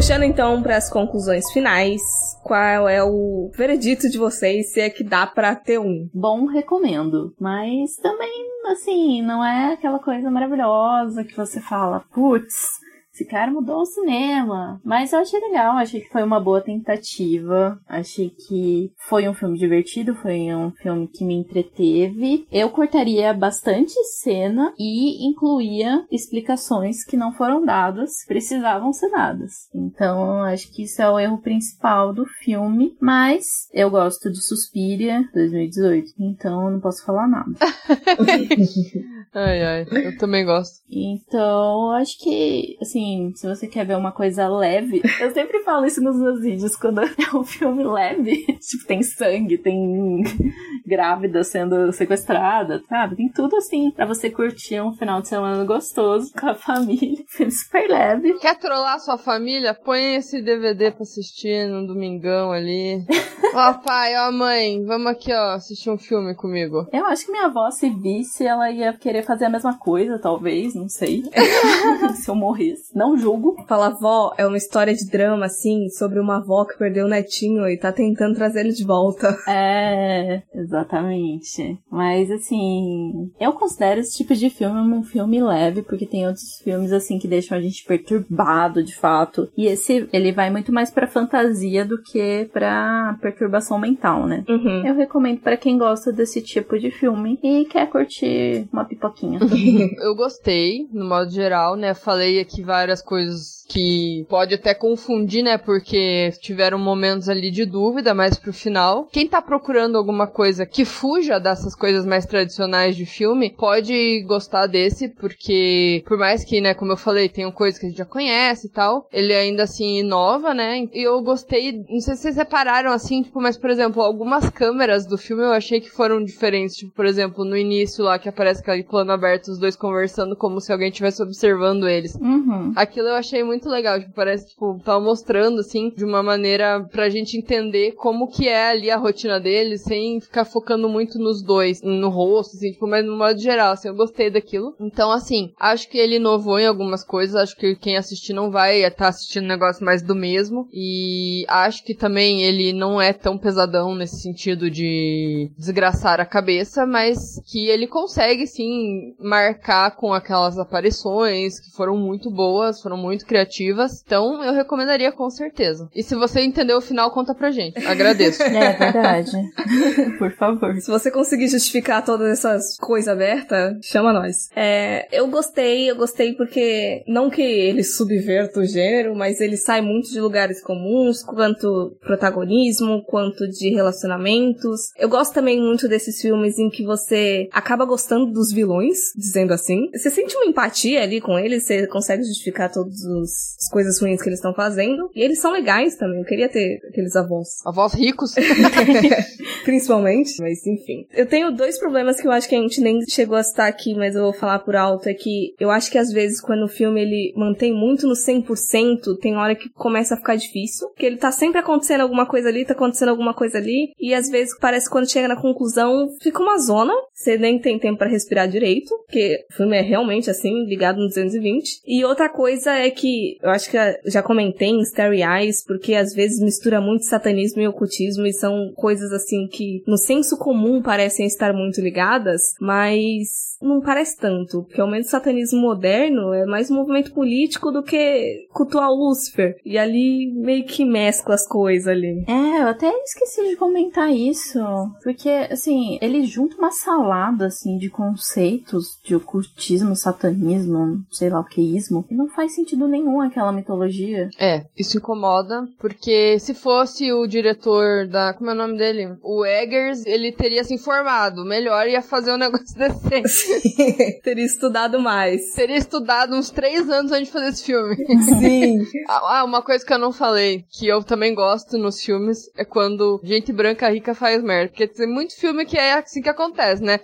Puxando 0.00 0.22
então 0.22 0.62
para 0.62 0.78
as 0.78 0.88
conclusões 0.88 1.52
finais, 1.52 2.00
qual 2.42 2.88
é 2.88 3.04
o 3.04 3.50
veredito 3.54 4.08
de 4.08 4.16
vocês 4.16 4.72
se 4.72 4.80
é 4.80 4.88
que 4.88 5.04
dá 5.04 5.26
para 5.26 5.54
ter 5.54 5.78
um? 5.78 6.08
Bom, 6.14 6.46
recomendo, 6.46 7.34
mas 7.38 7.96
também 7.96 8.32
assim, 8.72 9.20
não 9.20 9.44
é 9.44 9.74
aquela 9.74 9.98
coisa 9.98 10.30
maravilhosa 10.30 11.22
que 11.22 11.36
você 11.36 11.60
fala, 11.60 12.02
putz, 12.14 12.80
esse 13.20 13.24
cara 13.26 13.50
mudou 13.50 13.82
o 13.82 13.86
cinema. 13.86 14.80
Mas 14.82 15.12
eu 15.12 15.18
achei 15.18 15.38
legal, 15.40 15.76
achei 15.76 16.00
que 16.00 16.08
foi 16.08 16.22
uma 16.22 16.40
boa 16.40 16.60
tentativa. 16.60 17.78
Achei 17.86 18.30
que 18.30 18.90
foi 19.08 19.28
um 19.28 19.34
filme 19.34 19.58
divertido, 19.58 20.14
foi 20.14 20.54
um 20.54 20.70
filme 20.70 21.06
que 21.06 21.24
me 21.24 21.34
entreteve. 21.34 22.46
Eu 22.50 22.70
cortaria 22.70 23.32
bastante 23.34 23.92
cena 24.22 24.72
e 24.78 25.28
incluía 25.28 26.06
explicações 26.10 27.04
que 27.04 27.16
não 27.16 27.32
foram 27.32 27.64
dadas, 27.64 28.24
precisavam 28.26 28.92
ser 28.92 29.10
dadas. 29.10 29.68
Então, 29.74 30.42
acho 30.44 30.72
que 30.72 30.84
isso 30.84 31.02
é 31.02 31.10
o 31.10 31.18
erro 31.18 31.38
principal 31.38 32.14
do 32.14 32.24
filme. 32.24 32.96
Mas 33.00 33.44
eu 33.72 33.90
gosto 33.90 34.30
de 34.30 34.42
Suspiria 34.42 35.28
2018, 35.34 36.12
então 36.18 36.64
eu 36.64 36.70
não 36.70 36.80
posso 36.80 37.04
falar 37.04 37.28
nada. 37.28 37.52
ai, 39.34 39.62
ai, 39.62 39.86
eu 39.90 40.16
também 40.16 40.44
gosto. 40.44 40.80
Então, 40.88 41.90
acho 41.92 42.18
que, 42.18 42.76
assim, 42.80 43.09
assim, 43.10 43.32
se 43.34 43.46
você 43.46 43.66
quer 43.66 43.84
ver 43.84 43.96
uma 43.96 44.12
coisa 44.12 44.48
leve, 44.48 45.02
eu 45.20 45.30
sempre 45.32 45.62
falo 45.62 45.84
isso 45.84 46.00
nos 46.00 46.16
meus 46.16 46.40
vídeos, 46.40 46.76
quando 46.76 47.00
é 47.02 47.36
um 47.36 47.44
filme 47.44 47.84
leve, 47.84 48.44
tipo, 48.58 48.86
tem 48.86 49.02
sangue, 49.02 49.58
tem 49.58 50.22
grávida 50.86 51.42
sendo 51.42 51.92
sequestrada, 51.92 52.82
sabe? 52.88 53.16
Tem 53.16 53.28
tudo 53.28 53.56
assim 53.56 53.90
para 53.90 54.06
você 54.06 54.30
curtir 54.30 54.80
um 54.80 54.92
final 54.92 55.20
de 55.20 55.28
semana 55.28 55.64
gostoso 55.64 56.32
com 56.38 56.48
a 56.48 56.54
família, 56.54 57.24
filme 57.28 57.52
super 57.52 57.88
leve. 57.88 58.38
Quer 58.38 58.58
trollar 58.58 58.98
sua 59.00 59.18
família? 59.18 59.74
Põe 59.74 60.16
esse 60.16 60.42
DVD 60.42 60.90
pra 60.90 61.02
assistir 61.02 61.68
no 61.68 61.86
domingão 61.86 62.52
ali. 62.52 63.04
ó 63.54 63.74
pai, 63.74 64.14
ó 64.16 64.32
mãe, 64.32 64.84
vamos 64.84 65.08
aqui, 65.08 65.32
ó, 65.32 65.54
assistir 65.54 65.90
um 65.90 65.98
filme 65.98 66.34
comigo. 66.34 66.86
Eu 66.92 67.06
acho 67.06 67.26
que 67.26 67.32
minha 67.32 67.46
avó, 67.46 67.70
se 67.70 67.88
visse, 67.90 68.44
ela 68.44 68.70
ia 68.70 68.92
querer 68.92 69.22
fazer 69.22 69.46
a 69.46 69.50
mesma 69.50 69.78
coisa, 69.78 70.18
talvez, 70.18 70.74
não 70.74 70.88
sei. 70.88 71.22
se 72.20 72.30
eu 72.30 72.34
morresse. 72.34 72.94
Não 73.00 73.16
julgo. 73.16 73.56
Fala, 73.66 73.86
avó, 73.86 74.34
é 74.36 74.46
uma 74.46 74.58
história 74.58 74.94
de 74.94 75.08
drama, 75.10 75.46
assim, 75.46 75.88
sobre 75.88 76.20
uma 76.20 76.36
avó 76.36 76.66
que 76.66 76.76
perdeu 76.76 77.06
o 77.06 77.08
netinho 77.08 77.66
e 77.66 77.78
tá 77.78 77.90
tentando 77.90 78.34
trazer 78.34 78.60
ele 78.60 78.72
de 78.72 78.84
volta. 78.84 79.36
É, 79.50 80.42
exatamente. 80.54 81.78
Mas, 81.90 82.30
assim, 82.30 83.30
eu 83.40 83.52
considero 83.52 84.00
esse 84.00 84.16
tipo 84.16 84.34
de 84.34 84.48
filme 84.48 84.80
um 84.80 85.02
filme 85.02 85.42
leve, 85.42 85.82
porque 85.82 86.06
tem 86.06 86.26
outros 86.26 86.60
filmes, 86.62 86.92
assim, 86.92 87.18
que 87.18 87.26
deixam 87.26 87.58
a 87.58 87.60
gente 87.60 87.84
perturbado, 87.84 88.82
de 88.82 88.94
fato. 88.94 89.50
E 89.56 89.66
esse, 89.66 90.08
ele 90.12 90.30
vai 90.32 90.50
muito 90.50 90.72
mais 90.72 90.90
pra 90.90 91.06
fantasia 91.06 91.84
do 91.84 92.00
que 92.00 92.48
pra 92.52 93.16
perturbação 93.20 93.40
perturbação 93.40 93.78
mental, 93.78 94.26
né? 94.26 94.44
Uhum. 94.48 94.86
Eu 94.86 94.94
recomendo 94.94 95.40
para 95.40 95.56
quem 95.56 95.78
gosta 95.78 96.12
desse 96.12 96.42
tipo 96.42 96.78
de 96.78 96.90
filme 96.90 97.38
e 97.42 97.64
quer 97.64 97.88
curtir 97.88 98.68
uma 98.72 98.84
pipoquinha. 98.84 99.40
Eu 100.00 100.14
gostei, 100.14 100.86
no 100.92 101.08
modo 101.08 101.30
geral, 101.30 101.76
né? 101.76 101.94
Falei 101.94 102.40
aqui 102.40 102.62
várias 102.80 103.02
coisas 103.02 103.60
que 103.68 104.26
pode 104.28 104.54
até 104.54 104.74
confundir, 104.74 105.44
né? 105.44 105.56
Porque 105.56 106.32
tiveram 106.40 106.78
momentos 106.78 107.28
ali 107.28 107.50
de 107.50 107.64
dúvida, 107.64 108.12
mas 108.12 108.36
pro 108.36 108.52
final, 108.52 109.06
quem 109.12 109.28
tá 109.28 109.40
procurando 109.40 109.96
alguma 109.96 110.26
coisa 110.26 110.66
que 110.66 110.84
fuja 110.84 111.38
dessas 111.38 111.76
coisas 111.76 112.04
mais 112.04 112.26
tradicionais 112.26 112.96
de 112.96 113.06
filme, 113.06 113.50
pode 113.50 114.24
gostar 114.26 114.66
desse, 114.66 115.08
porque 115.08 116.02
por 116.06 116.18
mais 116.18 116.42
que, 116.42 116.60
né, 116.60 116.74
como 116.74 116.92
eu 116.92 116.96
falei, 116.96 117.28
tenham 117.28 117.52
coisas 117.52 117.78
que 117.78 117.86
a 117.86 117.88
gente 117.88 117.98
já 117.98 118.04
conhece 118.04 118.66
e 118.66 118.70
tal, 118.70 119.06
ele 119.12 119.32
ainda 119.32 119.62
assim 119.62 119.98
inova, 119.98 120.52
né? 120.52 120.88
E 120.92 121.02
eu 121.02 121.22
gostei, 121.22 121.84
não 121.88 122.00
sei 122.00 122.16
se 122.16 122.22
vocês 122.22 122.36
repararam 122.36 122.90
assim, 122.90 123.22
tipo, 123.22 123.40
mas 123.40 123.56
por 123.56 123.70
exemplo, 123.70 124.02
algumas 124.02 124.50
câmeras 124.50 125.06
do 125.06 125.16
filme 125.16 125.44
eu 125.44 125.52
achei 125.52 125.80
que 125.80 125.90
foram 125.90 126.24
diferentes, 126.24 126.76
tipo, 126.76 126.92
por 126.92 127.06
exemplo, 127.06 127.44
no 127.44 127.56
início 127.56 128.04
lá 128.04 128.18
que 128.18 128.28
aparece 128.28 128.62
aquele 128.62 128.82
plano 128.82 129.12
aberto, 129.12 129.48
os 129.48 129.58
dois 129.58 129.76
conversando 129.76 130.34
como 130.34 130.60
se 130.60 130.72
alguém 130.72 130.88
estivesse 130.88 131.22
observando 131.22 131.88
eles. 131.88 132.16
Uhum. 132.16 132.69
Aquilo 132.76 133.08
eu 133.08 133.14
achei 133.14 133.42
muito 133.42 133.68
legal, 133.68 133.98
tipo, 134.00 134.12
parece, 134.12 134.50
tipo, 134.50 134.80
tava 134.84 135.00
mostrando, 135.00 135.60
assim, 135.60 135.90
de 135.90 136.04
uma 136.04 136.22
maneira 136.22 136.80
pra 136.90 137.08
gente 137.08 137.36
entender 137.36 137.92
como 137.92 138.28
que 138.28 138.48
é 138.48 138.70
ali 138.70 138.90
a 138.90 138.96
rotina 138.96 139.40
deles, 139.40 139.82
sem 139.82 140.20
ficar 140.20 140.44
focando 140.44 140.88
muito 140.88 141.18
nos 141.18 141.42
dois, 141.42 141.80
no 141.82 142.08
rosto, 142.08 142.56
assim, 142.56 142.72
tipo, 142.72 142.86
mas 142.86 143.04
no 143.04 143.16
modo 143.16 143.38
geral, 143.38 143.72
assim, 143.72 143.88
eu 143.88 143.94
gostei 143.94 144.30
daquilo. 144.30 144.74
Então, 144.80 145.10
assim, 145.10 145.52
acho 145.58 145.88
que 145.88 145.98
ele 145.98 146.16
inovou 146.16 146.58
em 146.58 146.66
algumas 146.66 147.04
coisas, 147.04 147.36
acho 147.36 147.56
que 147.56 147.74
quem 147.76 147.96
assistir 147.96 148.32
não 148.32 148.50
vai 148.50 148.78
estar 148.82 148.90
tá 149.04 149.08
assistindo 149.08 149.44
um 149.44 149.48
negócio 149.48 149.84
mais 149.84 150.02
do 150.02 150.14
mesmo, 150.14 150.68
e 150.72 151.44
acho 151.48 151.84
que 151.84 151.94
também 151.94 152.42
ele 152.42 152.72
não 152.72 153.00
é 153.00 153.12
tão 153.12 153.38
pesadão 153.38 153.94
nesse 153.94 154.20
sentido 154.20 154.70
de 154.70 155.50
desgraçar 155.56 156.20
a 156.20 156.26
cabeça, 156.26 156.86
mas 156.86 157.40
que 157.46 157.66
ele 157.66 157.86
consegue, 157.86 158.46
sim, 158.46 159.14
marcar 159.18 159.96
com 159.96 160.12
aquelas 160.12 160.58
aparições 160.58 161.60
que 161.60 161.70
foram 161.70 161.96
muito 161.96 162.30
boas, 162.30 162.59
foram 162.82 162.96
muito 162.96 163.24
criativas. 163.24 164.02
Então, 164.04 164.42
eu 164.42 164.52
recomendaria 164.52 165.12
com 165.12 165.30
certeza. 165.30 165.88
E 165.94 166.02
se 166.02 166.14
você 166.14 166.42
entendeu 166.42 166.78
o 166.78 166.82
final, 166.82 167.10
conta 167.10 167.34
pra 167.34 167.50
gente. 167.50 167.84
Agradeço. 167.86 168.40
É 168.50 168.72
verdade. 168.72 169.30
Por 170.18 170.32
favor. 170.32 170.74
Se 170.80 170.90
você 170.90 171.10
conseguir 171.10 171.48
justificar 171.48 172.04
todas 172.04 172.28
essas 172.30 172.76
coisas 172.76 173.08
abertas, 173.08 173.78
chama 173.82 174.12
nós. 174.12 174.48
É, 174.54 175.08
eu 175.12 175.28
gostei, 175.28 175.90
eu 175.90 175.96
gostei 175.96 176.34
porque 176.34 177.02
não 177.06 177.30
que 177.30 177.40
ele 177.40 177.82
subverta 177.82 178.60
o 178.60 178.64
gênero, 178.64 179.14
mas 179.14 179.40
ele 179.40 179.56
sai 179.56 179.80
muito 179.80 180.10
de 180.10 180.20
lugares 180.20 180.62
comuns, 180.62 181.22
quanto 181.22 181.96
protagonismo, 182.00 183.02
quanto 183.04 183.48
de 183.48 183.70
relacionamentos. 183.70 184.92
Eu 184.98 185.08
gosto 185.08 185.32
também 185.32 185.60
muito 185.60 185.88
desses 185.88 186.20
filmes 186.20 186.58
em 186.58 186.68
que 186.68 186.84
você 186.84 187.48
acaba 187.52 187.84
gostando 187.84 188.26
dos 188.26 188.52
vilões, 188.52 188.98
dizendo 189.16 189.52
assim. 189.52 189.88
Você 189.94 190.10
sente 190.10 190.36
uma 190.36 190.46
empatia 190.46 191.02
ali 191.02 191.20
com 191.20 191.38
eles, 191.38 191.64
você 191.64 191.86
consegue 191.86 192.22
justificar 192.24 192.49
todas 192.68 193.04
as 193.04 193.68
coisas 193.70 194.00
ruins 194.00 194.20
que 194.22 194.28
eles 194.28 194.38
estão 194.38 194.54
fazendo. 194.54 195.10
E 195.14 195.22
eles 195.22 195.40
são 195.40 195.52
legais 195.52 195.96
também. 195.96 196.20
Eu 196.20 196.26
queria 196.26 196.48
ter 196.48 196.80
aqueles 196.88 197.16
avós. 197.16 197.60
Avós 197.64 197.94
ricos. 197.94 198.34
Principalmente, 199.64 200.32
mas 200.40 200.66
enfim. 200.66 201.06
Eu 201.12 201.26
tenho 201.26 201.50
dois 201.50 201.78
problemas 201.78 202.20
que 202.20 202.26
eu 202.26 202.32
acho 202.32 202.48
que 202.48 202.54
a 202.54 202.60
gente 202.60 202.80
nem 202.80 203.00
chegou 203.08 203.36
a 203.36 203.42
citar 203.42 203.68
aqui, 203.68 203.94
mas 203.94 204.14
eu 204.14 204.22
vou 204.22 204.32
falar 204.32 204.58
por 204.60 204.76
alto. 204.76 205.08
É 205.08 205.14
que 205.14 205.54
eu 205.58 205.70
acho 205.70 205.90
que 205.90 205.98
às 205.98 206.10
vezes 206.12 206.40
quando 206.40 206.64
o 206.64 206.68
filme 206.68 207.00
ele 207.00 207.32
mantém 207.36 207.72
muito 207.72 208.06
no 208.06 208.14
100%, 208.14 209.18
tem 209.20 209.36
hora 209.36 209.54
que 209.54 209.68
começa 209.70 210.14
a 210.14 210.16
ficar 210.16 210.36
difícil. 210.36 210.88
Que 210.96 211.06
ele 211.06 211.16
tá 211.16 211.30
sempre 211.30 211.58
acontecendo 211.58 212.00
alguma 212.02 212.26
coisa 212.26 212.48
ali, 212.48 212.64
tá 212.64 212.72
acontecendo 212.72 213.10
alguma 213.10 213.34
coisa 213.34 213.58
ali. 213.58 213.92
E 213.98 214.14
às 214.14 214.28
vezes 214.28 214.56
parece 214.58 214.86
que 214.86 214.92
quando 214.92 215.10
chega 215.10 215.28
na 215.28 215.40
conclusão, 215.40 216.08
fica 216.20 216.42
uma 216.42 216.58
zona. 216.58 216.92
Você 217.12 217.36
nem 217.36 217.58
tem 217.58 217.78
tempo 217.78 217.98
para 217.98 218.10
respirar 218.10 218.48
direito. 218.48 218.90
Porque 219.06 219.44
o 219.50 219.56
filme 219.56 219.76
é 219.76 219.82
realmente 219.82 220.30
assim, 220.30 220.64
ligado 220.64 220.98
no 220.98 221.06
220. 221.06 221.82
E 221.86 222.04
outra 222.04 222.28
coisa 222.28 222.72
é 222.72 222.90
que 222.90 223.38
eu 223.42 223.50
acho 223.50 223.70
que 223.70 223.76
eu 223.76 223.94
já 224.06 224.22
comentei 224.22 224.68
em 224.68 224.80
Starry 224.80 225.22
Eyes, 225.22 225.64
porque 225.64 225.94
às 225.94 226.14
vezes 226.14 226.40
mistura 226.40 226.80
muito 226.80 227.04
satanismo 227.04 227.62
e 227.62 227.68
ocultismo 227.68 228.26
e 228.26 228.32
são 228.32 228.72
coisas 228.74 229.12
assim 229.12 229.46
que 229.50 229.82
no 229.86 229.98
senso 229.98 230.36
comum 230.38 230.80
parecem 230.80 231.26
estar 231.26 231.52
muito 231.52 231.80
ligadas, 231.80 232.40
mas 232.60 233.50
não 233.60 233.80
parece 233.80 234.16
tanto, 234.16 234.62
porque 234.62 234.80
ao 234.80 234.88
menos 234.88 235.08
o 235.08 235.10
satanismo 235.10 235.60
moderno 235.60 236.32
é 236.32 236.46
mais 236.46 236.70
um 236.70 236.76
movimento 236.76 237.12
político 237.12 237.70
do 237.70 237.82
que 237.82 238.46
cultuar 238.52 238.90
Lúcifer. 238.90 239.56
E 239.64 239.76
ali 239.76 240.32
meio 240.34 240.64
que 240.64 240.84
mescla 240.84 241.34
as 241.34 241.46
coisas 241.46 241.88
ali. 241.88 242.24
É, 242.26 242.62
eu 242.62 242.68
até 242.68 242.90
esqueci 243.04 243.48
de 243.50 243.56
comentar 243.56 244.10
isso, 244.10 244.58
porque 245.02 245.28
assim, 245.50 245.98
ele 246.00 246.24
junta 246.24 246.56
uma 246.56 246.70
salada 246.70 247.46
assim 247.46 247.76
de 247.76 247.90
conceitos 247.90 248.98
de 249.04 249.14
ocultismo, 249.14 249.94
satanismo, 249.94 251.02
sei 251.10 251.28
lá 251.28 251.40
o 251.40 251.44
que 251.44 251.60
ismo, 251.60 252.04
e 252.10 252.14
não 252.14 252.28
faz 252.28 252.54
sentido 252.54 252.88
nenhum 252.88 253.20
aquela 253.20 253.52
mitologia. 253.52 254.28
É, 254.38 254.64
isso 254.76 254.96
incomoda, 254.96 255.68
porque 255.78 256.38
se 256.38 256.54
fosse 256.54 257.12
o 257.12 257.26
diretor 257.26 258.06
da. 258.06 258.32
Como 258.34 258.50
é 258.50 258.52
o 258.52 258.56
nome 258.56 258.78
dele? 258.78 259.16
O 259.22 259.39
Eggers, 259.44 260.04
ele 260.06 260.32
teria 260.32 260.64
se 260.64 260.74
informado 260.74 261.44
melhor 261.44 261.86
e 261.86 261.92
ia 261.92 262.02
fazer 262.02 262.32
um 262.32 262.36
negócio 262.38 262.76
decente. 262.76 264.20
Teria 264.22 264.44
estudado 264.44 265.00
mais. 265.00 265.52
Teria 265.54 265.76
estudado 265.76 266.34
uns 266.34 266.50
três 266.50 266.88
anos 266.88 267.12
antes 267.12 267.26
de 267.26 267.32
fazer 267.32 267.48
esse 267.48 267.64
filme. 267.64 267.96
Sim. 268.40 268.78
ah, 269.08 269.44
uma 269.44 269.62
coisa 269.62 269.84
que 269.84 269.92
eu 269.92 269.98
não 269.98 270.12
falei, 270.12 270.64
que 270.70 270.86
eu 270.86 271.02
também 271.02 271.34
gosto 271.34 271.78
nos 271.78 272.02
filmes, 272.02 272.50
é 272.56 272.64
quando 272.64 273.20
gente 273.22 273.52
branca 273.52 273.88
rica 273.88 274.14
faz 274.14 274.42
merda. 274.42 274.70
Porque 274.70 274.86
tem 274.86 275.06
muito 275.06 275.38
filme 275.38 275.64
que 275.64 275.76
é 275.76 275.94
assim 275.94 276.22
que 276.22 276.28
acontece, 276.28 276.82
né? 276.82 277.00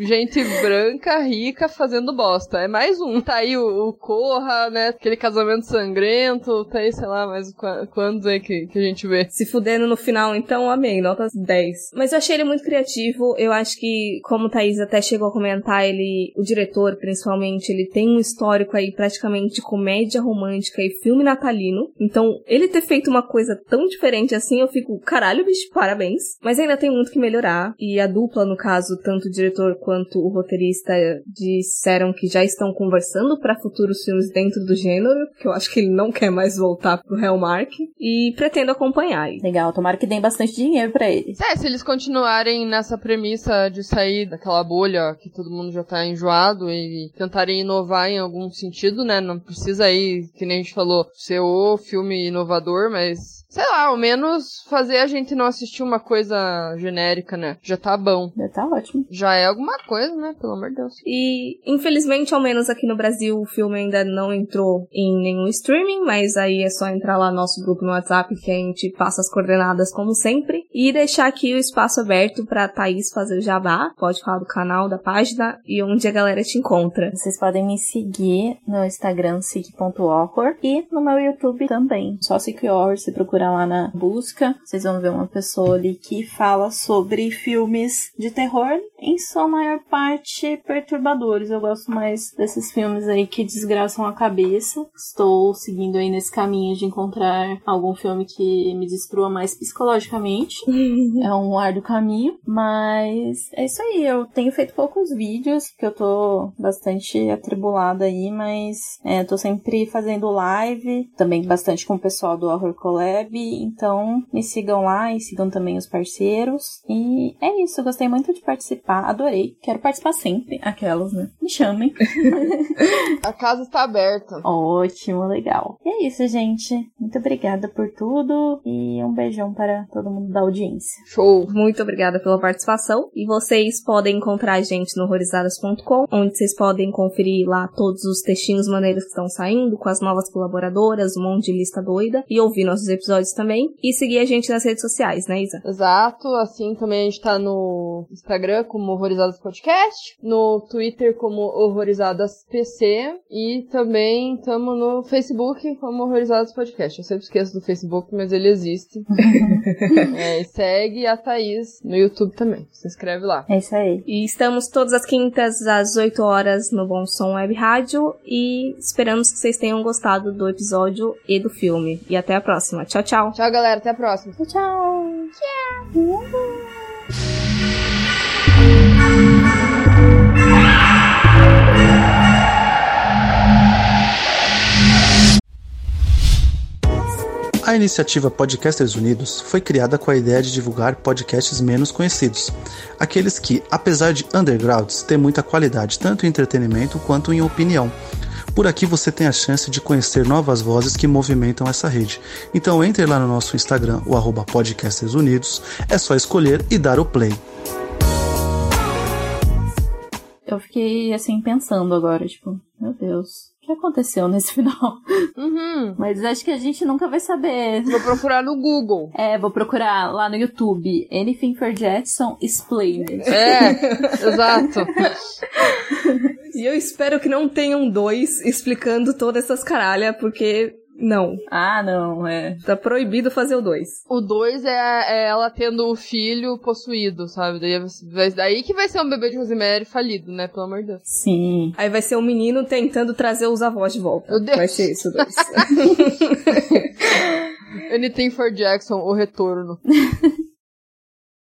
gente 0.00 0.42
branca 0.62 1.18
rica 1.18 1.68
fazendo 1.68 2.14
bosta. 2.14 2.58
É 2.58 2.68
mais 2.68 3.00
um. 3.00 3.20
Tá 3.20 3.36
aí 3.36 3.56
o, 3.56 3.88
o 3.88 3.92
Corra, 3.92 4.70
né? 4.70 4.88
Aquele 4.88 5.16
casamento 5.16 5.66
sangrento. 5.66 6.64
Tá 6.66 6.78
aí, 6.78 6.92
sei 6.92 7.06
lá, 7.06 7.26
mais 7.26 7.52
quantos 7.92 8.26
aí 8.26 8.40
que, 8.40 8.66
que 8.66 8.78
a 8.78 8.82
gente 8.82 9.06
vê. 9.06 9.26
Se 9.30 9.46
fudendo 9.46 9.86
no 9.86 9.96
final, 9.96 10.34
então 10.34 10.70
amei. 10.70 11.00
Notas 11.18 11.32
10. 11.34 11.90
Mas 11.94 12.12
eu 12.12 12.18
achei 12.18 12.36
ele 12.36 12.44
muito 12.44 12.62
criativo. 12.62 13.34
Eu 13.36 13.52
acho 13.52 13.78
que, 13.78 14.20
como 14.22 14.46
o 14.46 14.50
Thaís 14.50 14.78
até 14.78 15.02
chegou 15.02 15.28
a 15.28 15.32
comentar, 15.32 15.84
ele, 15.84 16.32
o 16.36 16.42
diretor 16.42 16.96
principalmente, 16.96 17.70
ele 17.70 17.88
tem 17.88 18.08
um 18.08 18.18
histórico 18.18 18.76
aí 18.76 18.92
praticamente 18.92 19.56
de 19.56 19.62
comédia 19.62 20.20
romântica 20.20 20.82
e 20.82 20.90
filme 21.02 21.24
natalino. 21.24 21.90
Então, 21.98 22.40
ele 22.46 22.68
ter 22.68 22.82
feito 22.82 23.10
uma 23.10 23.22
coisa 23.22 23.60
tão 23.68 23.86
diferente 23.86 24.34
assim, 24.34 24.60
eu 24.60 24.68
fico, 24.68 24.98
caralho, 25.00 25.44
bicho, 25.44 25.68
parabéns. 25.72 26.22
Mas 26.42 26.58
ainda 26.58 26.76
tem 26.76 26.90
muito 26.90 27.10
que 27.10 27.18
melhorar. 27.18 27.74
E 27.78 27.98
a 27.98 28.06
dupla, 28.06 28.44
no 28.44 28.56
caso, 28.56 28.98
tanto 29.02 29.26
o 29.26 29.30
diretor 29.30 29.76
quanto 29.80 30.18
o 30.18 30.28
roteirista 30.28 30.92
disseram 31.26 32.12
que 32.12 32.28
já 32.28 32.44
estão 32.44 32.72
conversando 32.72 33.38
para 33.40 33.58
futuros 33.58 34.04
filmes 34.04 34.30
dentro 34.30 34.64
do 34.64 34.76
gênero, 34.76 35.28
que 35.40 35.48
eu 35.48 35.52
acho 35.52 35.72
que 35.72 35.80
ele 35.80 35.90
não 35.90 36.12
quer 36.12 36.30
mais 36.30 36.56
voltar 36.56 37.02
pro 37.02 37.18
Hellmark. 37.18 37.70
E 37.98 38.32
pretendo 38.36 38.70
acompanhar. 38.70 39.28
Legal, 39.42 39.72
tomara 39.72 39.96
que 39.96 40.06
deem 40.06 40.20
bastante 40.20 40.54
dinheiro 40.54 40.92
para 40.92 41.07
É, 41.08 41.56
se 41.56 41.66
eles 41.66 41.82
continuarem 41.82 42.66
nessa 42.66 42.98
premissa 42.98 43.68
de 43.68 43.82
sair 43.82 44.26
daquela 44.26 44.62
bolha 44.62 45.14
que 45.14 45.30
todo 45.30 45.50
mundo 45.50 45.72
já 45.72 45.82
tá 45.82 46.04
enjoado 46.04 46.70
e 46.70 47.10
tentarem 47.16 47.60
inovar 47.60 48.08
em 48.08 48.18
algum 48.18 48.50
sentido, 48.50 49.04
né? 49.04 49.20
Não 49.20 49.38
precisa 49.38 49.84
aí, 49.84 50.28
que 50.36 50.44
nem 50.44 50.60
a 50.60 50.62
gente 50.62 50.74
falou, 50.74 51.06
ser 51.14 51.40
o 51.40 51.76
filme 51.76 52.26
inovador, 52.26 52.90
mas 52.90 53.37
sei 53.48 53.64
lá, 53.64 53.86
ao 53.86 53.96
menos 53.96 54.62
fazer 54.68 54.98
a 54.98 55.06
gente 55.06 55.34
não 55.34 55.46
assistir 55.46 55.82
uma 55.82 55.98
coisa 55.98 56.76
genérica, 56.76 57.36
né? 57.36 57.56
Já 57.62 57.76
tá 57.76 57.96
bom. 57.96 58.30
Já 58.36 58.48
tá 58.48 58.66
ótimo. 58.66 59.06
Já 59.10 59.34
é 59.34 59.46
alguma 59.46 59.78
coisa, 59.86 60.14
né? 60.14 60.34
Pelo 60.40 60.52
amor 60.52 60.70
de 60.70 60.76
Deus. 60.76 60.94
E, 61.04 61.58
infelizmente, 61.66 62.34
ao 62.34 62.40
menos 62.40 62.68
aqui 62.68 62.86
no 62.86 62.96
Brasil, 62.96 63.40
o 63.40 63.46
filme 63.46 63.78
ainda 63.78 64.04
não 64.04 64.32
entrou 64.32 64.86
em 64.92 65.20
nenhum 65.22 65.46
streaming, 65.48 66.04
mas 66.04 66.36
aí 66.36 66.62
é 66.62 66.70
só 66.70 66.88
entrar 66.88 67.16
lá 67.16 67.30
no 67.30 67.36
nosso 67.36 67.62
grupo 67.64 67.84
no 67.84 67.92
WhatsApp 67.92 68.34
que 68.36 68.50
a 68.50 68.54
gente 68.54 68.90
passa 68.96 69.20
as 69.20 69.30
coordenadas 69.30 69.92
como 69.92 70.14
sempre. 70.14 70.64
E 70.72 70.92
deixar 70.92 71.26
aqui 71.26 71.54
o 71.54 71.58
espaço 71.58 72.00
aberto 72.00 72.44
pra 72.44 72.68
Thaís 72.68 73.10
fazer 73.12 73.38
o 73.38 73.42
jabá. 73.42 73.92
Pode 73.96 74.20
falar 74.20 74.38
do 74.38 74.46
canal, 74.46 74.88
da 74.88 74.98
página 74.98 75.58
e 75.66 75.82
onde 75.82 76.06
a 76.06 76.12
galera 76.12 76.42
te 76.42 76.58
encontra. 76.58 77.10
Vocês 77.14 77.38
podem 77.38 77.66
me 77.66 77.78
seguir 77.78 78.58
no 78.66 78.84
Instagram, 78.84 79.40
sig.horror 79.40 80.56
e 80.62 80.86
no 80.92 81.00
meu 81.00 81.18
YouTube 81.18 81.66
também. 81.66 82.18
Só 82.20 82.38
Sig 82.38 82.58
Horror, 82.68 82.98
se 82.98 83.12
procurar 83.38 83.52
lá 83.52 83.66
na 83.66 83.88
busca, 83.94 84.56
vocês 84.64 84.82
vão 84.82 85.00
ver 85.00 85.12
uma 85.12 85.26
pessoa 85.26 85.76
ali 85.76 85.94
que 85.94 86.26
fala 86.26 86.72
sobre 86.72 87.30
filmes 87.30 88.12
de 88.18 88.32
terror, 88.32 88.80
em 89.00 89.16
sua 89.16 89.46
maior 89.46 89.78
parte 89.88 90.56
perturbadores. 90.66 91.50
Eu 91.50 91.60
gosto 91.60 91.90
mais 91.90 92.32
desses 92.36 92.72
filmes 92.72 93.06
aí 93.06 93.26
que 93.28 93.44
desgraçam 93.44 94.04
a 94.04 94.12
cabeça. 94.12 94.84
Estou 94.96 95.54
seguindo 95.54 95.96
aí 95.96 96.10
nesse 96.10 96.32
caminho 96.32 96.74
de 96.74 96.84
encontrar 96.84 97.60
algum 97.64 97.94
filme 97.94 98.24
que 98.24 98.74
me 98.74 98.86
destrua 98.86 99.30
mais 99.30 99.56
psicologicamente. 99.56 100.56
é 101.22 101.32
um 101.32 101.56
árduo 101.56 101.82
caminho, 101.82 102.38
mas 102.44 103.50
é 103.52 103.64
isso 103.64 103.80
aí. 103.80 104.04
Eu 104.04 104.26
tenho 104.26 104.50
feito 104.50 104.74
poucos 104.74 105.10
vídeos, 105.14 105.70
porque 105.70 105.86
eu 105.86 105.94
tô 105.94 106.52
bastante 106.58 107.30
atribulada 107.30 108.04
aí, 108.04 108.32
mas 108.32 108.98
é, 109.04 109.22
tô 109.22 109.38
sempre 109.38 109.86
fazendo 109.86 110.28
live, 110.28 111.08
também 111.16 111.46
bastante 111.46 111.86
com 111.86 111.94
o 111.94 112.00
pessoal 112.00 112.36
do 112.36 112.48
Horror 112.48 112.74
Collab. 112.74 113.27
Breve. 113.28 113.62
Então, 113.62 114.22
me 114.32 114.42
sigam 114.42 114.82
lá 114.82 115.14
e 115.14 115.20
sigam 115.20 115.50
também 115.50 115.76
os 115.76 115.86
parceiros. 115.86 116.82
E 116.88 117.36
é 117.40 117.62
isso, 117.62 117.82
gostei 117.82 118.08
muito 118.08 118.32
de 118.32 118.40
participar, 118.40 119.04
adorei. 119.04 119.56
Quero 119.62 119.78
participar 119.78 120.12
sempre. 120.12 120.58
Aquelas, 120.62 121.12
né? 121.12 121.30
Me 121.40 121.48
chamem. 121.48 121.92
A 123.24 123.32
casa 123.32 123.62
está 123.62 123.82
aberta. 123.82 124.40
Ótimo, 124.44 125.26
legal. 125.26 125.78
E 125.84 125.88
é 125.88 126.06
isso, 126.06 126.26
gente. 126.26 126.74
Muito 126.98 127.18
obrigada 127.18 127.68
por 127.68 127.90
tudo 127.92 128.60
e 128.64 129.02
um 129.02 129.12
beijão 129.12 129.52
para 129.52 129.86
todo 129.92 130.10
mundo 130.10 130.32
da 130.32 130.40
audiência. 130.40 131.02
Show. 131.06 131.46
Muito 131.50 131.82
obrigada 131.82 132.20
pela 132.20 132.40
participação. 132.40 133.10
E 133.14 133.26
vocês 133.26 133.82
podem 133.82 134.16
encontrar 134.16 134.54
a 134.54 134.62
gente 134.62 134.96
no 134.96 135.04
horrorizadas.com, 135.04 136.06
onde 136.10 136.36
vocês 136.36 136.54
podem 136.54 136.90
conferir 136.90 137.48
lá 137.48 137.68
todos 137.68 138.04
os 138.04 138.22
textinhos 138.22 138.68
maneiros 138.68 139.04
que 139.04 139.10
estão 139.10 139.28
saindo, 139.28 139.76
com 139.76 139.88
as 139.88 140.00
novas 140.00 140.30
colaboradoras, 140.30 141.16
um 141.16 141.22
monte 141.22 141.46
de 141.46 141.58
lista 141.58 141.82
doida, 141.82 142.24
e 142.28 142.40
ouvir 142.40 142.64
nossos 142.64 142.88
episódios 142.88 143.17
também. 143.34 143.74
E 143.82 143.92
seguir 143.92 144.18
a 144.18 144.24
gente 144.24 144.50
nas 144.50 144.64
redes 144.64 144.80
sociais, 144.80 145.26
né, 145.26 145.42
Isa? 145.42 145.60
Exato, 145.64 146.28
assim 146.36 146.74
também 146.74 147.02
a 147.02 147.04
gente 147.04 147.20
tá 147.20 147.38
no 147.38 148.06
Instagram 148.10 148.64
como 148.64 148.92
Horrorizadas 148.92 149.38
Podcast, 149.38 150.16
no 150.22 150.66
Twitter 150.70 151.16
como 151.16 151.42
Horrorizadas 151.42 152.44
PC 152.50 153.14
e 153.30 153.66
também 153.70 154.34
estamos 154.34 154.78
no 154.78 155.02
Facebook 155.04 155.76
como 155.76 156.04
Horrorizadas 156.04 156.52
Podcast. 156.52 156.98
Eu 156.98 157.04
sempre 157.04 157.24
esqueço 157.24 157.54
do 157.54 157.60
Facebook, 157.60 158.14
mas 158.14 158.32
ele 158.32 158.48
existe. 158.48 159.04
é, 160.16 160.40
e 160.40 160.44
segue 160.44 161.06
a 161.06 161.16
Thaís 161.16 161.80
no 161.84 161.96
YouTube 161.96 162.34
também. 162.34 162.66
Se 162.72 162.86
inscreve 162.86 163.24
lá. 163.24 163.44
É 163.48 163.58
isso 163.58 163.74
aí. 163.74 164.02
E 164.06 164.24
estamos 164.24 164.68
todas 164.68 164.92
as 164.92 165.04
quintas 165.04 165.66
às 165.66 165.96
8 165.96 166.22
horas 166.22 166.70
no 166.70 166.86
Bom 166.86 167.06
Som 167.06 167.34
Web 167.34 167.54
Rádio 167.54 168.14
e 168.24 168.74
esperamos 168.78 169.32
que 169.32 169.38
vocês 169.38 169.56
tenham 169.56 169.82
gostado 169.82 170.32
do 170.32 170.48
episódio 170.48 171.14
e 171.28 171.40
do 171.40 171.50
filme. 171.50 172.00
E 172.08 172.16
até 172.16 172.34
a 172.34 172.40
próxima. 172.40 172.84
Tchau, 172.84 173.02
tchau. 173.02 173.07
Tchau, 173.08 173.32
galera. 173.50 173.78
Até 173.78 173.88
a 173.88 173.94
próxima. 173.94 174.34
Tchau, 174.34 174.44
tchau. 174.52 176.24
A 187.64 187.74
iniciativa 187.74 188.30
Podcasters 188.30 188.94
Unidos 188.94 189.40
foi 189.40 189.60
criada 189.62 189.96
com 189.96 190.10
a 190.10 190.16
ideia 190.16 190.42
de 190.42 190.52
divulgar 190.52 190.96
podcasts 190.96 191.62
menos 191.62 191.90
conhecidos, 191.90 192.50
aqueles 193.00 193.38
que, 193.38 193.62
apesar 193.70 194.12
de 194.12 194.26
undergrounds, 194.34 195.02
têm 195.02 195.16
muita 195.16 195.42
qualidade 195.42 195.98
tanto 195.98 196.26
em 196.26 196.28
entretenimento 196.28 196.98
quanto 196.98 197.32
em 197.32 197.40
opinião. 197.40 197.90
Por 198.58 198.66
aqui 198.66 198.84
você 198.84 199.12
tem 199.12 199.28
a 199.28 199.30
chance 199.30 199.70
de 199.70 199.80
conhecer 199.80 200.26
novas 200.26 200.60
vozes 200.60 200.96
que 200.96 201.06
movimentam 201.06 201.68
essa 201.68 201.86
rede. 201.86 202.20
Então 202.52 202.82
entre 202.82 203.06
lá 203.06 203.16
no 203.16 203.28
nosso 203.28 203.54
Instagram, 203.54 204.02
o 204.04 204.16
arroba 204.16 204.42
Podcasters 204.42 205.14
Unidos, 205.14 205.62
é 205.88 205.96
só 205.96 206.16
escolher 206.16 206.66
e 206.68 206.76
dar 206.76 206.98
o 206.98 207.04
play. 207.04 207.30
Eu 210.44 210.58
fiquei 210.58 211.14
assim 211.14 211.40
pensando 211.40 211.94
agora, 211.94 212.26
tipo, 212.26 212.60
meu 212.80 212.92
Deus, 212.92 213.52
que 213.68 213.72
aconteceu 213.72 214.26
nesse 214.28 214.52
final? 214.54 214.98
Uhum. 215.36 215.94
Mas 215.98 216.24
acho 216.24 216.44
que 216.44 216.50
a 216.50 216.56
gente 216.56 216.84
nunca 216.84 217.08
vai 217.08 217.20
saber. 217.20 217.82
Vou 217.82 218.00
procurar 218.00 218.42
no 218.42 218.56
Google. 218.56 219.10
É, 219.14 219.38
vou 219.38 219.50
procurar 219.50 220.12
lá 220.12 220.28
no 220.28 220.36
YouTube. 220.36 221.08
Anything 221.12 221.54
for 221.54 221.72
Jackson 221.72 222.36
Explained. 222.40 223.22
É, 223.22 223.70
exato. 224.26 224.80
E 226.54 226.64
eu 226.64 226.74
espero 226.74 227.20
que 227.20 227.28
não 227.28 227.48
tenham 227.48 227.88
dois 227.88 228.40
explicando 228.44 229.16
todas 229.16 229.44
essas 229.44 229.62
caralhas, 229.62 230.16
porque 230.16 230.74
não. 231.00 231.36
Ah, 231.50 231.82
não, 231.82 232.26
é. 232.26 232.56
Tá 232.66 232.76
proibido 232.76 233.30
fazer 233.30 233.54
o 233.54 233.62
dois. 233.62 233.88
O 234.08 234.20
2 234.20 234.64
é, 234.64 234.70
é 234.70 235.28
ela 235.28 235.48
tendo 235.50 235.86
o 235.90 235.96
filho 235.96 236.58
possuído, 236.58 237.28
sabe? 237.28 237.60
Daí, 237.60 237.78
vai- 238.12 238.30
daí 238.30 238.62
que 238.62 238.74
vai 238.74 238.88
ser 238.88 239.00
um 239.00 239.08
bebê 239.08 239.30
de 239.30 239.38
Rosemary 239.38 239.84
falido, 239.84 240.32
né? 240.32 240.48
Pelo 240.48 240.66
amor 240.66 240.80
de 240.80 240.88
Deus. 240.88 241.00
Sim. 241.04 241.72
Aí 241.76 241.88
vai 241.88 242.02
ser 242.02 242.16
o 242.16 242.22
menino 242.22 242.64
tentando 242.64 243.14
trazer 243.14 243.46
os 243.46 243.62
avós 243.62 243.92
de 243.92 244.00
volta. 244.00 244.30
Meu 244.32 244.40
Deus. 244.44 244.56
Vai 244.56 244.68
ser 244.68 244.90
isso, 244.92 245.10
dois. 245.12 245.34
Anything 247.92 248.30
for 248.30 248.50
Jackson, 248.50 248.96
o 248.96 249.12
retorno. 249.12 249.78